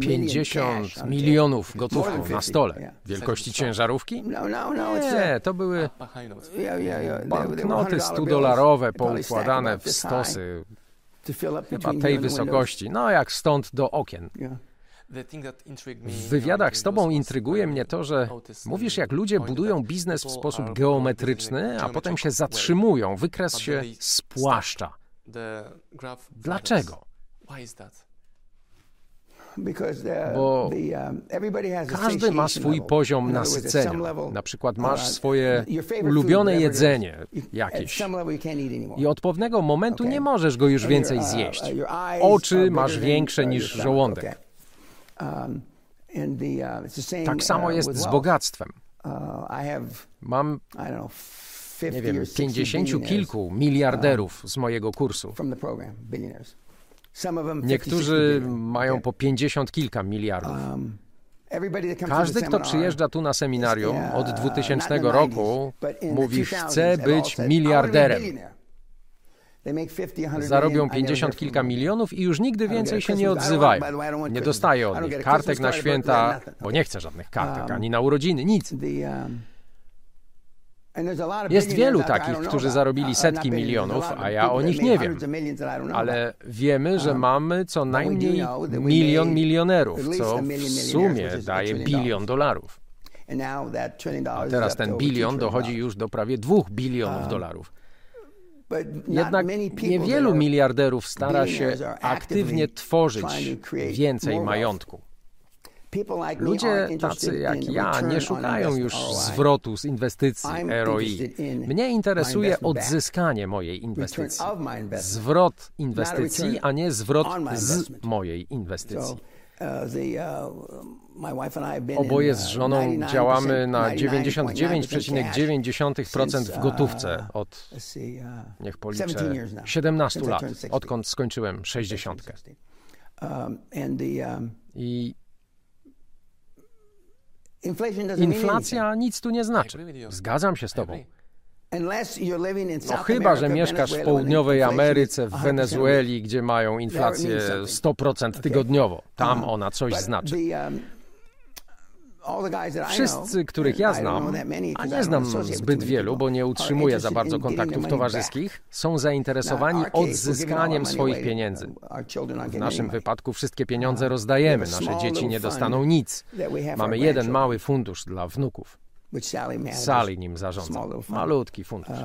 50 0.00 1.04
milionów 1.06 1.76
gotówką 1.76 2.28
na 2.28 2.40
stole. 2.40 2.92
Wielkości 3.06 3.52
ciężarówki? 3.52 4.22
Nie, 4.22 5.40
to 5.42 5.54
były 5.54 5.90
banknoty 7.26 7.96
100-dolarowe 7.96 8.92
poukładane 8.92 9.78
w 9.78 9.90
stosy. 9.90 10.64
chyba 11.70 11.94
tej 11.94 12.18
wysokości, 12.18 12.90
no 12.90 13.10
jak 13.10 13.32
stąd 13.32 13.70
do 13.74 13.90
okien. 13.90 14.30
W 16.04 16.28
wywiadach 16.28 16.76
z 16.76 16.82
Tobą 16.82 17.10
intryguje 17.10 17.66
mnie 17.66 17.84
to, 17.84 18.04
że 18.04 18.28
mówisz, 18.66 18.96
jak 18.96 19.12
ludzie 19.12 19.40
budują 19.40 19.82
biznes 19.82 20.24
w 20.24 20.30
sposób 20.30 20.72
geometryczny, 20.72 21.82
a 21.82 21.88
potem 21.88 22.16
się 22.16 22.30
zatrzymują, 22.30 23.16
wykres 23.16 23.58
się 23.58 23.82
spłaszcza. 24.00 24.92
Dlaczego? 26.30 27.04
Bo 30.34 30.70
um, 31.06 31.22
każdy 31.86 32.30
ma 32.30 32.48
swój 32.48 32.82
poziom 32.82 33.32
nasycenia. 33.32 33.92
Na 34.32 34.42
przykład 34.42 34.78
masz 34.78 35.02
uh, 35.02 35.08
swoje 35.08 35.64
ulubione 36.02 36.60
jedzenie 36.60 37.18
jakieś 37.52 38.02
i 38.96 39.06
od 39.06 39.20
pewnego 39.20 39.62
momentu 39.62 40.04
nie 40.04 40.20
możesz 40.20 40.56
go 40.56 40.68
już 40.68 40.86
więcej 40.86 41.18
uh, 41.18 41.24
zjeść. 41.24 41.62
Oczy 42.20 42.70
masz 42.70 42.98
większe 42.98 43.42
uh, 43.42 43.48
niż 43.48 43.72
żołądek. 43.72 44.38
Um, 45.20 45.60
tak 47.26 47.42
samo 47.42 47.70
jest 47.70 47.94
z 47.94 48.06
bogactwem. 48.06 48.68
Mam, 50.20 50.60
nie 51.92 52.02
wiem, 52.02 52.24
pięćdziesięciu 52.36 53.00
kilku 53.00 53.50
miliarderów 53.50 54.42
z 54.44 54.56
mojego 54.56 54.92
kursu. 54.92 55.34
Niektórzy 57.62 58.42
mają 58.46 59.00
po 59.00 59.12
pięćdziesiąt 59.12 59.72
kilka 59.72 60.02
miliardów. 60.02 60.56
Um, 60.70 60.98
Każdy, 62.08 62.42
kto 62.42 62.60
przyjeżdża 62.60 63.08
tu 63.08 63.22
na 63.22 63.32
seminarium 63.32 63.96
od 64.14 64.30
2000 64.30 64.98
roku, 65.02 65.72
mówi, 66.12 66.44
chce 66.44 66.98
być 66.98 67.38
miliarderem. 67.38 68.22
Zarobią 70.38 70.90
pięćdziesiąt 70.90 71.36
kilka 71.36 71.62
milionów 71.62 72.12
i 72.12 72.22
już 72.22 72.40
nigdy 72.40 72.68
więcej 72.68 73.00
się 73.00 73.14
nie 73.14 73.30
odzywają. 73.30 73.82
Nie 74.30 74.40
dostaję 74.40 74.88
od 74.88 75.02
nich 75.02 75.22
kartek 75.22 75.60
na 75.60 75.72
święta, 75.72 76.40
bo 76.60 76.70
nie 76.70 76.84
chcę 76.84 77.00
żadnych 77.00 77.30
kartek, 77.30 77.64
um, 77.64 77.72
ani 77.72 77.90
na 77.90 78.00
urodziny, 78.00 78.44
nic. 78.44 78.74
Jest 81.50 81.72
wielu 81.72 82.02
takich, 82.02 82.38
którzy 82.38 82.70
zarobili 82.70 83.14
setki 83.14 83.50
milionów, 83.50 84.04
a 84.18 84.30
ja 84.30 84.52
o 84.52 84.62
nich 84.62 84.82
nie 84.82 84.98
wiem. 84.98 85.18
Ale 85.92 86.34
wiemy, 86.44 86.98
że 86.98 87.14
mamy 87.14 87.64
co 87.64 87.84
najmniej 87.84 88.44
milion 88.70 89.34
milionerów, 89.34 90.16
co 90.18 90.38
w 90.38 90.68
sumie 90.68 91.30
daje 91.46 91.74
bilion 91.74 92.26
dolarów. 92.26 92.80
A 94.26 94.46
teraz 94.46 94.76
ten 94.76 94.96
bilion 94.96 95.38
dochodzi 95.38 95.76
już 95.76 95.96
do 95.96 96.08
prawie 96.08 96.38
dwóch 96.38 96.70
bilionów 96.70 97.22
um, 97.22 97.30
dolarów. 97.30 97.72
Jednak 99.08 99.46
niewielu 99.82 100.34
miliarderów 100.34 101.06
stara 101.06 101.46
się 101.46 101.76
aktywnie 102.00 102.68
tworzyć 102.68 103.58
więcej 103.92 104.40
majątku. 104.40 105.00
Ludzie 106.38 106.88
tacy 107.00 107.38
jak 107.38 107.64
ja 107.64 108.00
nie 108.00 108.20
szukają 108.20 108.76
już 108.76 108.94
zwrotu 109.14 109.76
z 109.76 109.84
inwestycji 109.84 110.50
ROI. 110.84 111.32
Mnie 111.66 111.90
interesuje 111.90 112.60
odzyskanie 112.60 113.46
mojej 113.46 113.84
inwestycji. 113.84 114.44
Zwrot 114.96 115.72
inwestycji, 115.78 116.58
a 116.58 116.72
nie 116.72 116.92
zwrot 116.92 117.26
z 117.54 117.90
mojej 118.02 118.54
inwestycji. 118.54 119.16
Uh, 119.60 119.66
uh, 121.90 121.96
Oboje 121.96 122.34
z 122.34 122.46
żoną 122.46 123.06
działamy 123.06 123.66
na 123.66 123.90
99,9% 123.90 126.44
w 126.44 126.58
gotówce 126.58 127.26
od, 127.32 127.70
uh, 127.72 127.78
niech 128.60 128.78
policzę, 128.78 129.06
17 129.64 130.20
lat, 130.20 130.42
odkąd 130.70 131.06
skończyłem 131.06 131.64
60. 131.64 132.22
Um, 133.22 133.58
um, 133.72 134.50
I 134.74 135.14
Inflacja 138.18 138.94
nic 138.94 139.20
tu 139.20 139.30
nie 139.30 139.44
znaczy. 139.44 139.78
Zgadzam 140.08 140.56
się 140.56 140.68
z 140.68 140.72
Tobą. 140.72 141.04
No 142.90 142.96
chyba, 142.96 143.36
że 143.36 143.48
mieszkasz 143.48 143.94
w 143.94 144.02
południowej 144.02 144.62
Ameryce, 144.62 145.28
w 145.28 145.42
Wenezueli, 145.42 146.22
gdzie 146.22 146.42
mają 146.42 146.78
inflację 146.78 147.40
100% 147.64 148.40
tygodniowo. 148.40 149.02
Tam 149.16 149.40
uh-huh. 149.40 149.48
ona 149.52 149.70
coś 149.70 149.94
znaczy. 149.94 150.36
Um, 152.28 152.86
Wszyscy, 152.88 153.44
których 153.44 153.78
ja 153.78 153.94
znam, 153.94 154.32
a 154.74 154.86
nie 154.86 155.04
znam 155.04 155.24
zbyt 155.42 155.84
wielu, 155.84 156.16
bo 156.16 156.30
nie 156.30 156.46
utrzymuję 156.46 157.00
za 157.00 157.10
bardzo 157.10 157.38
kontaktów 157.38 157.86
towarzyskich, 157.86 158.62
są 158.70 158.98
zainteresowani 158.98 159.84
odzyskaniem 159.92 160.86
swoich 160.86 161.24
pieniędzy. 161.24 161.68
W 162.48 162.58
naszym 162.58 162.90
wypadku 162.90 163.32
wszystkie 163.32 163.66
pieniądze 163.66 164.08
rozdajemy, 164.08 164.66
nasze 164.66 164.98
dzieci 165.00 165.28
nie 165.28 165.40
dostaną 165.40 165.84
nic. 165.84 166.24
Mamy 166.76 166.98
jeden 166.98 167.30
mały 167.30 167.58
fundusz 167.58 168.04
dla 168.04 168.28
wnuków. 168.28 168.78
Sally 169.72 170.16
nim 170.16 170.36
zarządza. 170.36 170.80
Malutki 171.08 171.64
fundusz. 171.64 171.96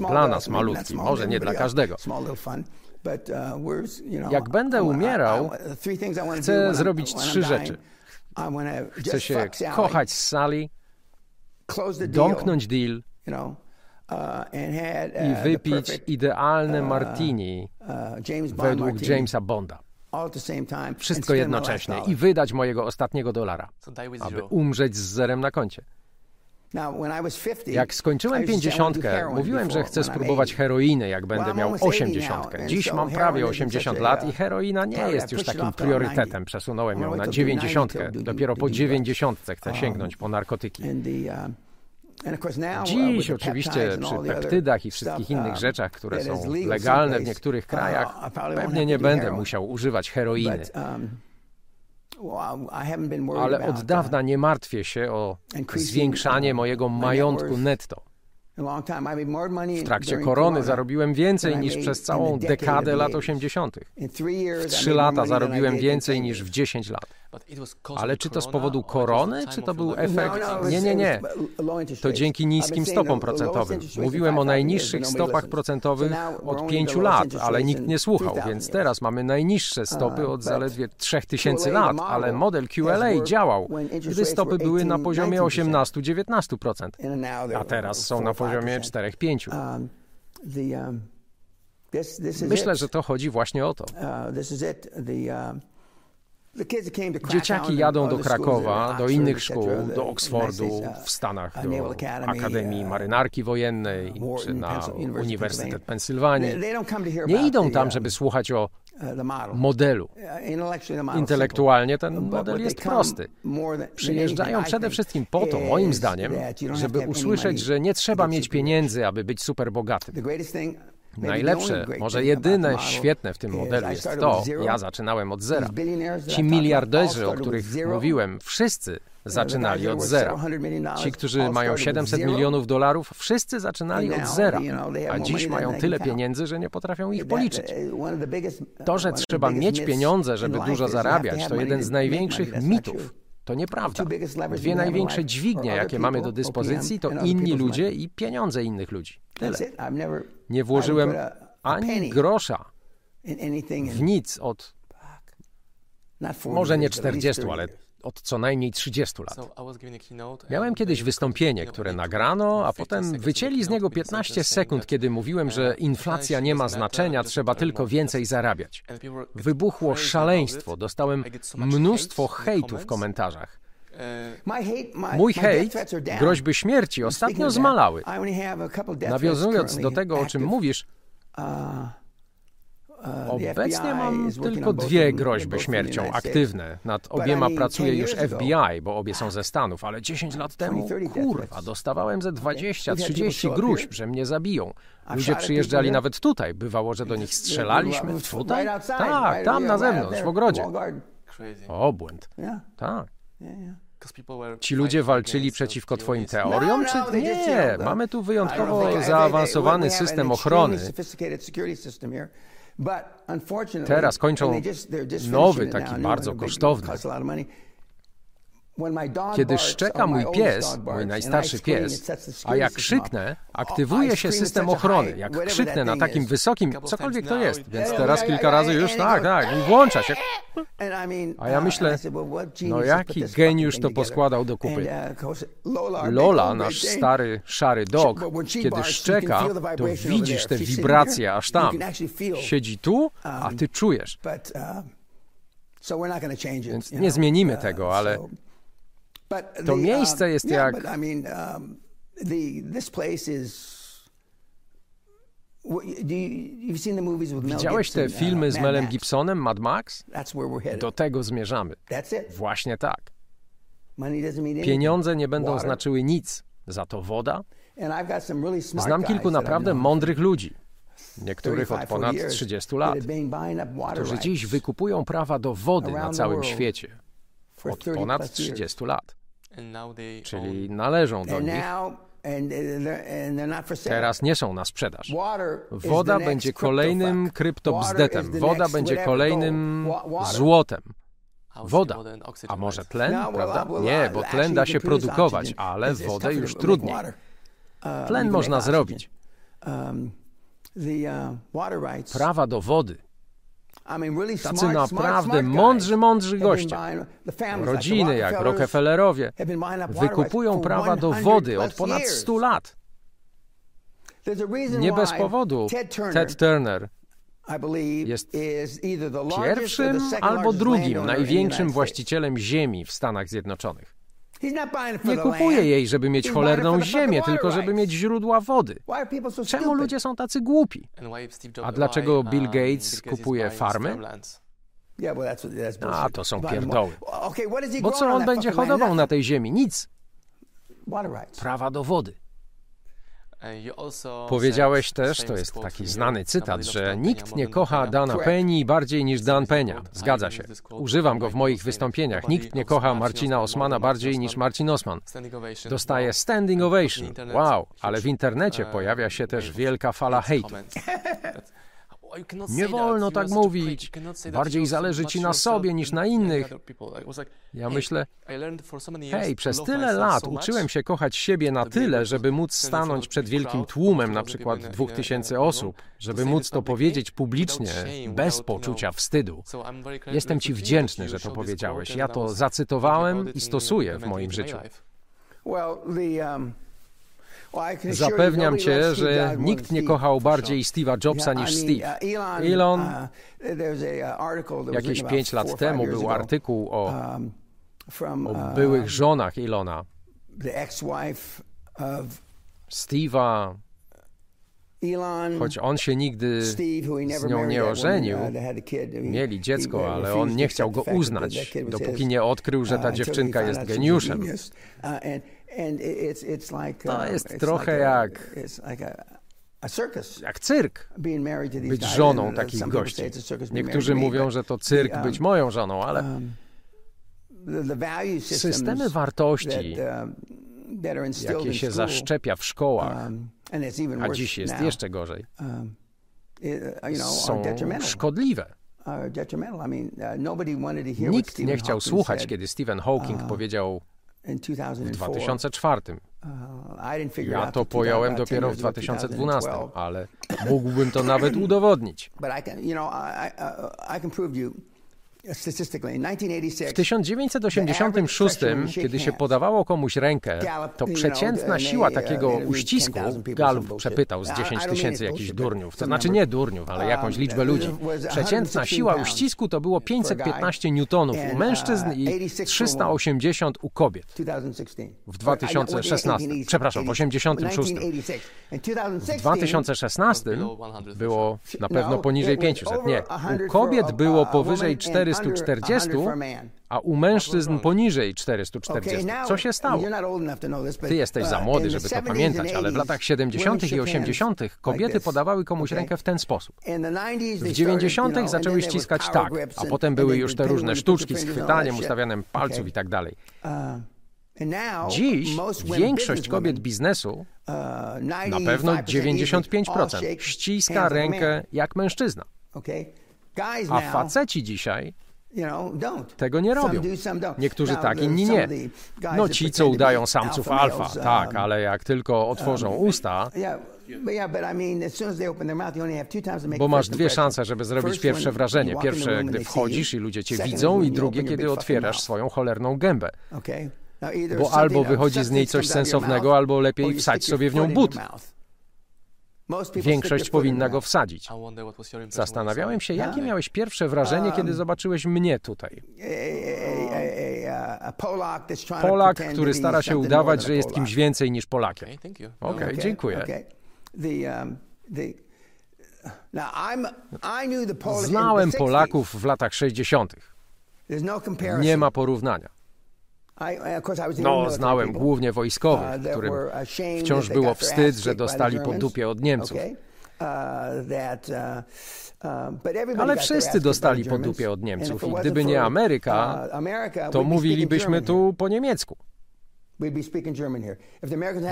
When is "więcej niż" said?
61.14-61.76, 65.78-66.44, 550.94-551.46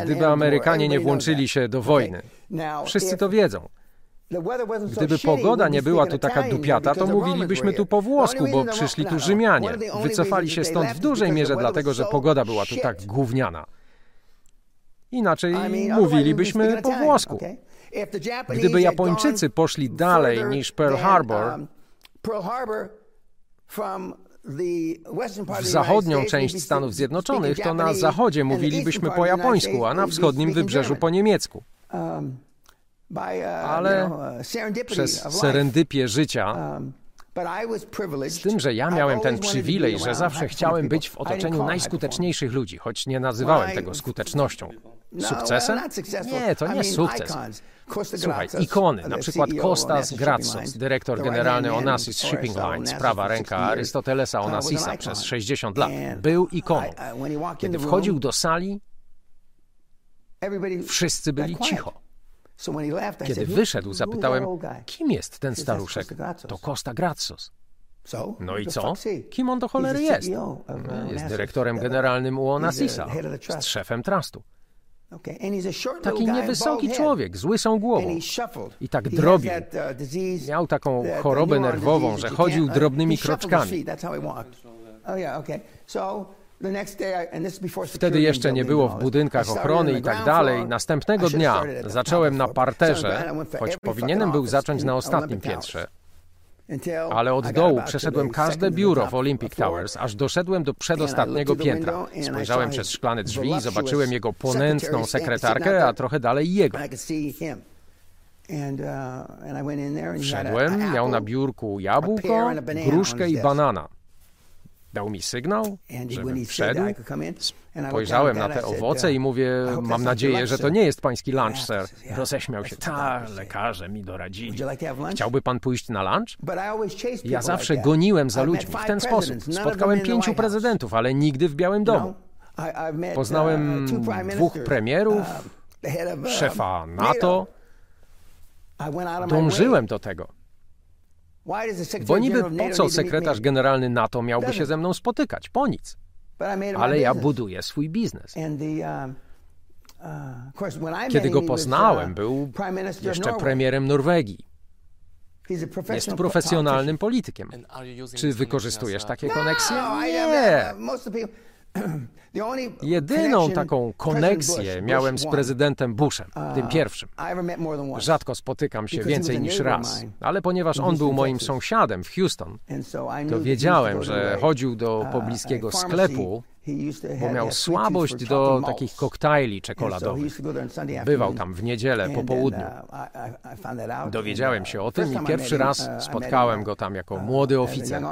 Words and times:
Gdyby 0.05 0.27
Amerykanie 0.27 0.89
nie 0.89 1.01
włączyli 1.01 1.49
się 1.49 1.69
do 1.69 1.83
wojny. 1.83 2.23
Wszyscy 2.85 3.17
to 3.17 3.29
wiedzą. 3.29 3.69
Gdyby 4.97 5.19
pogoda 5.19 5.69
nie 5.69 5.83
była 5.83 6.07
tu 6.07 6.19
taka 6.19 6.43
dupiata, 6.43 6.95
to 6.95 7.07
mówilibyśmy 7.07 7.73
tu 7.73 7.87
po 7.87 8.03
włosku, 8.03 8.45
bo 8.53 8.65
przyszli 8.65 9.05
tu 9.05 9.19
Rzymianie. 9.19 9.71
Wycofali 10.03 10.51
się 10.51 10.65
stąd 10.65 10.89
w 10.89 10.99
dużej 10.99 11.33
mierze 11.33 11.57
dlatego, 11.57 11.95
że 11.95 12.05
pogoda 12.05 12.45
była 12.45 12.67
tu 12.67 12.77
tak 12.83 13.07
gówniana. 13.07 13.67
Inaczej 15.13 15.55
mówilibyśmy 15.93 16.83
po 16.83 16.91
włosku. 16.91 17.39
Gdyby 18.49 18.81
Japończycy 18.81 19.51
poszli 19.51 19.91
dalej 19.91 20.45
niż 20.45 20.73
Pearl 20.73 20.97
Harbor, 20.97 21.67
w 25.61 25.67
zachodnią 25.67 26.25
część 26.25 26.63
Stanów 26.63 26.95
Zjednoczonych, 26.95 27.59
to 27.59 27.75
na 27.75 27.95
zachodzie 27.95 28.45
mówilibyśmy 28.45 29.11
po 29.11 29.27
japońsku, 29.27 29.85
a 29.85 29.95
na 29.95 30.07
wschodnim 30.07 30.53
wybrzeżu 30.53 30.97
po 30.97 31.11
niemiecku. 31.11 31.63
Ale 33.67 34.11
przez 34.87 35.23
serendypię 35.41 36.09
życia, 36.09 36.57
z 38.29 38.41
tym, 38.43 38.61
że 38.61 38.75
ja 38.75 38.91
miałem 38.91 39.21
ten 39.21 39.39
przywilej, 39.39 39.99
że 39.99 40.15
zawsze 40.15 40.49
chciałem 40.49 40.89
być 40.89 41.11
w 41.11 41.17
otoczeniu 41.17 41.65
najskuteczniejszych 41.65 42.53
ludzi, 42.53 42.79
choć 42.79 43.07
nie 43.07 43.21
nazywałem 43.21 43.71
tego 43.71 43.95
skutecznością. 43.95 44.69
Sukcesem? 45.21 45.81
Nie, 46.33 46.57
to 46.57 46.73
nie 46.73 46.85
sukces. 46.85 47.37
Słuchaj, 48.17 48.49
ikony, 48.61 49.09
na 49.09 49.19
przykład 49.19 49.51
Kostas 49.61 50.15
Gratsos, 50.15 50.73
dyrektor 50.73 51.23
generalny 51.23 51.73
Onassis 51.73 52.19
Shipping 52.19 52.57
Lines, 52.57 52.95
prawa 52.95 53.29
ręka 53.29 53.57
Arystotelesa 53.57 54.41
Onassisa 54.41 54.97
przez 54.97 55.23
60 55.23 55.79
lat, 55.79 55.93
był 56.17 56.49
ikoną. 56.49 56.91
Kiedy 57.59 57.79
wchodził 57.79 58.21
do 58.21 58.33
sali, 58.33 58.81
wszyscy 60.87 61.33
byli 61.33 61.57
cicho. 61.57 62.04
Kiedy 63.27 63.47
wyszedł, 63.47 63.93
zapytałem, 63.93 64.45
kim 64.87 65.11
jest 65.11 65.39
ten 65.39 65.57
staruszek? 65.57 66.07
To 66.49 66.59
Costa 66.59 66.95
Gratsos. 66.95 67.51
No 68.41 68.59
i 68.59 68.67
co? 68.67 68.93
Kim 69.31 69.49
on 69.49 69.59
do 69.59 69.69
cholery 69.69 70.03
jest? 70.03 70.29
Jest 71.11 71.25
dyrektorem 71.27 71.79
generalnym 71.79 72.39
u 72.39 72.49
Onassisa, 72.51 73.07
z 73.61 73.65
szefem 73.65 74.03
trustu. 74.03 74.43
Taki 76.03 76.25
niewysoki 76.27 76.91
człowiek, 76.97 77.37
z 77.37 77.45
łysą 77.45 77.79
głową. 77.79 78.09
I 78.81 78.89
tak 78.89 79.09
drobił. 79.09 79.51
Miał 80.49 80.67
taką 80.67 81.05
chorobę 81.23 81.61
nerwową, 81.61 82.17
że 82.19 82.29
chodził 82.29 82.69
drobnymi 82.69 83.19
kroczkami. 83.19 83.85
Wtedy 87.87 88.21
jeszcze 88.21 88.53
nie 88.53 88.65
było 88.65 88.89
w 88.89 88.99
budynkach 88.99 89.51
ochrony 89.51 89.93
i 89.93 90.03
tak 90.03 90.25
dalej. 90.25 90.67
Następnego 90.67 91.31
dnia 91.31 91.63
zacząłem 91.87 92.37
na 92.37 92.49
parterze, 92.49 93.33
choć 93.59 93.77
powinienem 93.77 94.33
był 94.33 94.47
zacząć 94.47 94.85
na 94.85 94.97
ostatnim 94.97 95.41
piętrze. 95.41 95.87
Ale 97.11 97.35
od 97.35 97.51
dołu 97.53 97.83
przeszedłem 97.87 98.31
każde 98.31 98.71
biuro 98.71 99.07
w 99.07 99.15
Olympic 99.15 99.55
Towers, 99.55 99.97
aż 99.97 100.15
doszedłem 100.15 100.65
do 100.65 100.75
przedostatniego 100.75 101.57
piętra. 101.57 102.07
Spojrzałem 102.23 102.71
przez 102.71 102.91
szklane 102.91 103.25
drzwi 103.25 103.51
i 103.51 103.61
zobaczyłem 103.61 104.13
jego 104.13 104.33
ponętną 104.33 105.07
sekretarkę, 105.07 105.87
a 105.87 105.93
trochę 105.93 106.21
dalej 106.21 106.55
jego. 106.55 106.79
Wszedłem, 110.21 110.93
miał 110.93 111.09
na 111.09 111.21
biurku 111.21 111.81
jabłko, 111.81 112.51
gruszkę 112.87 113.29
i 113.29 113.43
banana 113.43 113.89
dał 114.95 115.11
mi 115.11 115.23
sygnał, 115.23 115.79
żebym 116.09 116.45
wszedł. 116.47 116.81
Spojrzałem 117.89 118.39
na 118.39 118.49
te 118.49 118.65
owoce 118.65 119.13
i 119.13 119.19
mówię, 119.19 119.51
mam 119.83 120.05
nadzieję, 120.05 120.47
że 120.47 120.59
to 120.59 120.69
nie 120.69 120.83
jest 120.83 121.01
pański 121.01 121.33
lunch, 121.33 121.57
sir. 121.57 122.17
Roześmiał 122.17 122.65
się, 122.65 122.77
tak, 122.77 123.31
lekarze 123.31 123.89
mi 123.89 124.03
doradzili. 124.03 124.59
Chciałby 125.11 125.43
pan 125.43 125.61
pójść 125.61 125.89
na 125.89 126.17
lunch? 126.17 126.29
Ja 127.25 127.43
zawsze 127.43 127.77
goniłem 127.77 128.31
za 128.31 128.43
ludźmi 128.43 128.75
w 128.83 128.87
ten 128.87 129.01
sposób. 129.01 129.37
Spotkałem 129.43 130.01
pięciu 130.01 130.35
prezydentów, 130.35 130.95
ale 130.95 131.15
nigdy 131.15 131.49
w 131.49 131.55
Białym 131.55 131.85
Domu. 131.85 132.15
Poznałem 133.15 133.87
dwóch 134.31 134.53
premierów, 134.65 135.27
szefa 136.27 136.87
NATO. 136.87 137.47
Dążyłem 139.29 139.87
do 139.87 139.99
tego. 139.99 140.29
Bo 142.07 142.19
niby 142.19 142.43
po 142.43 142.71
co 142.71 142.89
sekretarz 142.91 143.41
generalny 143.41 143.89
NATO 143.89 144.23
miałby 144.23 144.53
się 144.53 144.67
ze 144.67 144.77
mną 144.77 144.95
spotykać? 144.95 145.49
Po 145.49 145.67
nic. 145.67 145.97
Ale 146.77 146.99
ja 146.99 147.15
buduję 147.15 147.63
swój 147.63 147.91
biznes. 147.91 148.35
Kiedy 151.09 151.31
go 151.31 151.43
poznałem, 151.43 152.15
był 152.15 152.51
jeszcze 153.03 153.33
premierem 153.39 153.87
Norwegii. 153.87 154.39
Jest 155.95 156.09
profesjonalnym 156.17 156.99
politykiem. 156.99 157.51
Czy 158.15 158.33
wykorzystujesz 158.33 159.05
takie 159.05 159.29
koneksje? 159.29 159.77
Nie. 160.03 160.75
Jedyną 162.83 163.51
taką 163.51 163.93
koneksję 163.97 164.83
miałem 164.83 165.19
z 165.19 165.27
prezydentem 165.27 165.95
Bushem, 165.95 166.31
tym 166.55 166.69
pierwszym. 166.69 167.09
Rzadko 167.99 168.35
spotykam 168.35 168.89
się 168.89 169.05
więcej 169.05 169.41
niż 169.41 169.61
raz, 169.61 170.05
ale 170.21 170.43
ponieważ 170.43 170.79
on 170.81 170.97
był 170.97 171.13
moim 171.13 171.41
sąsiadem 171.41 172.05
w 172.05 172.15
Houston, 172.15 172.59
to 173.31 173.41
wiedziałem, 173.41 174.03
że 174.03 174.39
chodził 174.41 174.77
do 174.77 175.07
pobliskiego 175.13 175.73
sklepu, 175.73 176.43
bo 177.21 177.33
miał 177.33 177.53
słabość 177.53 178.25
do 178.25 178.63
takich 178.67 178.95
koktajli 178.95 179.63
czekoladowych. 179.63 180.41
Bywał 181.05 181.35
tam 181.35 181.55
w 181.55 181.63
niedzielę 181.63 182.11
po 182.11 182.25
południu. 182.25 182.65
Dowiedziałem 184.11 184.67
się 184.67 184.83
o 184.83 184.93
tym 184.93 185.13
i 185.15 185.27
pierwszy 185.27 185.59
raz 185.59 185.89
spotkałem 185.99 186.63
go 186.63 186.77
tam 186.77 186.95
jako 186.95 187.17
młody 187.17 187.61
oficer. 187.61 188.03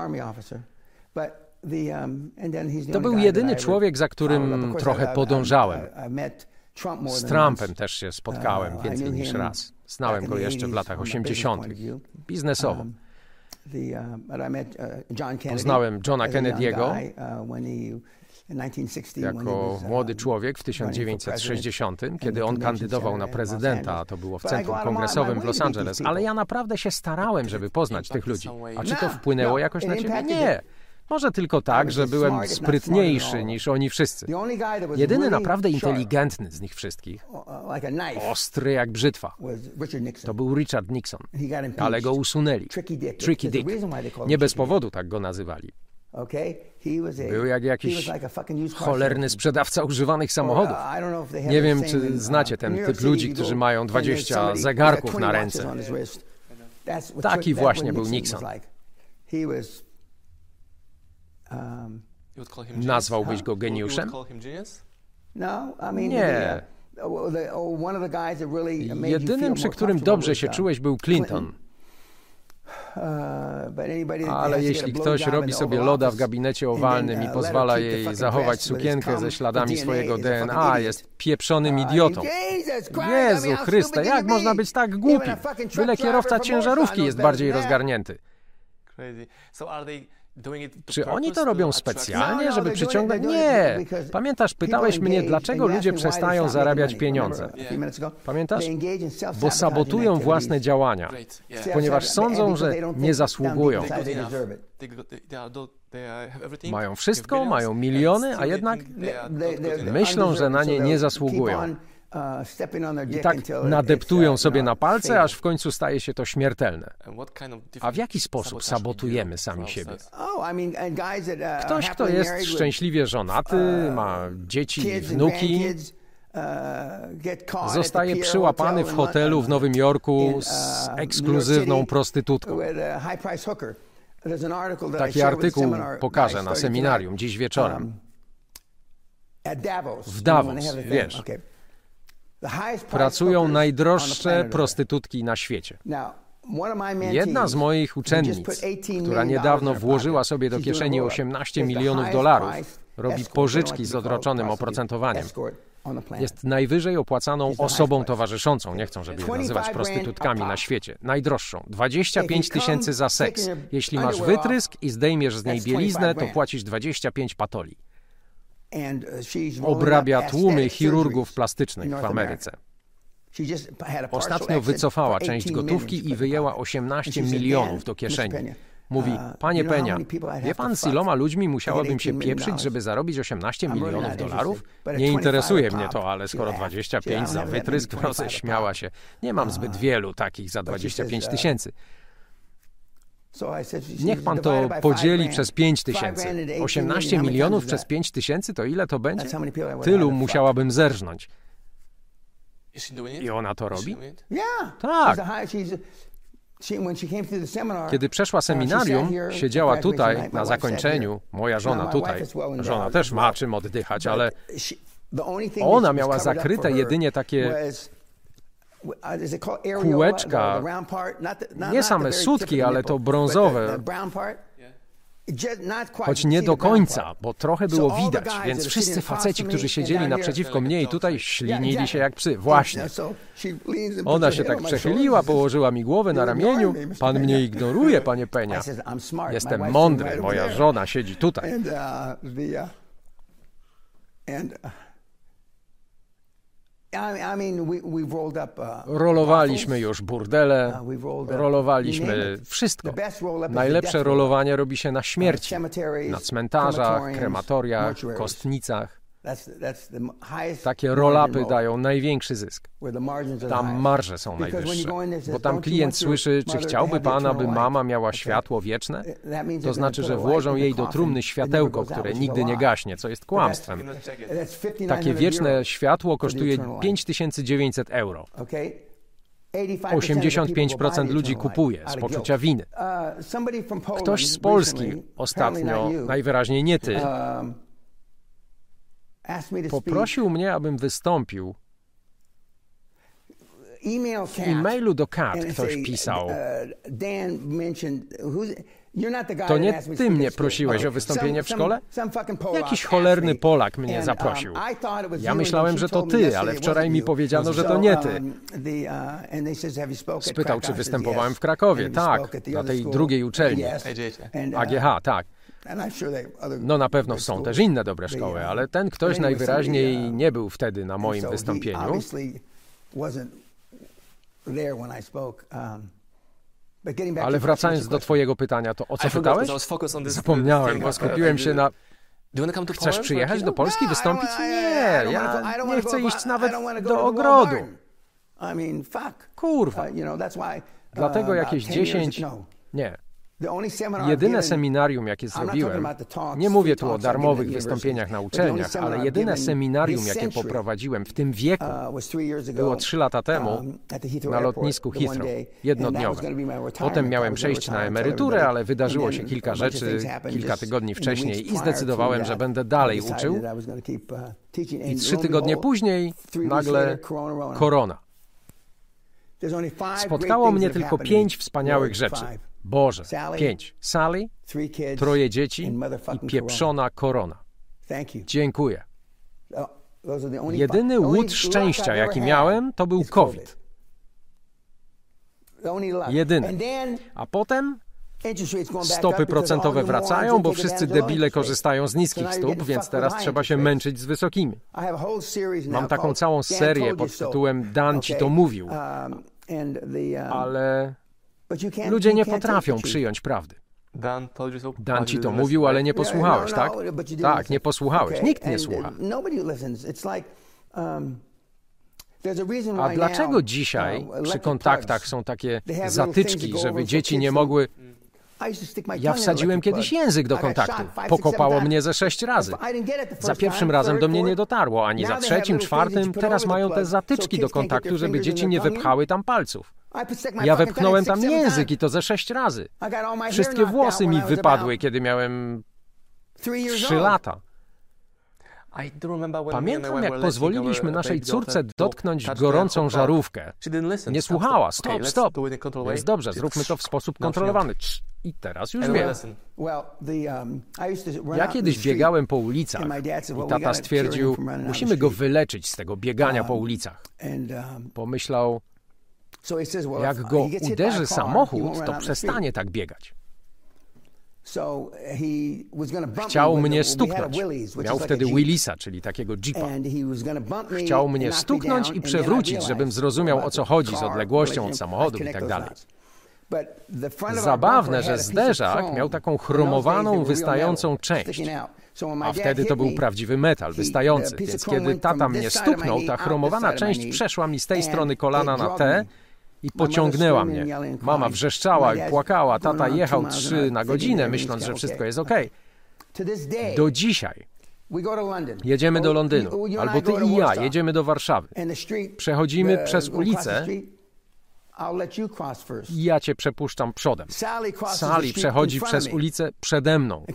To 2.92 3.00
był 3.00 3.18
jedyny 3.18 3.56
człowiek, 3.56 3.96
za 3.96 4.08
którym 4.08 4.74
trochę 4.78 5.12
podążałem. 5.14 5.80
Z 7.06 7.24
Trumpem 7.24 7.74
też 7.74 7.92
się 7.92 8.12
spotkałem 8.12 8.78
więcej 8.84 9.10
niż 9.10 9.32
raz. 9.32 9.72
Znałem 9.86 10.26
go 10.26 10.38
jeszcze 10.38 10.66
w 10.66 10.72
latach 10.72 11.00
80. 11.00 11.66
biznesowo. 12.26 12.86
Poznałem 15.50 16.00
Johna 16.06 16.28
Kennedy'ego 16.28 17.12
jako 19.16 19.80
młody 19.88 20.14
człowiek 20.14 20.58
w 20.58 20.62
1960, 20.62 22.00
kiedy 22.20 22.44
on 22.44 22.60
kandydował 22.60 23.18
na 23.18 23.28
prezydenta, 23.28 23.94
a 23.94 24.04
to 24.04 24.16
było 24.16 24.38
w 24.38 24.42
centrum 24.42 24.76
kongresowym 24.84 25.40
w 25.40 25.44
Los 25.44 25.60
Angeles. 25.60 26.00
Ale 26.04 26.22
ja 26.22 26.34
naprawdę 26.34 26.78
się 26.78 26.90
starałem, 26.90 27.48
żeby 27.48 27.70
poznać 27.70 28.08
tych 28.08 28.26
ludzi. 28.26 28.48
A 28.76 28.84
czy 28.84 28.96
to 28.96 29.08
wpłynęło 29.08 29.58
jakoś 29.58 29.86
na 29.86 29.96
ciebie? 29.96 30.22
Nie. 30.22 30.62
Może 31.12 31.30
tylko 31.30 31.62
tak, 31.62 31.92
że 31.92 32.06
byłem 32.06 32.48
sprytniejszy 32.48 33.44
niż 33.44 33.68
oni 33.68 33.90
wszyscy. 33.90 34.26
Jedyny 34.96 35.30
naprawdę 35.30 35.70
inteligentny 35.70 36.50
z 36.50 36.60
nich 36.60 36.74
wszystkich, 36.74 37.26
ostry 38.30 38.72
jak 38.72 38.90
brzytwa, 38.90 39.34
to 40.24 40.34
był 40.34 40.54
Richard 40.54 40.90
Nixon, 40.90 41.20
ale 41.78 42.00
go 42.00 42.12
usunęli. 42.12 42.66
Tricky 43.18 43.50
Dick. 43.50 43.68
Nie 44.26 44.38
bez 44.38 44.54
powodu 44.54 44.90
tak 44.90 45.08
go 45.08 45.20
nazywali. 45.20 45.72
Był 47.30 47.46
jak 47.46 47.64
jakiś 47.64 48.10
cholerny 48.74 49.28
sprzedawca 49.28 49.84
używanych 49.84 50.32
samochodów. 50.32 50.76
Nie 51.48 51.62
wiem, 51.62 51.82
czy 51.84 52.18
znacie 52.18 52.56
ten 52.56 52.86
typ 52.86 53.00
ludzi, 53.00 53.34
którzy 53.34 53.56
mają 53.56 53.86
20 53.86 54.56
zegarków 54.56 55.18
na 55.18 55.32
ręce. 55.32 55.74
Taki 57.22 57.54
właśnie 57.54 57.92
był 57.92 58.04
Nixon. 58.04 58.44
Nazwałbyś 62.76 63.42
go 63.42 63.56
geniuszem? 63.56 64.10
Nie. 66.08 66.62
Jedynym, 69.08 69.54
przy 69.54 69.68
którym 69.68 69.98
dobrze 69.98 70.34
się 70.36 70.48
czułeś, 70.48 70.80
był 70.80 70.96
Clinton. 70.96 71.52
Ale 74.30 74.62
jeśli 74.62 74.92
ktoś 74.92 75.26
robi 75.26 75.52
sobie 75.52 75.78
loda 75.80 76.10
w 76.10 76.16
gabinecie 76.16 76.70
owalnym 76.70 77.22
i 77.22 77.28
pozwala 77.28 77.78
jej 77.78 78.14
zachować 78.14 78.62
sukienkę 78.62 79.18
ze 79.18 79.32
śladami 79.32 79.76
swojego 79.76 80.18
DNA, 80.18 80.78
jest 80.78 81.08
pieprzonym 81.16 81.78
idiotą. 81.78 82.22
Jezu 83.08 83.56
Chryste, 83.56 84.04
jak 84.04 84.26
można 84.26 84.54
być 84.54 84.72
tak 84.72 84.96
głupi? 84.96 85.30
Byle 85.76 85.96
kierowca 85.96 86.40
ciężarówki 86.40 87.04
jest 87.04 87.22
bardziej 87.22 87.52
rozgarnięty. 87.52 88.18
Czy 90.86 91.06
oni 91.06 91.32
to 91.32 91.44
robią 91.44 91.72
specjalnie, 91.72 92.52
żeby 92.52 92.70
przyciągnąć? 92.70 93.26
Nie! 93.26 93.78
Pamiętasz, 94.12 94.54
pytałeś 94.54 94.98
mnie, 94.98 95.22
dlaczego 95.22 95.66
ludzie 95.66 95.92
przestają 95.92 96.48
zarabiać 96.48 96.94
pieniądze. 96.94 97.52
Pamiętasz? 98.24 98.64
Bo 99.40 99.50
sabotują 99.50 100.16
własne 100.16 100.60
działania, 100.60 101.10
ponieważ 101.72 102.08
sądzą, 102.08 102.56
że 102.56 102.74
nie 102.96 103.14
zasługują. 103.14 103.82
Mają 106.70 106.96
wszystko, 106.96 107.44
mają 107.44 107.74
miliony, 107.74 108.38
a 108.38 108.46
jednak 108.46 108.80
myślą, 109.92 110.34
że 110.34 110.50
na 110.50 110.64
nie 110.64 110.80
nie 110.80 110.98
zasługują. 110.98 111.76
I 113.10 113.20
tak 113.20 113.36
nadeptują 113.64 114.36
sobie 114.36 114.62
na 114.62 114.76
palce, 114.76 115.22
aż 115.22 115.32
w 115.32 115.40
końcu 115.40 115.72
staje 115.72 116.00
się 116.00 116.14
to 116.14 116.24
śmiertelne. 116.24 116.90
A 117.80 117.90
w 117.90 117.96
jaki 117.96 118.20
sposób 118.20 118.64
sabotujemy 118.64 119.38
sami 119.38 119.68
siebie? 119.68 119.96
Ktoś, 121.66 121.90
kto 121.90 122.08
jest 122.08 122.44
szczęśliwie 122.46 123.06
żonaty, 123.06 123.90
ma 123.94 124.18
dzieci 124.46 124.88
i 124.88 125.00
wnuki, 125.00 125.64
zostaje 127.74 128.16
przyłapany 128.16 128.84
w 128.84 128.96
hotelu 128.96 129.42
w 129.42 129.48
Nowym 129.48 129.74
Jorku 129.74 130.38
z 130.42 130.88
ekskluzywną 130.96 131.86
prostytutką. 131.86 132.58
Taki 134.98 135.22
artykuł 135.22 135.74
pokażę 136.00 136.42
na 136.42 136.54
seminarium 136.54 137.18
dziś 137.18 137.38
wieczorem. 137.38 137.92
W 140.06 140.22
Davos, 140.22 140.74
wiesz 140.84 141.22
pracują 142.90 143.48
najdroższe 143.48 144.44
prostytutki 144.50 145.24
na 145.24 145.36
świecie. 145.36 145.78
Jedna 147.10 147.46
z 147.46 147.54
moich 147.54 147.96
uczennic, 147.96 148.48
która 149.04 149.24
niedawno 149.24 149.74
włożyła 149.74 150.24
sobie 150.24 150.50
do 150.50 150.60
kieszeni 150.60 151.00
18 151.00 151.64
milionów 151.64 152.12
dolarów, 152.12 152.78
robi 152.96 153.24
pożyczki 153.34 153.84
z 153.84 153.94
odroczonym 153.94 154.50
oprocentowaniem. 154.50 155.24
Jest 156.20 156.44
najwyżej 156.44 156.96
opłacaną 156.96 157.54
osobą 157.58 158.04
towarzyszącą, 158.04 158.74
nie 158.74 158.86
chcą, 158.86 159.04
żeby 159.04 159.22
je 159.22 159.28
nazywać 159.28 159.70
prostytutkami 159.70 160.40
na 160.40 160.56
świecie, 160.56 160.98
najdroższą. 161.02 161.64
25 161.66 162.48
tysięcy 162.48 162.92
za 162.92 163.08
seks. 163.08 163.48
Jeśli 163.72 163.98
masz 163.98 164.22
wytrysk 164.22 164.72
i 164.82 164.90
zdejmiesz 164.90 165.36
z 165.36 165.44
niej 165.44 165.60
bieliznę, 165.60 166.14
to 166.14 166.26
płacisz 166.26 166.64
25 166.64 167.34
patoli. 167.34 167.76
Obrabia 169.62 170.22
tłumy 170.22 170.68
chirurgów 170.68 171.32
plastycznych 171.32 171.90
w 171.90 172.04
Ameryce. 172.04 172.50
Ostatnio 174.10 174.60
wycofała 174.60 175.20
część 175.20 175.52
gotówki 175.52 176.10
i 176.10 176.16
wyjęła 176.16 176.56
18 176.56 177.22
milionów 177.22 177.84
do 177.84 177.94
kieszeni. 177.94 178.34
Mówi, 178.90 179.12
panie 179.38 179.64
Penia, 179.64 179.98
wie 180.42 180.54
pan 180.54 180.76
z 180.76 180.86
iloma 180.86 181.14
ludźmi 181.14 181.48
musiałabym 181.48 181.98
się 181.98 182.18
pieprzyć, 182.18 182.60
żeby 182.60 182.80
zarobić 182.80 183.18
18 183.18 183.68
milionów 183.68 184.16
dolarów? 184.16 184.64
Nie 184.96 185.08
interesuje 185.08 185.70
mnie 185.70 185.88
to, 185.88 186.12
ale 186.12 186.28
skoro 186.28 186.52
25 186.52 187.28
za 187.28 187.46
wytrysk, 187.46 187.96
no 188.02 188.28
śmiała 188.28 188.74
się. 188.74 188.90
Nie 189.22 189.32
mam 189.32 189.50
zbyt 189.50 189.76
wielu 189.76 190.14
takich 190.14 190.50
za 190.50 190.62
25 190.62 191.28
tysięcy. 191.28 191.72
Niech 194.04 194.22
pan 194.22 194.38
to 194.38 194.68
podzieli 194.82 195.28
przez 195.28 195.52
5 195.52 195.82
tysięcy. 195.82 196.28
18 196.62 197.18
milionów 197.18 197.66
przez 197.66 197.84
5 197.84 198.10
tysięcy 198.10 198.54
to 198.54 198.64
ile 198.64 198.86
to 198.86 198.98
będzie? 198.98 199.26
Tylu 199.84 200.10
musiałabym 200.10 200.70
zerżnąć. 200.70 201.28
I 203.20 203.30
ona 203.30 203.54
to 203.54 203.68
robi? 203.68 203.96
Tak. 204.80 205.20
Kiedy 207.90 208.08
przeszła 208.08 208.42
seminarium, 208.42 209.12
siedziała 209.30 209.76
tutaj 209.76 210.30
na 210.32 210.44
zakończeniu, 210.44 211.20
moja 211.32 211.60
żona 211.60 211.86
tutaj. 211.86 212.22
Żona 212.58 212.90
też 212.90 213.12
ma 213.12 213.32
czym 213.32 213.54
oddychać, 213.54 214.06
ale 214.06 214.30
ona 215.60 215.92
miała 215.92 216.18
zakryte 216.18 216.72
jedynie 216.72 217.12
takie 217.12 217.54
kółeczka, 219.82 220.62
nie 221.72 221.82
same 221.82 222.12
sutki, 222.12 222.62
ale 222.62 222.82
to 222.82 222.98
brązowe. 222.98 223.78
Choć 225.92 226.24
nie 226.24 226.42
do 226.42 226.56
końca, 226.56 227.14
bo 227.20 227.34
trochę 227.34 227.68
było 227.68 227.96
widać, 227.96 228.24
więc 228.44 228.66
wszyscy 228.66 229.00
faceci, 229.00 229.44
którzy 229.44 229.68
siedzieli 229.68 230.08
naprzeciwko 230.08 230.60
mnie 230.60 230.82
i 230.82 230.88
tutaj 230.88 231.18
ślinili 231.18 231.88
się 231.88 231.98
jak 231.98 232.14
psy. 232.14 232.38
Właśnie. 232.38 232.86
Ona 234.04 234.32
się 234.32 234.44
tak 234.44 234.62
przechyliła, 234.62 235.22
położyła 235.22 235.70
mi 235.70 235.84
głowę 235.84 236.12
na 236.12 236.24
ramieniu. 236.24 236.74
Pan 237.00 237.18
mnie 237.18 237.40
ignoruje, 237.40 238.00
panie 238.00 238.26
Penia. 238.26 238.60
Jestem 239.30 239.70
mądry, 239.70 240.20
moja 240.20 240.52
żona 240.52 240.86
siedzi 240.86 241.16
tutaj. 241.16 241.52
Rolowaliśmy 248.86 249.80
już 249.80 250.02
burdele, 250.02 250.80
rolowaliśmy 251.28 252.38
wszystko. 252.44 252.92
Najlepsze 253.48 254.02
rolowanie 254.02 254.56
robi 254.56 254.76
się 254.76 254.92
na 254.92 255.02
śmierci, 255.02 255.54
na 256.10 256.20
cmentarzach, 256.20 257.02
krematoriach, 257.12 257.96
kostnicach. 258.16 259.01
Takie 260.64 260.88
roll-upy 260.94 261.48
dają 261.48 261.76
największy 261.76 262.36
zysk. 262.36 262.68
Tam 263.48 263.80
marże 263.80 264.18
są 264.18 264.38
najwyższe. 264.38 264.88
Bo 265.32 265.38
tam 265.38 265.60
klient 265.60 265.96
słyszy, 265.96 266.42
czy 266.50 266.58
chciałby 266.58 267.00
pan, 267.00 267.26
aby 267.26 267.48
mama 267.48 267.84
miała 267.84 268.12
światło 268.12 268.60
wieczne? 268.60 269.04
To 269.62 269.74
znaczy, 269.74 270.02
że 270.02 270.16
włożą 270.16 270.56
jej 270.56 270.74
do 270.74 270.86
trumny 270.86 271.22
światełko, 271.22 271.84
które 271.84 272.14
nigdy 272.14 272.44
nie 272.44 272.56
gaśnie, 272.56 272.96
co 272.96 273.08
jest 273.08 273.26
kłamstwem. 273.26 273.82
Takie 274.88 275.14
wieczne 275.14 275.64
światło 275.64 276.18
kosztuje 276.18 276.58
5900 276.80 277.90
euro. 277.90 278.26
85% 279.54 281.10
ludzi 281.10 281.36
kupuje 281.36 281.84
z 281.88 281.96
poczucia 281.96 282.38
winy. 282.38 282.64
Ktoś 283.98 284.28
z 284.28 284.38
Polski 284.38 285.02
ostatnio, 285.16 285.90
najwyraźniej 286.06 286.64
nie 286.64 286.78
ty, 286.78 287.00
Poprosił 289.70 290.30
mnie, 290.30 290.52
abym 290.52 290.76
wystąpił. 290.76 291.54
W 294.26 294.38
e-mailu 294.38 294.94
do 294.94 295.06
Kat 295.06 295.44
ktoś 295.44 295.76
pisał. 295.84 296.28
To 299.48 299.58
nie 299.58 299.82
ty 299.96 300.10
mnie 300.10 300.30
prosiłeś 300.30 300.84
o 300.84 300.90
wystąpienie 300.90 301.42
w 301.42 301.48
szkole? 301.48 301.80
Jakiś 302.54 302.84
cholerny 302.84 303.34
Polak 303.34 303.78
mnie 303.78 304.02
zaprosił. 304.02 304.54
Ja 305.20 305.34
myślałem, 305.34 305.78
że 305.78 305.88
to 305.88 306.02
ty, 306.02 306.38
ale 306.38 306.54
wczoraj 306.54 306.90
mi 306.90 307.02
powiedziano, 307.02 307.52
że 307.52 307.64
to 307.64 307.78
nie 307.78 307.96
ty. 307.96 308.22
Spytał, 310.20 310.60
czy 310.60 310.72
występowałem 310.72 311.34
w 311.34 311.40
Krakowie. 311.40 311.90
Tak, 311.90 312.46
na 312.46 312.64
tej 312.64 312.86
drugiej 312.86 313.24
uczelni. 313.24 313.64
AGH, 314.56 315.02
tak. 315.02 315.26
No 316.60 316.78
na 316.78 316.88
pewno 316.88 317.18
są 317.18 317.42
też 317.42 317.58
inne 317.58 317.84
dobre 317.84 318.08
szkoły, 318.08 318.46
ale 318.46 318.68
ten 318.68 318.90
ktoś 318.90 319.18
najwyraźniej 319.18 320.12
nie 320.12 320.32
był 320.32 320.50
wtedy 320.50 320.84
na 320.84 320.98
moim 320.98 321.30
wystąpieniu. 321.30 322.00
Ale 327.22 327.38
wracając 327.38 327.88
do 327.88 327.98
twojego 327.98 328.36
pytania, 328.36 328.74
to 328.74 328.86
o 328.88 328.98
co 328.98 329.10
pytałeś? 329.10 329.48
Zapomniałem, 330.06 330.80
bo 330.80 330.92
skupiłem 330.92 331.38
się 331.38 331.54
na... 331.54 331.70
Chcesz 332.76 332.98
przyjechać 332.98 333.42
do 333.42 333.52
Polski, 333.52 333.86
wystąpić? 333.88 334.30
Nie, 334.38 335.04
ja 335.10 335.42
nie 335.66 335.82
chcę 335.82 336.00
iść 336.00 336.24
nawet 336.24 336.52
do 336.82 337.04
ogrodu. 337.04 337.56
Kurwa. 339.36 339.86
Dlatego 340.92 341.34
jakieś 341.34 341.64
10... 341.64 342.22
Nie, 342.74 342.96
Jedyne 344.08 344.42
seminarium, 344.42 345.06
jakie 345.06 345.28
zrobiłem, 345.28 345.86
nie 346.36 346.50
mówię 346.50 346.76
tu 346.76 346.90
o 346.90 346.98
darmowych 346.98 347.50
wystąpieniach 347.50 348.10
na 348.10 348.20
uczelniach, 348.20 348.76
ale 348.76 349.04
jedyne 349.04 349.36
seminarium, 349.36 350.06
jakie 350.06 350.28
poprowadziłem 350.28 351.04
w 351.04 351.12
tym 351.12 351.32
wieku, 351.32 351.64
uh, 351.64 352.54
było 352.54 352.76
trzy 352.76 352.96
lata 352.96 353.22
temu 353.22 353.50
um, 353.50 353.78
na 354.30 354.40
lotnisku 354.40 354.90
Heathrow, 354.90 355.28
jednodniowe. 355.64 356.22
Potem 356.78 357.08
miałem 357.08 357.34
przejść 357.34 357.68
na 357.68 357.84
emeryturę, 357.84 358.48
ale 358.48 358.64
wydarzyło 358.64 359.12
się 359.12 359.24
kilka 359.24 359.54
rzeczy 359.54 359.98
kilka 360.30 360.56
tygodni 360.56 360.94
wcześniej 360.94 361.52
i 361.52 361.58
zdecydowałem, 361.58 362.24
że 362.24 362.36
będę 362.36 362.64
dalej 362.64 363.00
uczył. 363.00 363.34
Uh, 363.34 364.88
I 364.88 364.96
trzy 364.96 365.16
tygodnie 365.16 365.56
później 365.56 366.14
nagle 366.34 366.98
korona. 367.54 367.98
Spotkało 369.96 370.52
mnie 370.52 370.70
tylko 370.70 370.98
pięć 370.98 371.36
wspaniałych 371.36 371.94
rzeczy. 371.94 372.24
Boże, 372.64 373.02
pięć. 373.36 373.74
Sally, 373.80 374.28
troje 374.98 375.30
dzieci 375.30 375.72
i 376.12 376.26
pieprzona 376.26 376.90
korona. 376.90 377.38
Dziękuję. 378.26 378.84
Oh, 379.54 379.68
Jedyny 380.52 381.00
łód 381.00 381.32
szczęścia, 381.32 381.94
jaki 381.96 382.20
miałem, 382.20 382.72
to 382.72 382.86
był 382.86 383.04
COVID. 383.04 383.56
Jedyny. 386.08 386.58
A 387.14 387.26
potem 387.26 387.78
Stopy 388.82 389.26
procentowe 389.26 389.84
wracają, 389.84 390.38
bo 390.38 390.52
wszyscy 390.52 390.86
debile 390.86 391.30
korzystają 391.30 391.88
z 391.88 391.94
niskich 391.94 392.34
stóp, 392.34 392.62
więc 392.62 392.88
teraz 392.88 393.16
trzeba 393.16 393.44
się 393.44 393.56
męczyć 393.56 393.98
z 393.98 394.04
wysokimi. 394.04 394.60
Mam 395.68 395.88
taką 395.88 396.14
całą 396.14 396.42
serię 396.42 396.96
pod 396.96 397.18
tytułem 397.18 397.72
Dan 397.72 398.02
ci 398.02 398.16
to 398.16 398.28
mówił, 398.28 398.66
um, 398.66 399.22
um, 399.48 399.76
ale 400.30 400.94
Ludzie 401.90 402.14
nie 402.14 402.24
potrafią 402.24 402.78
przyjąć 402.82 403.20
prawdy. 403.20 403.54
Dan 404.78 405.06
ci 405.06 405.18
to 405.18 405.30
mówił, 405.30 405.66
ale 405.66 405.82
nie 405.82 405.94
posłuchałeś, 405.94 406.50
no, 406.50 406.56
tak? 406.56 406.72
Tak, 407.22 407.50
nie 407.50 407.60
posłuchałeś. 407.60 408.22
Nikt 408.22 408.46
nie 408.46 408.58
słucha. 408.58 408.92
Um, 410.76 411.18
A 412.80 412.88
dlaczego 412.88 413.42
dzisiaj 413.42 414.04
uh, 414.04 414.22
przy 414.22 414.38
kontaktach 414.38 415.06
są 415.06 415.24
takie 415.24 415.62
zatyczki, 415.86 416.58
żeby 416.58 416.84
dzieci 416.84 417.18
nie 417.18 417.32
mogły 417.32 417.68
ja 419.00 419.12
wsadziłem 419.12 419.60
kiedyś 419.60 419.92
język 419.92 420.28
do 420.28 420.38
kontaktu. 420.38 420.82
Pokopało 421.08 421.60
mnie 421.60 421.82
ze 421.82 421.94
sześć 421.94 422.22
razy. 422.22 422.52
Za 423.20 423.36
pierwszym 423.36 423.70
razem 423.70 423.98
do 423.98 424.08
mnie 424.08 424.22
nie 424.22 424.36
dotarło, 424.36 424.86
ani 424.86 425.06
za 425.06 425.16
trzecim, 425.16 425.58
czwartym. 425.58 426.12
Teraz 426.12 426.46
mają 426.46 426.70
te 426.70 426.84
zatyczki 426.84 427.38
do 427.38 427.48
kontaktu, 427.48 427.98
żeby 427.98 428.20
dzieci 428.20 428.46
nie 428.46 428.60
wypchały 428.60 429.06
tam 429.06 429.24
palców. 429.24 429.81
Ja 430.44 430.56
wepchnąłem 430.56 431.04
tam 431.04 431.22
język 431.22 431.70
i 431.70 431.78
to 431.78 431.88
ze 431.88 432.02
sześć 432.02 432.30
razy. 432.30 432.68
Wszystkie 433.30 433.66
włosy 433.66 434.06
mi 434.06 434.22
wypadły, 434.22 434.78
kiedy 434.78 435.00
miałem 435.00 435.62
trzy 436.74 436.94
lata. 436.94 437.40
Pamiętam, 439.50 440.02
jak 440.02 440.20
pozwoliliśmy 440.20 440.90
naszej 440.90 441.20
córce 441.20 441.64
dotknąć 441.78 442.26
gorącą 442.30 442.90
żarówkę. 442.90 443.52
Nie 444.10 444.22
słuchała. 444.22 444.72
Stop, 444.72 445.06
stop. 445.06 445.34
Jest 445.90 446.06
dobrze, 446.06 446.32
zróbmy 446.32 446.64
to 446.64 446.76
w 446.76 446.82
sposób 446.92 447.18
kontrolowany. 447.18 447.74
I 448.24 448.34
teraz 448.34 448.74
już 448.74 448.86
wiem. 448.88 449.10
Um, 449.56 450.62
ja 451.36 451.48
kiedyś 451.48 451.78
biegałem 451.78 452.26
po 452.26 452.36
ulicach 452.36 452.82
i 452.82 453.48
tata 453.48 453.74
stwierdził, 453.74 454.36
musimy 454.66 454.96
go 454.96 455.10
wyleczyć 455.10 455.68
z 455.68 455.76
tego 455.76 455.96
biegania 455.96 456.44
po 456.44 456.54
um, 456.54 456.62
ulicach. 456.62 457.02
Um, 457.22 457.90
Pomyślał, 457.94 458.60
jak 460.02 460.22
go 460.22 460.48
uderzy 460.72 461.06
samochód, 461.06 461.84
to 461.86 461.94
przestanie 461.98 462.52
tak 462.52 462.70
biegać. 462.70 463.14
Chciał 466.26 466.56
mnie 466.56 466.84
stuknąć. 466.84 467.38
Miał 467.84 467.98
wtedy 467.98 468.26
Willisa, 468.26 468.76
czyli 468.76 469.02
takiego 469.02 469.34
jeepa. 469.46 469.68
Chciał 470.84 471.08
mnie 471.08 471.32
stuknąć 471.32 471.90
i 471.90 472.00
przewrócić, 472.00 472.62
żebym 472.66 472.92
zrozumiał 472.92 473.46
o 473.46 473.50
co 473.50 473.64
chodzi 473.64 473.96
z 473.96 474.02
odległością 474.02 474.66
od 474.66 474.76
samochodu 474.76 475.18
i 475.18 475.32
tak 475.32 475.46
dalej. 475.46 475.68
Zabawne, 477.34 478.02
że 478.02 478.18
zderzak 478.18 478.94
miał 478.94 479.08
taką 479.08 479.38
chromowaną, 479.38 480.24
wystającą 480.24 480.96
część. 480.96 481.42
A 482.22 482.32
wtedy 482.32 482.64
to 482.64 482.76
był 482.76 482.94
prawdziwy 482.94 483.38
metal, 483.38 483.72
wystający. 483.72 484.36
Więc 484.36 484.64
kiedy 484.64 484.96
tata 484.96 485.28
mnie 485.28 485.50
stuknął, 485.50 486.00
ta 486.06 486.16
chromowana 486.16 486.72
część 486.72 487.06
przeszła 487.06 487.46
mi 487.46 487.60
z 487.60 487.66
tej 487.66 487.82
strony 487.82 488.16
kolana 488.16 488.56
na 488.56 488.68
te 488.68 489.04
i 489.62 489.70
pociągnęła 489.70 490.44
mnie. 490.44 490.66
Mama 491.02 491.28
wrzeszczała 491.28 491.94
i 491.94 492.10
płakała, 492.10 492.58
tata 492.58 492.88
jechał 492.88 493.26
trzy 493.26 493.70
na 493.70 493.84
godzinę, 493.84 494.28
myśląc, 494.28 494.64
że 494.64 494.74
wszystko 494.74 495.04
jest 495.04 495.18
ok. 495.18 495.30
Do 496.76 496.90
dzisiaj 496.90 497.46
jedziemy 498.64 499.00
do 499.00 499.12
Londynu, 499.12 499.64
albo 499.80 500.02
ty 500.02 500.12
i 500.24 500.36
ja 500.36 500.54
jedziemy 500.54 500.92
do 500.92 501.04
Warszawy. 501.04 501.48
Przechodzimy 502.16 502.78
przez 502.84 503.08
ulicę 503.08 503.66
i 505.90 506.04
ja 506.04 506.20
cię 506.20 506.34
przepuszczam 506.34 506.92
przodem. 506.92 507.28
Sally 507.94 508.32
przechodzi 508.32 508.80
przez 508.80 509.06
ulicę 509.06 509.50
przede 509.60 509.98
mną, 509.98 510.26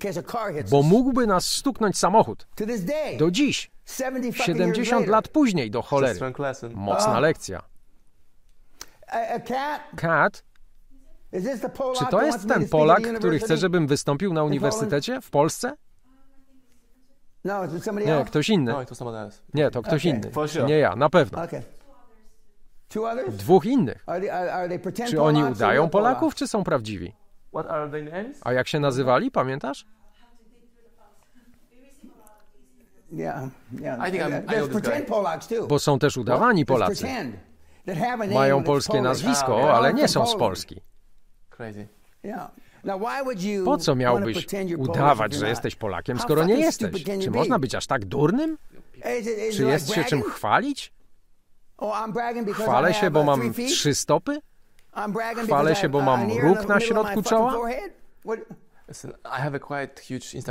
bo 0.72 0.84
mógłby 0.84 1.28
nas 1.28 1.46
stuknąć 1.46 1.98
samochód. 1.98 2.48
Do 3.20 3.32
dziś, 3.32 3.72
70 4.32 5.08
lat 5.08 5.28
później, 5.28 5.72
do 5.72 5.82
cholery. 5.82 6.20
Mocna 6.74 7.20
lekcja. 7.20 7.62
Kat? 9.96 10.44
Czy 12.00 12.06
to 12.12 12.22
jest 12.22 12.48
ten 12.48 12.70
Polak, 12.70 12.98
który 13.20 13.40
chce, 13.40 13.58
żebym 13.58 13.88
wystąpił 13.88 14.34
na 14.34 14.44
uniwersytecie 14.44 15.22
w 15.22 15.30
Polsce? 15.30 15.74
Nie, 18.06 18.26
ktoś 18.26 18.50
inny. 18.50 18.72
Nie, 19.54 19.72
to 19.72 19.82
ktoś 19.82 20.06
inny. 20.06 20.32
Nie 20.66 20.78
ja, 20.78 20.96
na 20.96 21.10
pewno. 21.10 21.38
Dwóch 23.38 23.66
innych. 23.66 24.06
Czy 25.10 25.22
oni 25.22 25.40
udają 25.52 25.90
Polaków, 25.90 26.36
czy 26.36 26.48
są 26.48 26.64
prawdziwi? 26.64 27.14
A 28.44 28.54
jak 28.54 28.68
się 28.68 28.80
nazywali, 28.80 29.32
pamiętasz? 29.32 29.86
Bo 35.68 35.80
są 35.80 36.00
też 36.00 36.18
udawani 36.18 36.66
Polacy. 36.66 37.08
Mają 38.34 38.64
polskie 38.64 39.02
nazwisko, 39.02 39.74
ale 39.76 39.94
nie 39.94 40.08
są 40.08 40.26
z 40.26 40.36
Polski. 40.36 40.82
Po 43.66 43.78
co 43.78 43.96
miałbyś 43.96 44.48
udawać, 44.78 45.34
że 45.34 45.50
jesteś 45.50 45.76
Polakiem, 45.76 46.20
skoro 46.20 46.44
nie 46.46 46.54
jesteś? 46.60 47.04
Czy 47.22 47.32
można 47.32 47.60
być 47.60 47.76
aż 47.76 47.88
tak 47.88 48.06
durnym? 48.06 48.58
Czy 49.54 49.64
jest 49.64 49.94
się 49.94 50.04
czym 50.04 50.22
chwalić? 50.22 50.94
Chwalę 52.54 52.94
się, 52.94 53.12
bo 53.12 53.24
mam 53.24 53.54
trzy 53.54 53.96
stopy? 53.96 54.40
Chwalę 55.44 55.76
się, 55.76 55.90
bo 55.90 56.02
mam 56.02 56.32
róg 56.42 56.68
na 56.68 56.80
środku 56.80 57.22
czoła? 57.24 57.54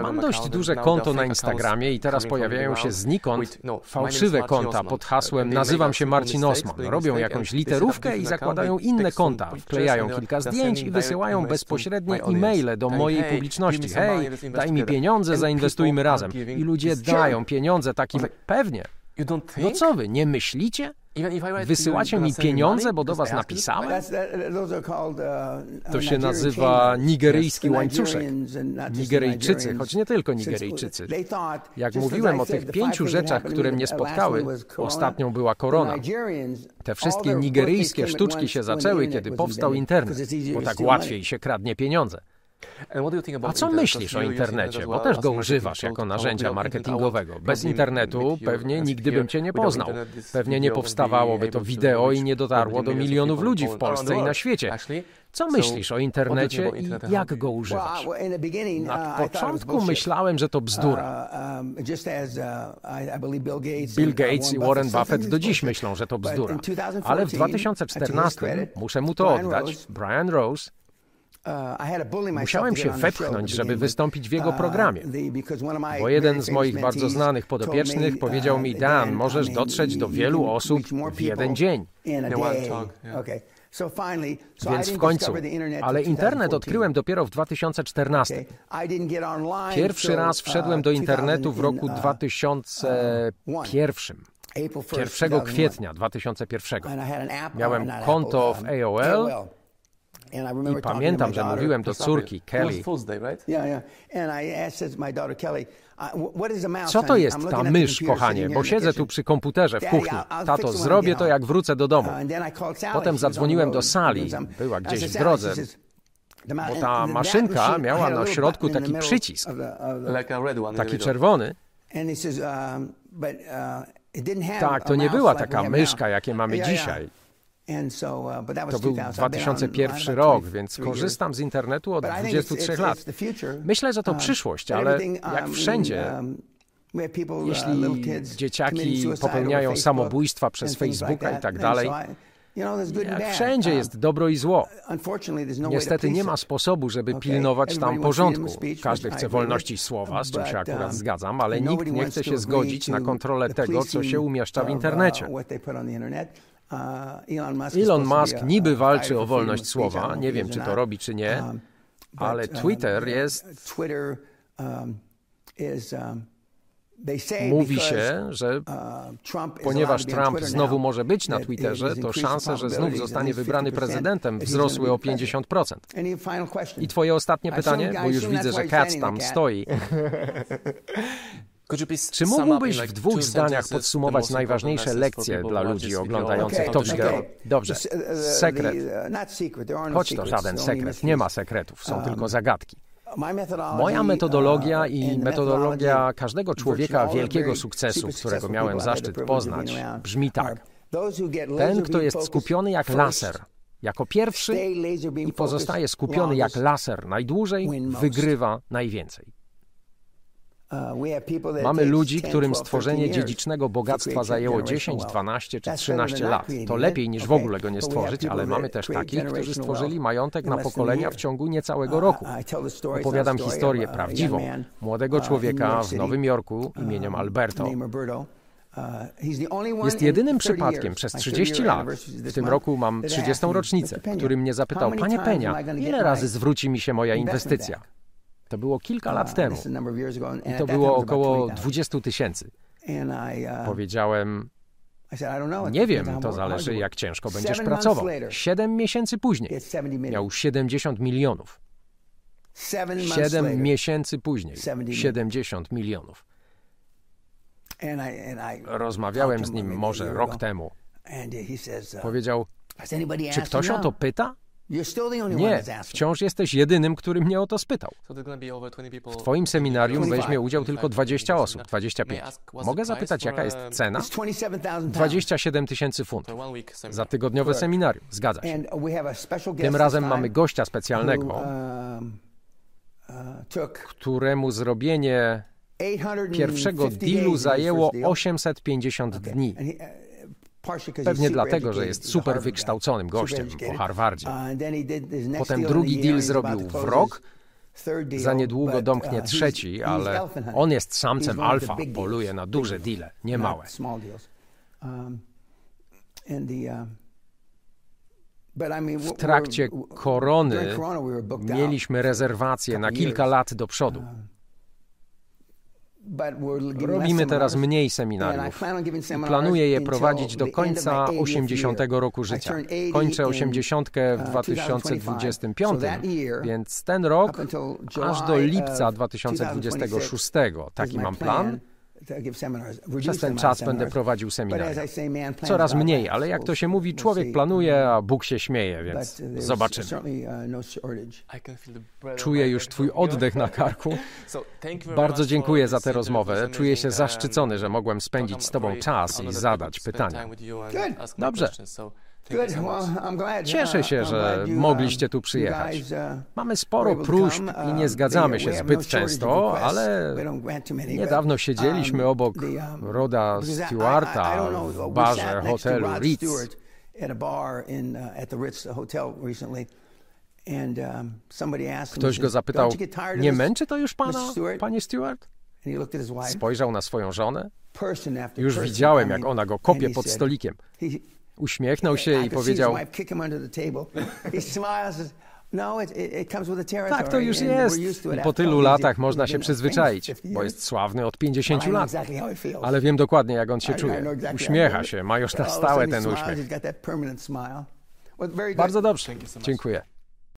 Mam 0.02 0.20
dość 0.20 0.48
duże 0.48 0.76
konto 0.76 1.14
na 1.14 1.24
Instagramie 1.24 1.92
i 1.92 2.00
teraz 2.00 2.26
pojawiają 2.26 2.76
się 2.76 2.92
znikąd 2.92 3.58
fałszywe 3.82 4.42
konta 4.42 4.84
pod 4.84 5.04
hasłem 5.04 5.50
nazywam 5.50 5.92
się 5.94 6.06
Marcin 6.06 6.44
Osman. 6.44 6.80
Robią 6.80 7.16
jakąś 7.16 7.52
literówkę 7.52 8.18
i 8.18 8.26
zakładają 8.26 8.78
inne 8.78 9.12
konta, 9.12 9.50
wklejają 9.60 10.10
kilka 10.10 10.40
zdjęć 10.40 10.82
i 10.82 10.90
wysyłają 10.90 11.46
bezpośrednie 11.46 12.24
e-maile 12.24 12.76
do 12.76 12.90
mojej 12.90 13.24
publiczności. 13.24 13.88
Hej, 13.88 14.30
daj 14.50 14.72
mi 14.72 14.84
pieniądze, 14.84 15.36
zainwestujmy 15.36 16.02
razem. 16.02 16.32
I 16.56 16.64
ludzie 16.64 16.96
dają 16.96 17.44
pieniądze 17.44 17.94
takim, 17.94 18.20
pewnie, 18.46 18.84
no 19.58 19.70
co 19.70 19.94
wy, 19.94 20.08
nie 20.08 20.26
myślicie? 20.26 20.94
Wysyłacie 21.66 22.18
mi 22.18 22.34
pieniądze, 22.34 22.92
bo 22.92 23.04
do 23.04 23.14
was 23.14 23.32
napisałem? 23.32 24.02
To 25.92 26.00
się 26.00 26.18
nazywa 26.18 26.96
nigeryjski 26.98 27.70
łańcuszek. 27.70 28.22
Nigeryjczycy, 28.92 29.74
choć 29.74 29.94
nie 29.94 30.06
tylko 30.06 30.32
Nigeryjczycy. 30.32 31.06
Jak 31.76 31.94
mówiłem 31.94 32.40
o 32.40 32.46
tych 32.46 32.70
pięciu 32.70 33.06
rzeczach, 33.06 33.42
które 33.42 33.72
mnie 33.72 33.86
spotkały, 33.86 34.44
ostatnią 34.76 35.32
była 35.32 35.54
korona. 35.54 35.94
Te 36.84 36.94
wszystkie 36.94 37.34
nigeryjskie 37.34 38.08
sztuczki 38.08 38.48
się 38.48 38.62
zaczęły, 38.62 39.08
kiedy 39.08 39.32
powstał 39.32 39.74
internet, 39.74 40.18
bo 40.54 40.62
tak 40.62 40.80
łatwiej 40.80 41.24
się 41.24 41.38
kradnie 41.38 41.76
pieniądze. 41.76 42.18
A 43.42 43.52
co 43.52 43.70
myślisz 43.70 44.14
o 44.14 44.22
internecie? 44.22 44.86
Bo 44.86 44.98
też 44.98 45.18
go 45.18 45.30
używasz 45.30 45.82
jako 45.82 46.04
narzędzia 46.04 46.52
marketingowego. 46.52 47.40
Bez 47.40 47.64
internetu 47.64 48.38
pewnie 48.44 48.80
nigdy 48.80 49.12
bym 49.12 49.28
cię 49.28 49.42
nie 49.42 49.52
poznał. 49.52 49.88
Pewnie 50.32 50.60
nie 50.60 50.70
powstawałoby 50.70 51.48
to 51.48 51.60
wideo 51.60 52.12
i 52.12 52.22
nie 52.22 52.36
dotarło 52.36 52.82
do 52.82 52.94
milionów 52.94 53.40
ludzi 53.40 53.68
w 53.68 53.76
Polsce 53.76 54.16
i 54.16 54.22
na 54.22 54.34
świecie. 54.34 54.76
Co 55.32 55.50
myślisz 55.50 55.92
o 55.92 55.98
internecie 55.98 56.72
i 56.76 57.12
jak 57.12 57.38
go 57.38 57.50
używasz? 57.50 58.06
Na 58.80 59.16
początku 59.18 59.80
myślałem, 59.80 60.38
że 60.38 60.48
to 60.48 60.60
bzdura. 60.60 61.28
Bill 63.96 64.14
Gates 64.14 64.52
i 64.52 64.58
Warren 64.58 64.90
Buffett 64.90 65.28
do 65.28 65.38
dziś 65.38 65.62
myślą, 65.62 65.94
że 65.94 66.06
to 66.06 66.18
bzdura. 66.18 66.58
Ale 67.04 67.26
w 67.26 67.32
2014, 67.32 68.68
muszę 68.76 69.00
mu 69.00 69.14
to 69.14 69.34
oddać, 69.34 69.86
Brian 69.88 70.28
Rose 70.28 70.70
Musiałem 72.40 72.76
się 72.76 72.90
wepchnąć, 72.90 73.50
żeby 73.50 73.76
wystąpić 73.76 74.28
w 74.28 74.32
jego 74.32 74.52
programie, 74.52 75.02
bo 76.00 76.08
jeden 76.08 76.42
z 76.42 76.50
moich 76.50 76.80
bardzo 76.80 77.10
znanych 77.10 77.46
podopiecznych 77.46 78.18
powiedział 78.18 78.58
mi, 78.58 78.74
Dan, 78.74 79.12
możesz 79.12 79.48
dotrzeć 79.48 79.96
do 79.96 80.08
wielu 80.08 80.50
osób 80.50 80.82
w 81.12 81.20
jeden 81.20 81.56
dzień. 81.56 81.86
Więc 84.70 84.90
w 84.90 84.98
końcu. 84.98 85.34
Ale 85.82 86.02
internet 86.02 86.54
odkryłem 86.54 86.92
dopiero 86.92 87.24
w 87.24 87.30
2014. 87.30 88.44
Pierwszy 89.74 90.16
raz 90.16 90.40
wszedłem 90.40 90.82
do 90.82 90.90
internetu 90.90 91.52
w 91.52 91.60
roku 91.60 91.88
2001. 91.88 94.16
1 94.96 95.40
kwietnia 95.40 95.94
2001. 95.94 96.80
Miałem 97.54 97.92
konto 98.06 98.54
w 98.54 98.64
AOL 98.64 99.32
i 100.78 100.82
pamiętam, 100.82 101.34
że 101.34 101.44
mówiłem 101.44 101.82
do 101.82 101.94
córki 101.94 102.40
Kelly. 102.40 102.82
Co 106.86 107.02
to 107.02 107.16
jest 107.16 107.36
ta 107.50 107.62
mysz, 107.62 108.02
kochanie? 108.06 108.48
Bo 108.48 108.64
siedzę 108.64 108.92
tu 108.92 109.06
przy 109.06 109.24
komputerze 109.24 109.80
w 109.80 109.84
kuchni. 109.84 110.18
Tato, 110.46 110.72
zrobię 110.72 111.14
to, 111.14 111.26
jak 111.26 111.44
wrócę 111.44 111.76
do 111.76 111.88
domu. 111.88 112.10
Potem 112.92 113.18
zadzwoniłem 113.18 113.70
do 113.70 113.82
sali. 113.82 114.30
Była 114.58 114.80
gdzieś 114.80 115.04
w 115.04 115.18
drodze 115.18 115.54
bo 116.54 116.76
ta 116.80 117.06
maszynka 117.06 117.78
miała 117.78 118.10
na 118.10 118.26
środku 118.26 118.68
taki 118.68 118.94
przycisk, 118.98 119.50
taki 120.76 120.98
czerwony. 120.98 121.54
Tak, 124.60 124.84
to 124.84 124.94
nie 124.94 125.10
była 125.10 125.34
taka 125.34 125.62
myszka, 125.62 126.08
jakie 126.08 126.34
mamy 126.34 126.60
dzisiaj. 126.60 127.10
To 128.70 128.78
był 128.78 128.96
2001 129.12 130.16
rok, 130.16 130.44
więc 130.44 130.76
korzystam 130.78 131.34
z 131.34 131.40
internetu 131.40 131.94
od 131.94 132.04
23 132.04 132.76
lat. 132.76 133.04
Myślę, 133.64 133.92
że 133.92 134.02
to 134.02 134.14
przyszłość, 134.14 134.70
ale 134.70 134.98
jak 135.34 135.48
wszędzie, 135.48 136.12
jeśli 137.46 138.02
dzieciaki 138.36 139.04
popełniają 139.20 139.76
samobójstwa 139.76 140.50
przez 140.50 140.76
Facebooka 140.76 141.38
i 141.38 141.40
tak 141.40 141.58
dalej, 141.58 141.90
jak 142.56 143.32
wszędzie 143.32 143.74
jest 143.74 143.98
dobro 143.98 144.28
i 144.28 144.36
zło. 144.36 144.68
Niestety 145.70 146.10
nie 146.10 146.24
ma 146.24 146.36
sposobu, 146.36 146.90
żeby 146.90 147.14
pilnować 147.14 147.78
tam 147.78 148.00
porządku. 148.00 148.46
Każdy 148.82 149.10
chce 149.10 149.28
wolności 149.28 149.78
słowa, 149.78 150.24
z 150.24 150.30
czym 150.30 150.46
się 150.46 150.58
akurat 150.58 150.94
zgadzam, 150.94 151.40
ale 151.40 151.60
nikt 151.60 151.92
nie 151.92 152.04
chce 152.04 152.24
się 152.24 152.38
zgodzić 152.38 152.88
na 152.88 153.00
kontrolę 153.00 153.54
tego, 153.54 153.84
co 153.84 154.02
się 154.02 154.20
umieszcza 154.20 154.64
w 154.64 154.70
internecie. 154.70 155.28
Elon 157.82 158.04
Musk 158.04 158.42
niby 158.42 158.76
walczy 158.76 159.18
o 159.18 159.26
wolność 159.26 159.66
słowa, 159.66 160.16
nie 160.16 160.32
wiem 160.32 160.48
czy 160.48 160.60
to 160.60 160.74
robi 160.74 160.98
czy 160.98 161.14
nie, 161.14 161.42
ale 162.16 162.48
Twitter 162.48 163.08
jest. 163.08 163.72
Mówi 167.50 167.80
się, 167.80 168.26
że 168.30 168.60
ponieważ 169.62 170.06
Trump 170.06 170.40
znowu 170.40 170.78
może 170.78 171.04
być 171.04 171.28
na 171.28 171.40
Twitterze, 171.40 171.96
to 171.96 172.12
szanse, 172.12 172.56
że 172.56 172.70
znów 172.70 172.96
zostanie 172.98 173.34
wybrany 173.34 173.72
prezydentem, 173.72 174.38
wzrosły 174.38 174.92
o 174.92 174.96
50%. 174.96 175.74
I 176.78 176.88
twoje 176.88 177.14
ostatnie 177.14 177.52
pytanie, 177.52 177.92
bo 178.02 178.08
już 178.08 178.26
widzę, 178.26 178.52
że 178.52 178.64
Katz 178.64 179.00
tam 179.00 179.20
stoi. 179.20 179.66
Czy 182.10 182.26
mógłbyś 182.26 182.78
w 182.80 182.92
dwóch 182.92 183.22
zdaniach 183.22 183.68
podsumować 183.68 184.30
najważniejsze 184.30 184.94
lekcje 184.94 185.42
dla 185.48 185.62
ludzi 185.62 185.96
oglądających 185.96 186.70
Top 186.70 186.84
Girl? 186.84 187.14
Dobrze. 187.44 187.74
Sekret. 188.38 188.74
Choć 189.94 190.14
to 190.16 190.26
żaden 190.26 190.58
sekret. 190.58 191.02
Nie 191.02 191.16
ma 191.16 191.28
sekretów. 191.28 191.84
Są 191.84 192.02
tylko 192.02 192.28
zagadki. 192.28 192.76
Moja 193.78 194.02
metodologia 194.02 194.86
i 194.86 195.18
metodologia 195.18 196.12
każdego 196.16 196.54
człowieka 196.54 197.06
wielkiego 197.06 197.56
sukcesu, 197.56 198.08
którego 198.08 198.48
miałem 198.48 198.80
zaszczyt 198.80 199.16
poznać, 199.26 199.74
brzmi 200.02 200.30
tak. 200.30 200.66
Ten, 201.58 201.82
kto 201.82 202.00
jest 202.00 202.22
skupiony 202.22 202.70
jak 202.70 202.88
laser, 202.88 203.44
jako 203.82 204.06
pierwszy 204.06 204.56
i 205.26 205.32
pozostaje 205.32 205.88
skupiony 205.88 206.36
jak 206.36 206.56
laser 206.56 207.06
najdłużej, 207.06 207.68
wygrywa 208.00 208.60
najwięcej. 208.70 209.35
Mamy 211.62 211.84
ludzi, 211.84 212.22
którym 212.22 212.54
stworzenie 212.54 213.10
dziedzicznego 213.10 213.68
bogactwa 213.68 214.24
zajęło 214.24 214.62
10, 214.62 215.04
12 215.04 215.60
czy 215.60 215.72
13 215.76 216.28
lat. 216.28 216.46
To 216.66 216.76
lepiej 216.76 217.08
niż 217.08 217.26
w 217.26 217.32
ogóle 217.32 217.60
go 217.60 217.70
nie 217.70 217.82
stworzyć, 217.82 218.24
ale 218.24 218.46
mamy 218.46 218.68
też 218.68 218.86
takich, 218.86 219.24
którzy 219.24 219.54
stworzyli 219.54 220.00
majątek 220.00 220.44
na 220.44 220.58
pokolenia 220.58 221.10
w 221.10 221.16
ciągu 221.16 221.46
niecałego 221.46 222.00
roku. 222.00 222.26
Opowiadam 223.00 223.38
historię 223.38 223.88
prawdziwą 223.88 224.40
młodego 224.80 225.20
człowieka 225.20 225.82
w 225.82 225.92
Nowym 225.92 226.24
Jorku 226.24 226.72
imieniem 226.82 227.14
Alberto. 227.14 227.70
Jest 229.84 230.02
jedynym 230.02 230.38
przypadkiem 230.38 230.94
przez 230.94 231.12
30 231.12 231.62
lat, 231.62 231.86
w 232.06 232.32
tym 232.32 232.48
roku 232.48 232.76
mam 232.76 233.02
30. 233.02 233.46
rocznicę, 233.50 234.00
który 234.16 234.36
mnie 234.36 234.54
zapytał, 234.54 234.92
panie 234.92 235.18
Penia, 235.18 235.60
ile 235.60 236.02
razy 236.02 236.28
zwróci 236.28 236.70
mi 236.70 236.80
się 236.80 236.92
moja 236.92 237.14
inwestycja? 237.14 237.80
To 238.48 238.58
było 238.58 238.78
kilka 238.78 239.12
lat 239.12 239.34
temu 239.34 239.56
i 240.44 240.58
to 240.58 240.66
było 240.66 240.96
około 240.96 241.48
20 241.48 242.00
tysięcy. 242.00 242.50
Powiedziałem, 243.66 244.50
know. 245.46 245.68
It 245.68 245.74
Nie 245.74 245.86
wiem, 245.86 246.20
to 246.20 246.32
zależy 246.32 246.74
jak 246.74 246.94
ciężko 246.94 247.30
będziesz 247.30 247.60
pracował. 247.60 248.06
Siedem 248.30 248.76
miesięcy 248.76 249.18
później 249.18 249.50
he 249.50 249.54
had 249.54 249.64
70 249.64 249.98
million. 250.00 250.12
miał 250.12 250.30
70 250.30 250.98
milionów. 251.00 251.60
Siedem 253.14 253.62
miesięcy 253.62 254.18
później 254.18 254.56
70 254.56 254.78
million. 254.78 255.02
70 255.02 255.72
milionów. 255.72 256.24
Rozmawiałem 258.64 259.44
z 259.44 259.50
nim 259.50 259.74
może 259.74 260.14
rok 260.14 260.36
temu. 260.36 260.70
Uh, 261.94 262.02
Powiedział, 262.02 262.46
czy 263.32 263.42
ktoś 263.42 263.70
o 263.70 263.78
to 263.78 263.92
pyta? 263.92 264.34
Nie, 265.36 265.62
wciąż 265.84 266.20
jesteś 266.20 266.54
jedynym, 266.54 266.94
który 266.94 267.20
mnie 267.20 267.40
o 267.40 267.46
to 267.46 267.58
spytał. 267.58 267.90
So 268.08 268.14
there's 268.14 268.22
gonna 268.22 268.36
be 268.36 268.54
over 268.54 268.70
20 268.70 268.90
people. 268.90 269.12
W 269.12 269.16
twoim 269.16 269.46
seminarium 269.46 270.02
25. 270.02 270.22
weźmie 270.22 270.40
udział 270.40 270.64
tylko 270.64 270.88
20 270.88 271.36
osób, 271.36 271.62
25. 271.62 272.08
May 272.08 272.18
I 272.18 272.28
ask, 272.28 272.52
what's 272.52 272.66
Mogę 272.66 272.84
zapytać, 272.84 273.24
jaka 273.24 273.44
jest 273.44 273.56
um, 273.56 273.72
cena? 273.72 273.98
It's 273.98 274.10
27,000 274.12 274.62
pounds. 274.62 274.96
27 274.96 275.66
tysięcy 275.66 276.04
funtów 276.04 276.40
za 276.90 277.04
tygodniowe 277.04 277.54
seminarium. 277.54 278.04
Zgadza 278.10 278.42
się. 278.42 278.62
Tym 279.56 279.76
razem 279.76 280.06
mamy 280.06 280.30
gościa 280.30 280.64
specjalnego, 280.64 281.26
um, 281.26 282.18
uh, 283.08 283.72
któremu 283.72 284.50
zrobienie 284.50 285.42
850 285.78 286.36
pierwszego 286.36 286.88
dealu 286.88 287.36
zajęło 287.36 287.90
first 287.90 288.00
deal. 288.02 288.12
850 288.12 289.16
Okay. 289.16 289.32
dni. 289.32 289.54
Pewnie 291.04 291.30
dlatego, 291.30 291.72
że 291.72 291.86
jest 291.86 292.08
super 292.08 292.40
wykształconym 292.40 293.08
gościem 293.08 293.48
po 293.66 293.78
Harvardzie. 293.78 294.28
Uh, 294.28 295.38
Potem 295.38 295.62
drugi 295.62 296.00
deal 296.00 296.20
zrobił 296.20 296.68
w 296.68 296.74
rok. 296.74 297.22
Za 298.16 298.32
niedługo 298.32 298.82
domknie 298.82 299.18
uh, 299.18 299.24
trzeci, 299.24 299.82
ale 299.82 300.28
on 300.54 300.70
jest 300.70 300.94
samcem 300.94 301.40
alfa, 301.40 301.76
poluje 301.94 302.34
na 302.34 302.46
duże 302.46 302.78
deale, 302.78 303.10
nie 303.24 303.38
małe. 303.38 303.64
Um, 304.82 305.20
um, 308.68 308.84
mean, 308.84 308.98
W 308.98 309.12
trakcie 309.12 309.68
korony 309.94 310.76
mieliśmy 311.40 312.02
rezerwacje 312.02 312.78
na 312.78 312.92
kilka 312.92 313.26
lat 313.26 313.54
do 313.54 313.66
przodu. 313.66 314.04
Robimy 316.86 317.26
teraz 317.26 317.56
mniej 317.56 317.90
seminariów. 317.90 318.62
Planuję 319.26 319.68
je 319.68 319.80
prowadzić 319.80 320.36
do 320.36 320.46
końca 320.46 321.06
80th 321.06 321.22
80 321.22 321.80
year. 321.80 321.90
roku 321.90 322.24
życia. 322.24 322.50
turned 322.50 322.72
80 322.72 322.92
Kończę 322.92 323.22
in, 323.22 323.28
80 323.28 323.90
w 323.90 324.20
uh, 324.20 324.30
2025, 324.30 325.80
that 325.80 326.04
year, 326.04 326.42
więc 326.42 326.82
ten 326.82 327.04
rok 327.04 327.40
aż 328.02 328.22
do 328.22 328.38
lipca 328.38 328.88
of 328.88 328.94
2026. 328.94 330.32
Taki 330.74 330.98
mam 330.98 331.16
plan. 331.16 331.58
Przez 333.00 333.18
ten 333.18 333.36
czas 333.36 333.62
będę 333.62 333.86
prowadził 333.86 334.30
seminaria. 334.30 334.82
Coraz 335.44 335.74
mniej, 335.74 336.08
ale 336.08 336.28
jak 336.28 336.44
to 336.44 336.54
się 336.54 336.68
mówi, 336.68 336.94
człowiek 336.94 337.32
planuje, 337.32 337.88
a 337.88 338.02
Bóg 338.02 338.24
się 338.24 338.38
śmieje, 338.38 338.82
więc 338.84 339.20
there's 339.20 339.40
zobaczymy. 339.40 339.86
uh, 339.86 340.02
no 340.48 340.60
Czuję 342.16 342.48
już 342.48 342.68
twój 342.68 342.90
oddech 342.94 343.34
na 343.34 343.48
karku. 343.48 343.98
Bardzo 344.96 345.26
dziękuję 345.26 345.68
za 345.68 345.80
tę 345.80 345.92
rozmowę. 345.92 346.48
Czuję 346.52 346.76
się 346.76 346.88
amazing, 346.88 346.98
zaszczycony, 346.98 347.54
um, 347.54 347.60
że 347.60 347.68
mogłem 347.68 348.00
spędzić 348.00 348.44
z 348.44 348.50
Tobą 348.50 348.76
czas 348.76 349.20
i 349.20 349.32
zadać 349.32 349.80
pytania. 349.80 350.28
Dobrze. 351.18 351.50
Glad. 353.16 353.44
Cieszę 353.44 353.84
się, 353.84 354.02
uh, 354.02 354.08
że 354.08 354.44
mogliście 354.48 355.08
tu 355.08 355.18
uh, 355.18 355.24
przyjechać. 355.24 355.76
uh, 355.80 355.98
Mamy 356.36 356.56
sporo 356.56 356.96
próśb 356.96 357.42
i 357.42 357.68
Uh, 357.70 357.76
nie 357.76 357.88
zgadzamy 357.88 358.40
się 358.40 358.52
zbyt 358.52 358.78
no 358.78 358.84
często, 358.84 359.58
ale 359.60 360.14
niedawno 360.88 361.38
siedzieliśmy 361.38 361.98
um, 361.98 362.10
obok 362.10 362.34
the, 362.34 362.46
um, 362.46 362.84
Roda 362.84 363.40
Stewarta 363.66 364.50
w 364.50 364.92
barze 364.92 365.42
hotelu 365.46 365.88
Ritz. 366.00 366.22
Uh, 366.22 366.30
um, 370.94 371.12
Ktoś 371.94 372.18
go 372.18 372.30
zapytał, 372.30 372.70
"Don't 372.70 372.72
you 372.72 372.78
get 372.78 372.94
tired 372.94 373.14
of 373.14 373.20
nie 373.20 373.30
this?" 373.30 373.38
męczy 373.38 373.66
to 373.66 373.76
już 373.76 373.94
pana, 373.94 374.30
Stewart? 374.30 374.60
panie 374.60 374.80
Stewart? 374.80 375.28
Spojrzał 376.28 376.72
na 376.72 376.82
swoją 376.82 377.12
żonę. 377.12 377.50
Już 378.36 378.60
widziałem, 378.60 379.10
jak 379.10 379.24
ona 379.24 379.46
go 379.46 379.58
kopie 379.58 379.90
pod 379.90 380.06
stolikiem. 380.06 380.54
Uśmiechnął 381.36 381.96
się 381.96 382.24
I 382.24 382.30
powiedział, 382.30 382.76
No, 385.52 386.88
tak 386.88 387.08
to 387.08 387.18
już 387.18 387.40
jest. 387.40 387.76
po 388.22 388.32
tylu 388.32 388.60
latach 388.60 388.98
można 388.98 389.26
się 389.26 389.38
przyzwyczaić, 389.38 390.06
50 390.06 390.34
bo 390.34 390.42
jest 390.42 390.62
sławny 390.62 391.06
od 391.06 391.14
Well, 391.14 391.18
50 391.18 391.62
I 391.62 391.68
know 391.68 391.92
lat. 391.92 392.08
Ale 392.62 392.80
wiem 392.80 392.96
dokładnie, 392.96 393.34
jak 393.34 393.50
on 393.50 393.60
się 393.60 393.74
czuje. 393.74 394.04
Uśmiecha 394.34 394.84
się, 394.84 395.02
ma 395.02 395.18
już 395.18 395.34
na 395.34 395.48
stałe 395.48 395.88
ten 395.88 396.06
uśmiech. 396.06 396.48
Bardzo 398.56 398.82
dobrze. 398.82 399.12
Dziękuję. 399.42 399.82